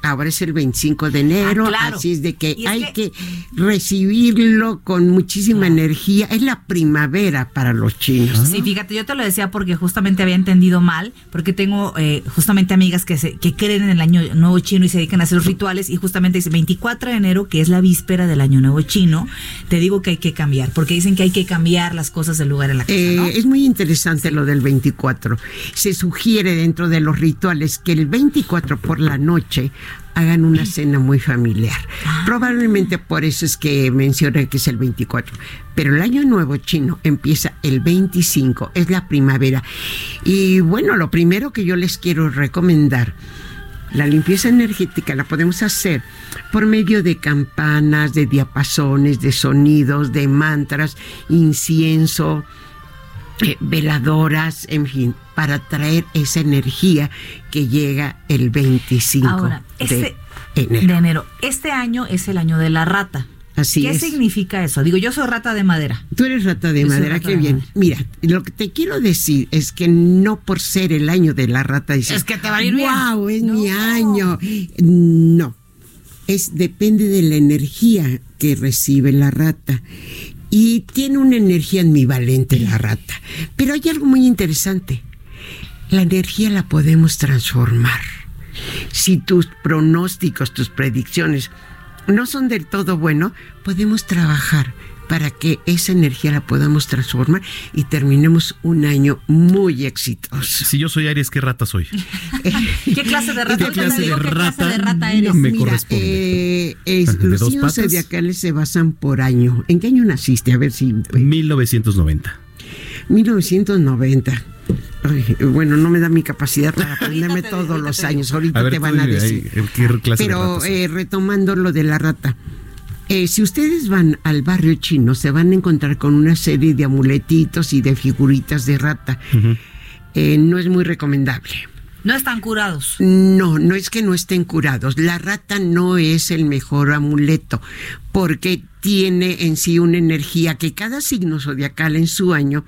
Ahora 0.02 0.30
es 0.30 0.42
el 0.42 0.54
25 0.54 1.12
de 1.12 1.20
enero, 1.20 1.66
Ah, 1.66 1.70
claro. 1.70 1.98
así 1.98 2.14
es 2.14 2.22
de 2.22 2.36
que 2.36 2.52
es 2.58 2.66
hay 2.68 2.92
que- 2.94 3.12
que... 3.12 3.12
recibirlo 3.56 4.82
con 4.84 5.10
muchísima 5.10 5.68
energía. 5.68 6.28
Es 6.32 6.42
la 6.42 6.64
primavera 6.66 7.50
para 7.54 7.74
los 7.74 7.98
chinos. 8.00 8.48
Sí, 8.50 8.62
fíjate, 8.62 8.96
yo 8.96 9.06
te 9.06 9.16
lo 9.16 9.24
decía 9.24 9.52
porque 9.52 9.76
justamente 9.76 10.24
había 10.24 10.36
entendido 10.36 10.82
mal, 10.82 11.14
porque 11.32 11.54
tengo 11.54 11.94
eh, 11.98 12.24
justamente 12.36 12.74
amigas 12.74 13.06
que, 13.06 13.18
se, 13.18 13.34
que 13.38 13.54
creen 13.54 13.84
en 13.84 13.90
el 13.90 14.02
año 14.02 14.22
nuevo 14.36 14.60
chino 14.60 14.86
y 14.86 14.90
se 14.90 14.98
dedican 14.98 15.22
a 15.22 15.26
hacer 15.26 15.38
los 15.38 15.46
rituales 15.46 15.90
y 15.90 15.96
justamente 15.98 16.38
dice 16.38 16.50
24 16.50 17.12
de 17.12 17.18
enero, 17.18 17.48
que 17.48 17.62
es 17.62 17.70
la 17.70 17.82
víspera 17.82 18.28
del 18.28 18.42
año 18.42 18.62
nuevo 18.62 18.82
chino, 18.82 19.28
te 19.70 19.80
digo 19.80 20.02
que 20.02 20.12
hay 20.12 20.18
que 20.18 20.34
cambiar, 20.34 20.72
porque 20.72 20.94
dicen 20.94 21.16
que 21.16 21.24
hay 21.24 21.32
que 21.32 21.46
cambiar 21.46 21.96
las 21.96 22.12
cosas 22.12 22.38
del 22.38 22.50
lugar 22.50 22.70
en 22.70 22.78
la 22.80 22.84
casa, 22.86 22.94
Eh, 23.00 23.16
¿no? 23.16 23.26
Es 23.28 23.46
muy 23.46 23.66
interesante 23.74 24.30
lo 24.30 24.46
del 24.46 24.62
24. 24.62 25.36
Se 25.74 25.96
sugiere 25.96 26.56
dentro 26.56 26.90
de 26.90 27.00
los 27.00 27.20
rituales 27.20 27.80
que 27.80 27.92
el 27.92 28.06
24 28.06 28.78
por 28.78 29.00
la 29.00 29.18
noche 29.18 29.72
hagan 30.14 30.46
una 30.46 30.64
cena 30.68 31.00
muy 31.00 31.20
familiar. 31.20 31.76
Probablemente 32.24 33.00
por 33.00 33.26
eso 33.26 33.46
es 33.46 33.58
que 33.58 33.90
mencioné 33.90 34.48
que 34.48 34.58
es 34.58 34.68
el 34.68 34.78
24. 34.78 35.36
Pero 35.74 35.96
el 35.96 36.04
año 36.04 36.22
nuevo 36.24 36.56
chino 36.58 37.00
empieza 37.04 37.54
el 37.64 37.80
25, 37.80 38.72
es 38.76 38.92
la 38.92 39.08
primavera. 39.08 39.64
Y 40.24 40.60
bueno, 40.60 40.96
lo 40.96 41.10
primero 41.10 41.52
que 41.52 41.66
yo 41.66 41.76
les 41.76 41.98
quiero 41.98 42.30
recomendar 42.30 43.16
la 43.94 44.08
limpieza 44.08 44.50
energética 44.50 45.14
la 45.14 45.24
podemos 45.24 45.62
hacer 45.62 46.02
por 46.52 46.66
medio 46.66 47.04
de 47.04 47.18
campanas, 47.18 48.14
de 48.14 48.26
diapasones, 48.26 49.22
de 49.22 49.32
sonidos, 49.32 50.12
de 50.12 50.28
mantras, 50.28 50.98
incienso, 51.30 52.44
eh, 53.44 53.58
veladoras, 53.60 54.66
en 54.70 54.86
fin, 54.88 55.16
para 55.36 55.60
traer 55.60 56.06
esa 56.14 56.40
energía 56.40 57.10
que 57.52 57.68
llega 57.68 58.18
el 58.30 58.50
25 58.50 59.28
Ahora, 59.28 59.64
este 59.80 60.16
de 60.56 60.62
enero. 60.64 60.88
de 60.88 60.94
enero. 61.00 61.26
Este 61.42 61.72
año 61.72 62.06
es 62.06 62.28
el 62.28 62.38
año 62.38 62.58
de 62.58 62.70
la 62.70 62.86
rata. 62.86 63.28
Así 63.56 63.84
¿Qué 63.84 63.92
es. 63.92 64.00
significa 64.00 64.64
eso? 64.64 64.82
Digo, 64.84 64.98
yo 64.98 65.12
soy 65.12 65.28
rata 65.28 65.54
de 65.54 65.64
madera. 65.64 66.04
Tú 66.16 66.26
eres 66.26 66.44
rata 66.44 66.74
de 66.74 66.82
Yo 66.82 66.88
madera, 66.88 67.16
rata 67.16 67.28
qué 67.30 67.36
de 67.36 67.38
bien. 67.38 67.56
madera. 67.58 67.72
Mira, 67.76 68.06
lo 68.24 68.42
que 68.42 68.50
te 68.52 68.72
quiero 68.72 69.00
decir 69.00 69.48
es 69.52 69.72
que 69.72 69.88
no 69.88 70.40
por 70.40 70.60
ser 70.60 70.92
el 70.92 71.08
año 71.08 71.36
de 71.36 71.48
la 71.48 71.62
rata 71.62 71.94
dices, 71.94 72.18
Es 72.18 72.24
que 72.24 72.38
te 72.38 72.50
va 72.50 72.58
a 72.58 72.64
ir 72.64 72.74
bien". 72.74 72.90
wow, 72.90 73.30
es 73.30 73.44
mi 73.44 73.70
año. 73.70 74.40
No, 74.80 75.56
es 76.26 76.56
depende 76.56 77.08
de 77.08 77.22
la 77.22 77.36
energía 77.36 78.20
que 78.40 78.56
recibe 78.56 79.12
la 79.12 79.30
rata. 79.30 79.82
Y 80.56 80.82
tiene 80.82 81.18
una 81.18 81.38
energía 81.38 81.82
ambivalente 81.82 82.60
la 82.60 82.78
rata. 82.78 83.16
Pero 83.56 83.74
hay 83.74 83.82
algo 83.90 84.06
muy 84.06 84.28
interesante. 84.28 85.02
La 85.90 86.04
energía 86.04 86.52
la 86.52 86.70
podemos 86.70 87.18
transformar. 87.18 88.02
Si 88.92 89.18
tus 89.18 89.50
pronósticos, 89.64 90.54
tus 90.54 90.70
predicciones 90.70 91.50
no 92.06 92.28
son 92.28 92.50
del 92.50 92.68
todo 92.68 93.00
buenos, 93.00 93.32
podemos 93.64 94.06
trabajar 94.06 94.76
para 95.14 95.30
que 95.30 95.60
esa 95.68 95.92
energía 95.92 96.32
la 96.32 96.42
podamos 96.42 96.88
transformar 96.88 97.44
y 97.72 97.84
terminemos 97.84 98.56
un 98.64 98.84
año 98.84 99.20
muy 99.28 99.86
exitoso. 99.86 100.66
Si 100.66 100.80
yo 100.80 100.90
soy 100.90 101.08
Aries, 101.08 101.30
¿qué 101.30 101.40
rata 101.40 101.68
soy? 101.68 101.86
¿Qué 102.84 103.04
clase 103.04 103.32
de 103.36 103.44
rata? 103.44 103.64
¿Qué 103.64 103.72
clase 103.72 104.02
digo 104.02 104.16
de 104.18 104.24
qué 104.24 104.30
clase 104.32 104.64
de 104.66 104.78
rata 104.80 105.14
eres. 105.14 105.36
me 105.36 105.52
Mira, 105.52 105.66
corresponde? 105.66 106.70
eh, 106.72 106.76
es- 106.86 107.20
¿De 107.20 107.28
los 107.28 107.42
signos 107.48 107.76
zodiacales 107.76 108.40
se 108.40 108.52
basan 108.54 108.92
por 108.94 109.22
año. 109.22 109.64
¿En 109.68 109.80
qué 109.80 109.86
año 109.86 110.04
naciste? 110.04 110.52
A 110.52 110.58
ver 110.58 110.72
si... 110.72 110.96
1990. 111.14 112.40
1990. 113.10 114.44
Ay, 115.04 115.36
bueno, 115.46 115.78
no 115.78 115.92
me 115.92 116.00
da 116.00 116.10
mi 116.10 116.24
capacidad 116.24 116.74
para 116.74 116.94
aprenderme 116.96 117.44
todos 117.44 117.80
los 117.80 118.04
años. 118.04 118.34
Ahorita 118.34 118.64
ver, 118.64 118.74
te 118.74 118.80
van 118.80 119.00
a 119.00 119.06
decir. 119.06 119.52
ay, 119.56 119.64
¿qué 119.76 119.88
clase 120.02 120.24
de 120.24 120.28
Pero 120.30 120.54
rata 120.56 120.62
soy? 120.66 120.74
eh, 120.74 120.88
retomando 120.88 121.56
lo 121.56 121.72
de 121.72 121.84
la 121.84 122.00
rata. 122.00 122.36
Eh, 123.14 123.28
si 123.28 123.44
ustedes 123.44 123.90
van 123.90 124.18
al 124.24 124.42
barrio 124.42 124.74
chino, 124.74 125.14
se 125.14 125.30
van 125.30 125.52
a 125.52 125.54
encontrar 125.54 126.00
con 126.00 126.16
una 126.16 126.36
serie 126.36 126.74
de 126.74 126.86
amuletitos 126.86 127.72
y 127.72 127.80
de 127.80 127.96
figuritas 127.96 128.66
de 128.66 128.80
rata. 128.80 129.20
Eh, 130.16 130.40
no 130.40 130.58
es 130.58 130.68
muy 130.68 130.84
recomendable. 130.84 131.54
No 132.04 132.16
están 132.16 132.42
curados. 132.42 132.96
No, 132.98 133.60
no 133.60 133.76
es 133.76 133.92
que 133.92 134.02
no 134.02 134.16
estén 134.16 134.46
curados. 134.46 134.98
La 134.98 135.20
rata 135.20 135.60
no 135.60 136.00
es 136.00 136.32
el 136.32 136.46
mejor 136.46 136.92
amuleto 136.92 137.62
porque 138.12 138.64
tiene 138.82 139.46
en 139.46 139.58
sí 139.58 139.78
una 139.78 140.00
energía 140.00 140.56
que 140.56 140.74
cada 140.74 141.00
signo 141.00 141.40
zodiacal 141.40 141.96
en 141.96 142.08
su 142.08 142.34
año, 142.34 142.66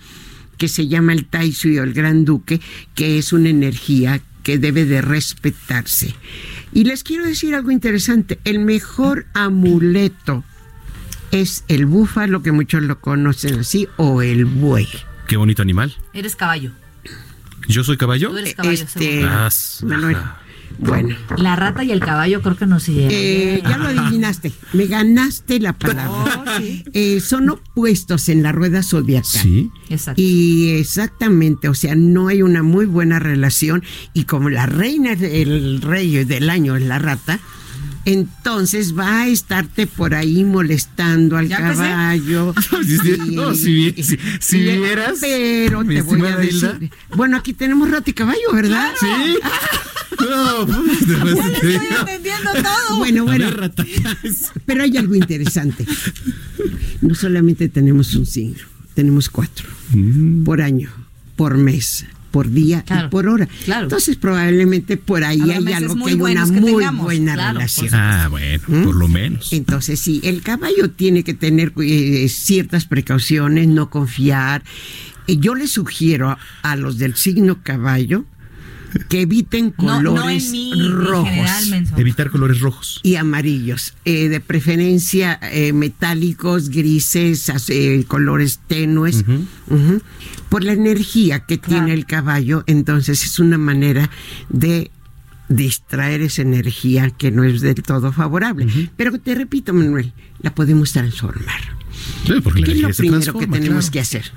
que 0.59 0.67
se 0.67 0.87
llama 0.87 1.13
el 1.13 1.25
Tai 1.25 1.51
Sui 1.53 1.79
o 1.79 1.83
el 1.83 1.93
Gran 1.93 2.23
Duque, 2.23 2.61
que 2.93 3.17
es 3.17 3.33
una 3.33 3.49
energía 3.49 4.21
que 4.43 4.59
debe 4.59 4.85
de 4.85 5.01
respetarse. 5.01 6.13
Y 6.75 6.83
les 6.83 7.03
quiero 7.03 7.23
decir 7.25 7.55
algo 7.55 7.71
interesante. 7.71 8.37
El 8.43 8.59
mejor 8.59 9.27
amuleto 9.33 10.43
es 11.31 11.63
el 11.69 11.85
búfalo, 11.85 12.43
que 12.43 12.51
muchos 12.51 12.83
lo 12.83 12.99
conocen 12.99 13.59
así, 13.59 13.87
o 13.95 14.21
el 14.21 14.43
buey. 14.43 14.89
Qué 15.25 15.37
bonito 15.37 15.61
animal. 15.61 15.95
Eres 16.11 16.35
caballo. 16.35 16.71
¿Yo 17.69 17.85
soy 17.85 17.95
caballo? 17.95 18.29
Tú 18.29 18.37
eres 18.39 18.55
caballo, 18.55 18.73
Este, 18.73 18.99
seguro. 19.21 19.29
Ah, 19.31 19.49
Manuel, 19.83 20.17
bueno. 20.79 21.15
La 21.37 21.55
rata 21.55 21.83
y 21.83 21.91
el 21.91 21.99
caballo 21.99 22.41
creo 22.41 22.55
que 22.55 22.65
no 22.65 22.79
se 22.79 22.93
llevan. 22.93 23.11
Eh, 23.11 23.61
ya 23.63 23.77
lo 23.77 23.87
adivinaste, 23.87 24.51
me 24.73 24.85
ganaste 24.85 25.59
la 25.59 25.73
palabra. 25.73 26.43
Eh, 26.93 27.19
son 27.19 27.49
opuestos 27.49 28.29
en 28.29 28.43
la 28.43 28.51
rueda 28.51 28.83
zodiacal. 28.83 29.41
Sí. 29.41 29.71
Exacto. 29.89 30.21
Y 30.21 30.71
exactamente, 30.71 31.69
o 31.69 31.73
sea, 31.73 31.95
no 31.95 32.27
hay 32.27 32.41
una 32.41 32.63
muy 32.63 32.85
buena 32.85 33.19
relación. 33.19 33.83
Y 34.13 34.23
como 34.23 34.49
la 34.49 34.65
reina, 34.65 35.13
el 35.13 35.81
rey 35.81 36.23
del 36.23 36.49
año 36.49 36.75
es 36.75 36.83
la 36.83 36.99
rata, 36.99 37.39
entonces 38.05 38.97
va 38.97 39.21
a 39.21 39.27
estarte 39.27 39.87
por 39.87 40.13
ahí 40.13 40.43
molestando 40.43 41.37
al 41.37 41.47
¿Ya 41.47 41.57
caballo. 41.57 42.53
Y- 43.27 43.35
no, 43.35 43.53
si 43.55 43.73
vi- 43.91 44.03
si- 44.03 44.17
si 44.39 44.57
y- 44.57 44.77
vieras, 44.77 45.17
Pero 45.21 45.83
te 45.83 46.01
voy 46.01 46.21
a 46.21 46.43
Hilda. 46.43 46.73
decir. 46.73 46.91
Bueno, 47.15 47.37
aquí 47.37 47.53
tenemos 47.53 47.89
rata 47.89 48.09
y 48.09 48.13
caballo, 48.13 48.51
¿verdad? 48.53 48.93
Sí. 48.99 49.07
No, 50.17 50.65
pues, 50.65 51.07
después 51.07 51.59
te 51.59 51.67
digo. 51.67 51.81
entendiendo 51.99 52.51
todo. 52.53 52.97
Bueno, 52.99 53.25
bueno. 53.25 53.51
ver. 53.51 53.71
Pero 54.65 54.83
hay 54.83 54.95
algo 54.97 55.13
interesante. 55.13 55.85
No 57.01 57.13
solamente 57.15 57.67
tenemos 57.67 58.15
un 58.15 58.25
signo, 58.25 58.63
tenemos 58.93 59.29
cuatro. 59.29 59.67
Mm. 59.93 60.43
Por 60.45 60.61
año, 60.61 60.89
por 61.35 61.57
mes, 61.57 62.05
por 62.35 62.51
día 62.51 62.83
Claro, 62.85 63.07
y 63.07 63.09
por 63.09 63.27
hora. 63.29 63.47
claro. 63.63 63.83
Entonces 63.83 64.17
probablemente 64.17 64.97
por 64.97 65.23
ahí 65.23 65.39
Habrá 65.39 65.55
hay 65.55 65.73
algo 65.73 65.95
que 65.95 66.09
hay 66.11 66.15
una 66.15 66.43
que 66.45 66.51
muy 66.59 66.71
tengamos, 66.73 67.03
buena 67.05 67.33
claro, 67.35 67.53
relación. 67.59 67.89
Ah, 67.93 68.27
bueno, 68.29 68.61
¿Mm? 68.67 68.83
por 68.83 68.95
lo 68.95 69.07
menos. 69.07 69.53
Entonces 69.53 70.01
sí, 70.01 70.19
el 70.23 70.41
caballo 70.41 70.91
tiene 70.91 71.23
que 71.23 71.33
tener 71.33 71.71
eh, 71.81 72.27
ciertas 72.27 72.83
precauciones, 72.83 73.69
no 73.69 73.89
confiar. 73.89 74.63
Yo 75.29 75.55
le 75.55 75.67
sugiero 75.67 76.29
a, 76.31 76.37
a 76.61 76.75
los 76.75 76.97
del 76.97 77.15
signo 77.15 77.63
caballo 77.63 78.25
que 79.09 79.21
eviten 79.21 79.73
No- 79.77 80.01
no 80.01 80.11
en 80.11 80.15
colores 80.15 80.51
mí, 80.51 80.71
en 80.73 80.91
rojos 81.05 81.29
general. 81.29 81.87
Evitar 81.97 82.29
colores 82.31 82.59
rojos. 82.61 82.99
y 83.03 83.15
amarillos, 83.15 83.93
eh, 84.05 84.29
de 84.29 84.39
preferencia 84.39 85.37
eh, 85.51 85.73
metálicos, 85.73 86.69
grises, 86.69 87.51
eh, 87.69 88.05
colores 88.07 88.59
tenues, 88.67 89.25
Ujú. 89.67 90.01
Por 90.49 90.63
la 90.63 90.73
energía 90.73 91.41
que 91.41 91.57
tiene 91.57 91.93
el 91.93 92.05
caballo, 92.05 92.63
entonces 92.67 93.23
es 93.25 93.39
una 93.39 93.57
manera 93.57 94.09
de 94.49 94.91
distraer 95.47 96.21
esa 96.21 96.41
energía 96.41 97.09
que 97.11 97.31
no 97.31 97.43
es 97.43 97.61
del 97.61 97.75
todo 97.75 98.11
favorable. 98.11 98.67
Pero 98.95 99.19
te 99.19 99.35
repito, 99.35 99.73
Manuel, 99.73 100.13
la 100.41 100.53
podemos 100.53 100.91
transformar. 100.91 101.61
Sí, 102.25 102.33
porque 102.43 102.61
la 102.61 102.65
¿Qué 102.65 102.71
es 102.73 102.81
lo 102.81 102.89
primero 102.89 103.33
que 103.39 103.47
tenemos 103.47 103.89
claro. 103.89 103.91
que 103.91 103.99
hacer? 103.99 104.31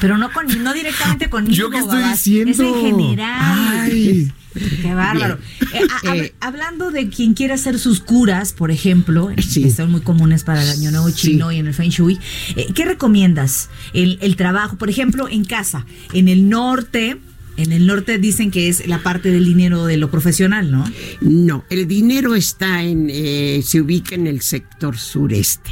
Pero 0.00 0.18
no 0.18 0.32
con, 0.32 0.46
no 0.62 0.72
directamente 0.74 1.28
conmigo. 1.30 1.54
¿Yo 1.54 1.70
qué 1.70 1.78
estoy 1.78 2.00
babas. 2.02 2.24
diciendo? 2.24 2.50
Es 2.52 2.58
en 2.60 2.74
general. 2.74 3.40
Ay. 3.40 4.32
Qué 4.82 4.92
bárbaro. 4.94 5.38
Eh, 5.72 5.80
a- 5.90 6.06
hab- 6.08 6.16
Eh, 6.24 6.34
hablando 6.40 6.90
de 6.90 7.08
quien 7.08 7.32
quiere 7.32 7.54
hacer 7.54 7.78
sus 7.78 8.00
curas, 8.00 8.52
por 8.52 8.70
ejemplo, 8.70 9.30
eh, 9.30 9.40
Sí. 9.40 9.62
que 9.62 9.70
son 9.70 9.90
muy 9.90 10.02
comunes 10.02 10.44
para 10.44 10.62
el 10.62 10.68
año 10.68 10.90
nuevo 10.90 11.10
chino 11.10 11.50
y 11.52 11.58
en 11.58 11.66
el 11.68 11.72
Feng 11.74 11.88
Shui, 11.88 12.18
eh, 12.56 12.66
¿qué 12.74 12.84
recomiendas? 12.84 13.70
El, 13.94 14.18
el 14.20 14.36
trabajo, 14.36 14.76
por 14.76 14.90
ejemplo, 14.90 15.26
en 15.28 15.44
casa, 15.46 15.86
en 16.12 16.28
el 16.28 16.50
norte. 16.50 17.18
En 17.56 17.70
el 17.72 17.86
norte 17.86 18.16
dicen 18.18 18.50
que 18.50 18.68
es 18.68 18.86
la 18.88 19.02
parte 19.02 19.30
del 19.30 19.44
dinero 19.44 19.84
de 19.84 19.98
lo 19.98 20.10
profesional, 20.10 20.70
¿no? 20.70 20.84
No, 21.20 21.64
el 21.68 21.86
dinero 21.86 22.34
está 22.34 22.82
en, 22.82 23.08
eh, 23.10 23.60
se 23.62 23.80
ubica 23.82 24.14
en 24.14 24.26
el 24.26 24.40
sector 24.40 24.96
sureste. 24.96 25.70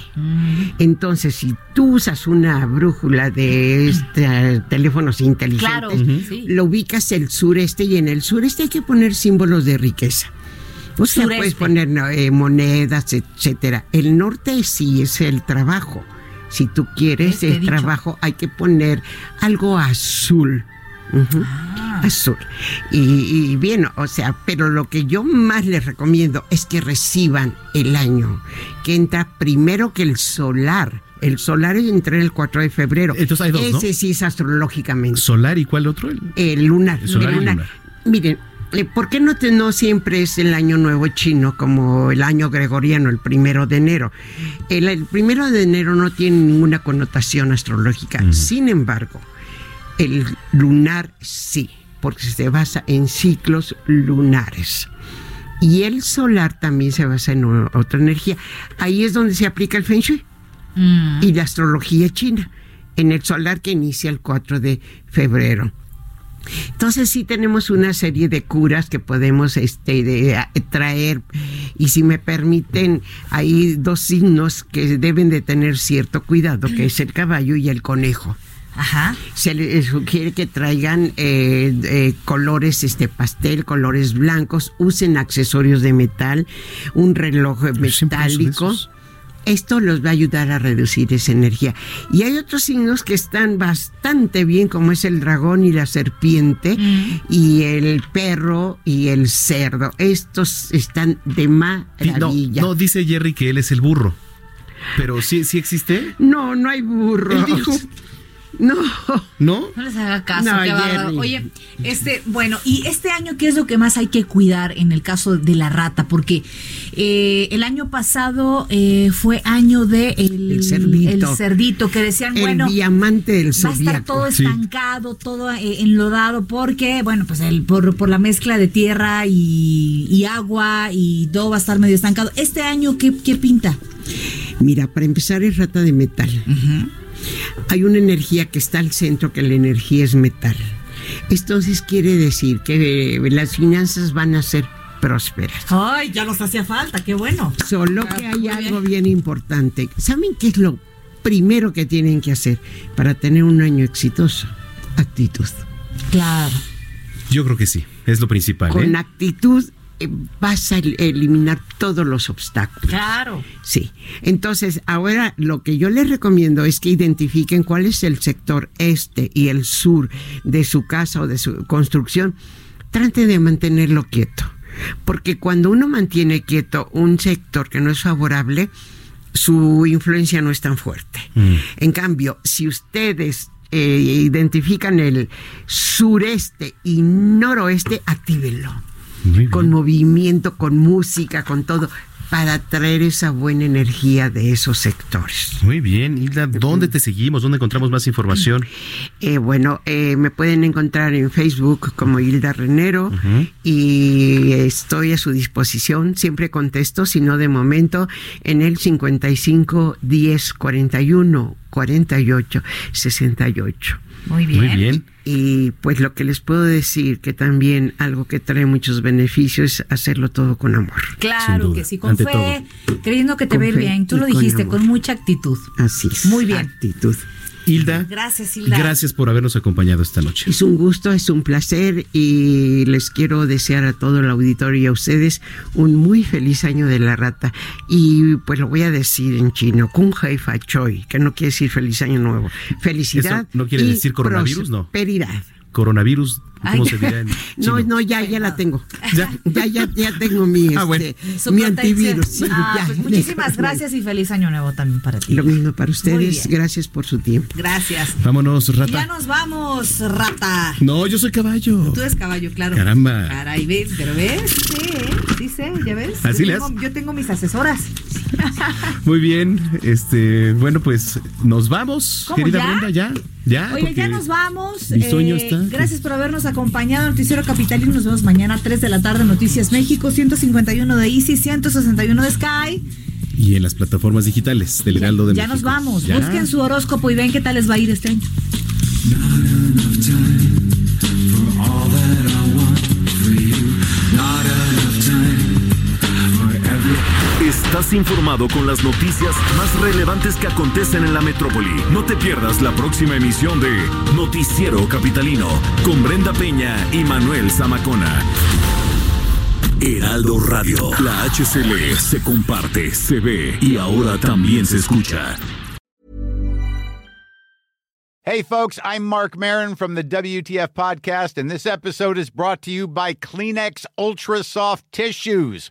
Entonces, 0.78 1.34
si 1.34 1.54
tú 1.74 1.94
usas 1.96 2.26
una 2.26 2.64
brújula 2.66 3.30
de 3.30 3.88
este, 3.88 4.60
teléfonos 4.68 5.20
inteligentes, 5.20 5.68
Claro, 5.68 5.94
Ujú. 5.94 6.20
sí. 6.28 6.44
lo 6.48 6.64
ubicas 6.64 7.12
el 7.12 7.30
sureste 7.30 7.84
y 7.84 7.96
en 7.96 8.08
el 8.08 8.22
sureste 8.22 8.64
hay 8.64 8.68
que 8.68 8.82
poner 8.82 9.14
símbolos 9.14 9.64
de 9.64 9.78
riqueza. 9.78 10.30
O 10.98 11.06
sea, 11.06 11.22
Sureste. 11.24 11.38
puedes 11.38 11.54
poner 11.54 11.88
eh, 12.12 12.30
monedas, 12.30 13.12
etcétera. 13.14 13.86
El 13.92 14.18
norte 14.18 14.62
sí 14.64 15.00
es 15.02 15.20
el 15.22 15.42
trabajo. 15.46 16.04
Si 16.50 16.66
tú 16.66 16.86
quieres 16.96 17.34
Este 17.34 17.46
el 17.48 17.60
dicho. 17.60 17.66
trabajo, 17.72 18.18
hay 18.20 18.32
que 18.32 18.48
poner 18.48 19.02
algo 19.40 19.78
azul. 19.78 20.64
Ah. 21.12 22.00
Azul. 22.04 22.36
Y, 22.90 22.98
y 23.52 23.56
bien, 23.56 23.86
o 23.96 24.06
sea, 24.06 24.34
pero 24.46 24.70
lo 24.70 24.88
que 24.88 25.04
yo 25.04 25.22
más 25.22 25.66
les 25.66 25.84
recomiendo 25.84 26.44
es 26.50 26.64
que 26.66 26.80
reciban 26.80 27.54
el 27.74 27.94
año, 27.96 28.40
que 28.84 28.94
entra 28.94 29.28
primero 29.38 29.92
que 29.92 30.02
el 30.02 30.16
solar. 30.16 31.02
El 31.20 31.38
solar 31.38 31.76
entra 31.76 32.16
el 32.16 32.32
4 32.32 32.62
de 32.62 32.70
febrero. 32.70 33.12
Entonces 33.16 33.44
hay 33.44 33.52
dos, 33.52 33.70
¿no? 33.72 33.78
Ese 33.78 33.92
sí 33.92 34.12
es 34.12 34.22
astrológicamente. 34.22 35.20
¿Solar 35.20 35.58
y 35.58 35.66
cuál 35.66 35.86
otro? 35.86 36.08
El- 36.10 36.20
El 36.36 36.64
lunar. 36.64 36.98
El 37.02 37.08
solar 37.08 37.30
el 37.30 37.36
y 37.36 37.38
lunar. 37.40 37.66
Miren, 38.06 38.38
eh, 38.72 38.84
¿por 38.86 39.10
qué 39.10 39.20
no, 39.20 39.36
te- 39.36 39.52
no 39.52 39.70
siempre 39.72 40.22
es 40.22 40.38
el 40.38 40.54
año 40.54 40.78
nuevo 40.78 41.06
chino 41.08 41.58
como 41.58 42.10
el 42.10 42.22
año 42.22 42.48
gregoriano, 42.48 43.10
el 43.10 43.18
primero 43.18 43.66
de 43.66 43.76
enero? 43.76 44.10
El, 44.70 44.88
el 44.88 45.04
primero 45.04 45.50
de 45.50 45.62
enero 45.64 45.94
no 45.94 46.10
tiene 46.10 46.38
ninguna 46.38 46.78
connotación 46.78 47.52
astrológica. 47.52 48.24
Sin 48.32 48.70
embargo, 48.70 49.20
el 50.04 50.24
lunar 50.52 51.14
sí, 51.20 51.70
porque 52.00 52.22
se 52.24 52.48
basa 52.48 52.82
en 52.86 53.06
ciclos 53.08 53.76
lunares. 53.86 54.88
Y 55.60 55.82
el 55.82 56.02
solar 56.02 56.58
también 56.58 56.90
se 56.92 57.04
basa 57.04 57.32
en 57.32 57.44
otra 57.44 58.00
energía. 58.00 58.36
Ahí 58.78 59.04
es 59.04 59.12
donde 59.12 59.34
se 59.34 59.46
aplica 59.46 59.76
el 59.76 59.84
Feng 59.84 60.00
Shui 60.00 60.24
y 61.20 61.32
la 61.34 61.42
astrología 61.42 62.08
china, 62.08 62.50
en 62.96 63.12
el 63.12 63.22
solar 63.22 63.60
que 63.60 63.72
inicia 63.72 64.08
el 64.08 64.20
4 64.20 64.60
de 64.60 64.80
febrero. 65.06 65.70
Entonces 66.72 67.10
sí 67.10 67.24
tenemos 67.24 67.68
una 67.68 67.92
serie 67.92 68.30
de 68.30 68.42
curas 68.42 68.88
que 68.88 68.98
podemos 68.98 69.58
este, 69.58 70.02
de- 70.02 70.36
a- 70.36 70.50
traer 70.70 71.20
y 71.76 71.88
si 71.88 72.02
me 72.02 72.18
permiten, 72.18 73.02
hay 73.28 73.74
dos 73.76 74.00
signos 74.00 74.64
que 74.64 74.96
deben 74.96 75.28
de 75.28 75.42
tener 75.42 75.76
cierto 75.76 76.22
cuidado, 76.22 76.68
que 76.68 76.86
es 76.86 76.98
el 77.00 77.12
caballo 77.12 77.56
y 77.56 77.68
el 77.68 77.82
conejo. 77.82 78.36
Ajá. 78.76 79.16
Se 79.34 79.54
les 79.54 79.86
sugiere 79.86 80.32
que 80.32 80.46
traigan 80.46 81.12
eh, 81.16 81.74
eh, 81.84 82.14
colores 82.24 82.84
este 82.84 83.08
pastel, 83.08 83.64
colores 83.64 84.14
blancos, 84.14 84.72
usen 84.78 85.16
accesorios 85.16 85.82
de 85.82 85.92
metal, 85.92 86.46
un 86.94 87.14
reloj 87.14 87.62
metálico. 87.78 88.74
Esto 89.46 89.80
los 89.80 90.04
va 90.04 90.10
a 90.10 90.12
ayudar 90.12 90.50
a 90.50 90.58
reducir 90.58 91.12
esa 91.14 91.32
energía. 91.32 91.74
Y 92.12 92.22
hay 92.24 92.36
otros 92.36 92.62
signos 92.64 93.02
que 93.02 93.14
están 93.14 93.56
bastante 93.58 94.44
bien, 94.44 94.68
como 94.68 94.92
es 94.92 95.04
el 95.06 95.18
dragón 95.20 95.64
y 95.64 95.72
la 95.72 95.86
serpiente, 95.86 96.76
y 97.30 97.62
el 97.62 98.02
perro 98.12 98.78
y 98.84 99.08
el 99.08 99.28
cerdo. 99.30 99.92
Estos 99.96 100.70
están 100.72 101.18
de 101.24 101.42
Sí, 101.44 101.48
No, 101.48 101.86
maravilla. 102.12 102.62
no, 102.62 102.74
dice 102.74 103.04
Jerry 103.04 103.32
que 103.32 103.48
él 103.50 103.56
es 103.58 103.72
el 103.72 103.80
burro. 103.80 104.14
Pero 104.98 105.22
sí, 105.22 105.44
sí 105.44 105.56
existe. 105.58 106.14
No, 106.18 106.54
no 106.54 106.68
hay 106.68 106.82
burro. 106.82 107.32
Él 107.38 107.44
dijo. 107.46 107.72
No. 108.58 108.74
¿No? 109.38 109.68
No 109.74 109.82
les 109.82 109.96
haga 109.96 110.24
caso, 110.24 110.50
No, 110.50 110.62
qué. 110.62 111.18
Oye, 111.18 111.46
este, 111.82 112.22
bueno, 112.26 112.58
y 112.64 112.86
este 112.86 113.10
año, 113.10 113.36
¿qué 113.38 113.48
es 113.48 113.54
lo 113.54 113.66
que 113.66 113.78
más 113.78 113.96
hay 113.96 114.08
que 114.08 114.24
cuidar 114.24 114.76
en 114.76 114.92
el 114.92 115.02
caso 115.02 115.36
de 115.36 115.54
la 115.54 115.68
rata? 115.70 116.08
Porque 116.08 116.42
eh, 116.92 117.48
el 117.52 117.62
año 117.62 117.90
pasado 117.90 118.66
eh, 118.68 119.10
fue 119.12 119.40
año 119.44 119.86
de 119.86 120.10
el, 120.18 120.50
El 120.52 120.64
cerdito. 120.64 121.30
el 121.30 121.36
cerdito, 121.36 121.90
que 121.90 122.02
decían, 122.02 122.36
el 122.36 122.42
bueno, 122.42 122.68
diamante 122.68 123.32
del 123.32 123.52
va 123.64 123.70
a 123.70 123.72
estar 123.72 124.04
todo 124.04 124.26
estancado, 124.26 125.14
todo 125.14 125.50
eh, 125.52 125.80
enlodado, 125.80 126.44
porque, 126.46 127.02
bueno, 127.02 127.24
pues 127.26 127.40
el, 127.40 127.62
por, 127.62 127.96
por 127.96 128.08
la 128.08 128.18
mezcla 128.18 128.58
de 128.58 128.68
tierra 128.68 129.26
y, 129.26 130.06
y 130.10 130.24
agua 130.24 130.88
y 130.92 131.28
todo 131.28 131.50
va 131.50 131.56
a 131.56 131.60
estar 131.60 131.78
medio 131.78 131.94
estancado. 131.94 132.30
Este 132.36 132.62
año, 132.62 132.98
¿qué, 132.98 133.16
qué 133.16 133.36
pinta? 133.36 133.78
Mira, 134.58 134.86
para 134.86 135.06
empezar 135.06 135.42
es 135.42 135.56
rata 135.56 135.80
de 135.80 135.92
metal. 135.92 136.28
Hay 137.68 137.84
una 137.84 137.98
energía 137.98 138.46
que 138.46 138.58
está 138.58 138.78
al 138.78 138.92
centro, 138.92 139.32
que 139.32 139.42
la 139.42 139.54
energía 139.54 140.04
es 140.04 140.14
metal. 140.14 140.56
Entonces 141.28 141.82
quiere 141.82 142.16
decir 142.16 142.60
que 142.60 143.16
eh, 143.16 143.30
las 143.30 143.56
finanzas 143.56 144.12
van 144.12 144.34
a 144.34 144.42
ser 144.42 144.66
prósperas. 145.00 145.64
Ay, 145.68 146.10
ya 146.12 146.24
nos 146.24 146.40
hacía 146.40 146.64
falta, 146.64 147.02
qué 147.02 147.14
bueno. 147.14 147.52
Solo 147.66 148.06
que 148.06 148.26
hay 148.26 148.48
algo 148.48 148.80
bien 148.80 149.06
importante. 149.06 149.88
¿Saben 149.96 150.34
qué 150.38 150.48
es 150.48 150.56
lo 150.56 150.78
primero 151.22 151.72
que 151.72 151.86
tienen 151.86 152.20
que 152.20 152.32
hacer 152.32 152.58
para 152.96 153.14
tener 153.14 153.44
un 153.44 153.62
año 153.62 153.84
exitoso? 153.84 154.46
Actitud. 154.96 155.48
Claro. 156.10 156.54
Yo 157.30 157.44
creo 157.44 157.56
que 157.56 157.66
sí. 157.66 157.84
Es 158.06 158.20
lo 158.20 158.28
principal. 158.28 158.70
Con 158.70 158.94
¿eh? 158.94 158.98
actitud 158.98 159.64
vas 160.40 160.72
a 160.72 160.78
el- 160.78 160.96
eliminar 160.98 161.60
todos 161.78 162.06
los 162.06 162.30
obstáculos. 162.30 162.88
Claro. 162.88 163.42
Sí. 163.62 163.90
Entonces, 164.22 164.80
ahora 164.86 165.34
lo 165.36 165.62
que 165.62 165.76
yo 165.78 165.90
les 165.90 166.08
recomiendo 166.08 166.64
es 166.64 166.80
que 166.80 166.90
identifiquen 166.90 167.62
cuál 167.62 167.86
es 167.86 168.02
el 168.04 168.18
sector 168.20 168.70
este 168.78 169.30
y 169.34 169.48
el 169.48 169.64
sur 169.64 170.08
de 170.44 170.64
su 170.64 170.86
casa 170.86 171.20
o 171.22 171.26
de 171.26 171.38
su 171.38 171.64
construcción. 171.66 172.34
Traten 172.90 173.28
de 173.28 173.38
mantenerlo 173.38 174.04
quieto. 174.04 174.44
Porque 175.04 175.38
cuando 175.38 175.70
uno 175.70 175.88
mantiene 175.88 176.42
quieto 176.42 176.88
un 176.92 177.18
sector 177.18 177.68
que 177.68 177.80
no 177.80 177.90
es 177.90 178.00
favorable, 178.00 178.70
su 179.34 179.84
influencia 179.86 180.40
no 180.42 180.50
es 180.50 180.60
tan 180.60 180.76
fuerte. 180.76 181.20
En 181.76 181.92
cambio, 181.92 182.38
si 182.44 182.66
ustedes 182.66 183.50
eh, 183.70 183.78
identifican 184.00 184.98
el 184.98 185.28
sureste 185.66 186.74
y 186.82 187.02
noroeste, 187.02 188.02
actívenlo. 188.06 188.72
Con 189.50 189.70
movimiento, 189.70 190.56
con 190.56 190.78
música, 190.78 191.44
con 191.44 191.64
todo, 191.64 191.88
para 192.30 192.60
traer 192.60 193.02
esa 193.02 193.32
buena 193.32 193.64
energía 193.64 194.30
de 194.30 194.52
esos 194.52 194.78
sectores. 194.78 195.58
Muy 195.62 195.80
bien, 195.80 196.16
Hilda, 196.16 196.46
¿dónde 196.46 196.86
te 196.86 197.00
seguimos? 197.00 197.42
¿Dónde 197.42 197.56
encontramos 197.56 197.90
más 197.90 198.06
información? 198.06 198.64
Eh, 199.20 199.38
bueno, 199.38 199.82
eh, 199.84 200.14
me 200.16 200.30
pueden 200.30 200.62
encontrar 200.62 201.12
en 201.14 201.30
Facebook 201.32 201.92
como 201.96 202.20
Hilda 202.20 202.52
Renero 202.52 203.10
y 203.64 204.52
estoy 204.52 205.12
a 205.12 205.18
su 205.18 205.32
disposición. 205.32 206.16
Siempre 206.16 206.50
contesto, 206.50 207.04
si 207.04 207.20
no 207.20 207.36
de 207.36 207.48
momento, 207.48 208.08
en 208.44 208.62
el 208.62 208.78
55 208.78 209.96
10 210.00 210.54
41 210.54 211.56
48 211.70 212.62
68. 212.92 213.98
Muy 214.26 214.46
bien. 214.46 214.60
Muy 214.60 214.76
bien. 214.76 215.04
Y 215.24 215.72
pues 215.72 216.00
lo 216.00 216.14
que 216.14 216.24
les 216.24 216.40
puedo 216.40 216.62
decir 216.62 217.20
que 217.20 217.32
también 217.32 217.94
algo 217.98 218.24
que 218.24 218.40
trae 218.40 218.66
muchos 218.66 219.02
beneficios 219.02 219.80
es 219.80 219.86
hacerlo 219.90 220.30
todo 220.30 220.56
con 220.56 220.74
amor. 220.74 221.00
Claro 221.18 221.72
que 221.72 221.84
sí, 221.84 221.98
con 221.98 222.10
ante 222.10 222.24
fe, 222.24 222.64
creyendo 223.02 223.36
que 223.36 223.46
te 223.46 223.56
Con 223.56 223.66
fe 223.66 223.72
bien. 223.72 224.06
Tú 224.06 224.16
lo 224.16 224.22
con 224.22 224.32
dijiste, 224.32 224.62
amor. 224.62 224.78
con 224.78 224.86
mucha 224.86 225.12
actitud. 225.12 225.58
Así 225.78 226.08
es. 226.10 226.26
Muy 226.26 226.46
bien. 226.46 226.58
Actitud. 226.60 227.16
Hilda, 227.70 228.06
Gracias, 228.08 228.56
Hilda. 228.56 228.78
gracias 228.78 229.12
por 229.12 229.28
habernos 229.28 229.56
acompañado 229.56 230.02
esta 230.02 230.20
noche. 230.22 230.50
Es 230.50 230.62
un 230.62 230.76
gusto, 230.76 231.12
es 231.12 231.30
un 231.30 231.42
placer 231.42 232.06
y 232.12 232.84
les 232.86 233.10
quiero 233.10 233.46
desear 233.46 233.84
a 233.84 233.92
todo 233.92 234.20
el 234.20 234.28
auditorio 234.28 234.80
y 234.82 234.86
a 234.86 234.92
ustedes 234.92 235.40
un 235.74 235.94
muy 235.96 236.24
feliz 236.24 236.64
año 236.64 236.86
de 236.86 236.98
la 236.98 237.16
rata. 237.16 237.52
Y 237.88 238.36
pues 238.36 238.58
lo 238.58 238.68
voy 238.68 238.82
a 238.82 238.90
decir 238.90 239.36
en 239.36 239.52
chino, 239.52 239.88
Kung 239.92 240.14
Hei 240.22 240.38
Fa 240.38 240.58
Choi, 240.58 241.04
que 241.08 241.18
no 241.18 241.34
quiere 241.34 241.48
decir 241.50 241.70
feliz 241.70 242.02
año 242.02 242.20
nuevo. 242.20 242.50
Felicidad. 242.80 243.46
¿Eso 243.48 243.48
no 243.52 243.66
quiere 243.66 243.84
y 243.84 243.90
decir 243.90 244.12
coronavirus? 244.12 244.70
No. 244.70 244.82
Prosperidad. 244.90 245.42
Coronavirus 245.72 246.42
¿Cómo 246.62 246.84
se 246.84 246.98
dirá 246.98 247.20
en 247.20 247.28
No, 247.56 247.78
chino? 247.78 247.82
no, 247.88 248.00
ya, 248.00 248.22
ya 248.22 248.38
la 248.40 248.56
tengo. 248.56 248.82
Ya, 249.14 249.30
ya, 249.44 249.66
ya, 249.66 249.88
ya 249.94 250.18
tengo 250.18 250.46
mi, 250.46 250.74
Ah, 250.76 250.84
bueno. 250.84 251.04
este, 251.04 251.50
mi 251.50 251.62
antivirus. 251.64 252.26
sí, 252.26 252.44
Ah, 252.50 252.74
ya. 252.78 252.86
pues 252.86 252.98
muchísimas 252.98 253.56
gracias 253.56 253.92
y 253.94 254.02
feliz 254.02 254.30
año 254.30 254.50
nuevo 254.50 254.72
también 254.72 255.00
para 255.00 255.18
ti. 255.20 255.34
Lo 255.34 255.42
mismo 255.44 255.72
para 255.72 255.90
ustedes. 255.90 256.46
Gracias 256.46 256.88
por 256.88 257.06
su 257.06 257.18
tiempo. 257.18 257.54
Gracias. 257.56 258.14
Vámonos, 258.24 258.68
Y 258.68 258.72
ya 258.72 258.78
rata. 258.86 259.06
nos 259.06 259.26
vamos, 259.26 259.98
rata. 260.00 260.74
No, 260.80 261.06
yo 261.06 261.18
soy 261.18 261.30
caballo. 261.30 261.92
Tú 261.94 262.00
eres 262.00 262.14
caballo, 262.14 262.50
claro. 262.52 262.76
Caramba. 262.76 263.26
Caray, 263.28 263.66
ves, 263.66 263.90
pero 263.96 264.14
ves, 264.14 264.50
sí, 264.50 264.76
¿eh? 264.92 265.10
sí 265.38 265.48
sé, 265.48 265.72
ya 265.86 265.94
ves. 265.94 266.24
Así 266.24 266.44
yo, 266.44 266.46
le 266.46 266.52
tengo, 266.54 266.80
yo 266.80 266.92
tengo 266.92 267.12
mis 267.12 267.30
asesoras. 267.30 267.80
Muy 269.04 269.20
bien, 269.20 269.60
este, 269.82 270.52
bueno, 270.52 270.80
pues 270.80 271.18
nos 271.42 271.68
vamos, 271.68 272.24
¿Cómo, 272.26 272.36
querida 272.36 272.58
ya? 272.58 272.66
Brenda, 272.66 272.90
ya, 272.90 273.12
ya. 273.44 273.70
Oye, 273.74 273.80
porque 273.82 273.94
ya 273.94 274.08
nos 274.08 274.26
vamos. 274.28 274.90
mi 274.90 275.02
sueño 275.02 275.34
Eh, 275.36 275.44
está. 275.44 275.58
Gracias 275.76 276.00
por 276.00 276.12
habernos 276.12 276.46
acompañado. 276.50 277.10
Noticiero 277.10 277.42
Capitalino. 277.44 277.92
Nos 277.92 278.04
vemos 278.04 278.22
mañana 278.22 278.54
a 278.54 278.58
3 278.58 278.80
de 278.80 278.88
la 278.88 279.00
tarde. 279.00 279.24
Noticias 279.24 279.72
México, 279.72 280.10
151 280.10 280.96
de 280.96 281.06
Easy, 281.08 281.36
161 281.36 282.22
de 282.22 282.30
Sky. 282.30 282.82
Y 283.36 283.54
en 283.54 283.62
las 283.62 283.74
plataformas 283.74 284.26
digitales 284.26 284.82
del 284.84 284.98
Heraldo 284.98 285.26
de 285.26 285.34
ya 285.34 285.46
nos 285.46 285.62
México. 285.62 285.70
vamos. 285.70 286.06
Ya. 286.06 286.18
Busquen 286.18 286.46
su 286.46 286.60
horóscopo 286.60 287.10
y 287.10 287.14
ven 287.14 287.32
qué 287.32 287.40
tal 287.40 287.54
les 287.54 287.68
va 287.70 287.74
a 287.74 287.78
ir 287.78 287.90
este 287.90 288.10
año. 288.10 288.20
Estás 297.70 297.92
informado 297.92 298.48
con 298.48 298.66
las 298.66 298.82
noticias 298.82 299.32
más 299.56 299.78
relevantes 299.78 300.34
que 300.34 300.48
acontecen 300.48 301.04
en 301.04 301.14
la 301.14 301.20
metrópoli. 301.20 301.84
No 301.92 302.04
te 302.04 302.16
pierdas 302.16 302.60
la 302.60 302.72
próxima 302.72 303.14
emisión 303.14 303.60
de 303.60 303.70
Noticiero 304.16 304.88
Capitalino 304.88 305.46
con 305.84 306.02
Brenda 306.02 306.32
Peña 306.32 306.74
y 306.90 307.04
Manuel 307.04 307.48
Zamacona. 307.48 308.24
Heraldo 309.80 310.40
Radio, 310.40 310.90
la 310.98 311.22
HCL 311.30 311.96
se 311.96 312.20
comparte, 312.24 312.92
se 312.92 313.20
ve 313.20 313.56
y 313.60 313.76
ahora 313.76 314.18
también 314.18 314.66
se 314.66 314.78
escucha. 314.78 315.36
Hey, 318.22 318.42
folks, 318.42 318.78
I'm 318.84 319.04
Mark 319.06 319.36
Marin 319.36 319.74
from 319.74 319.94
the 319.94 320.04
WTF 320.04 320.68
Podcast, 320.74 321.38
and 321.38 321.50
this 321.50 321.64
episode 321.64 322.18
is 322.18 322.28
brought 322.28 322.60
to 322.62 322.70
you 322.70 322.86
by 322.86 323.14
Kleenex 323.14 323.86
Ultra 323.96 324.44
Soft 324.44 324.84
Tissues, 324.92 325.70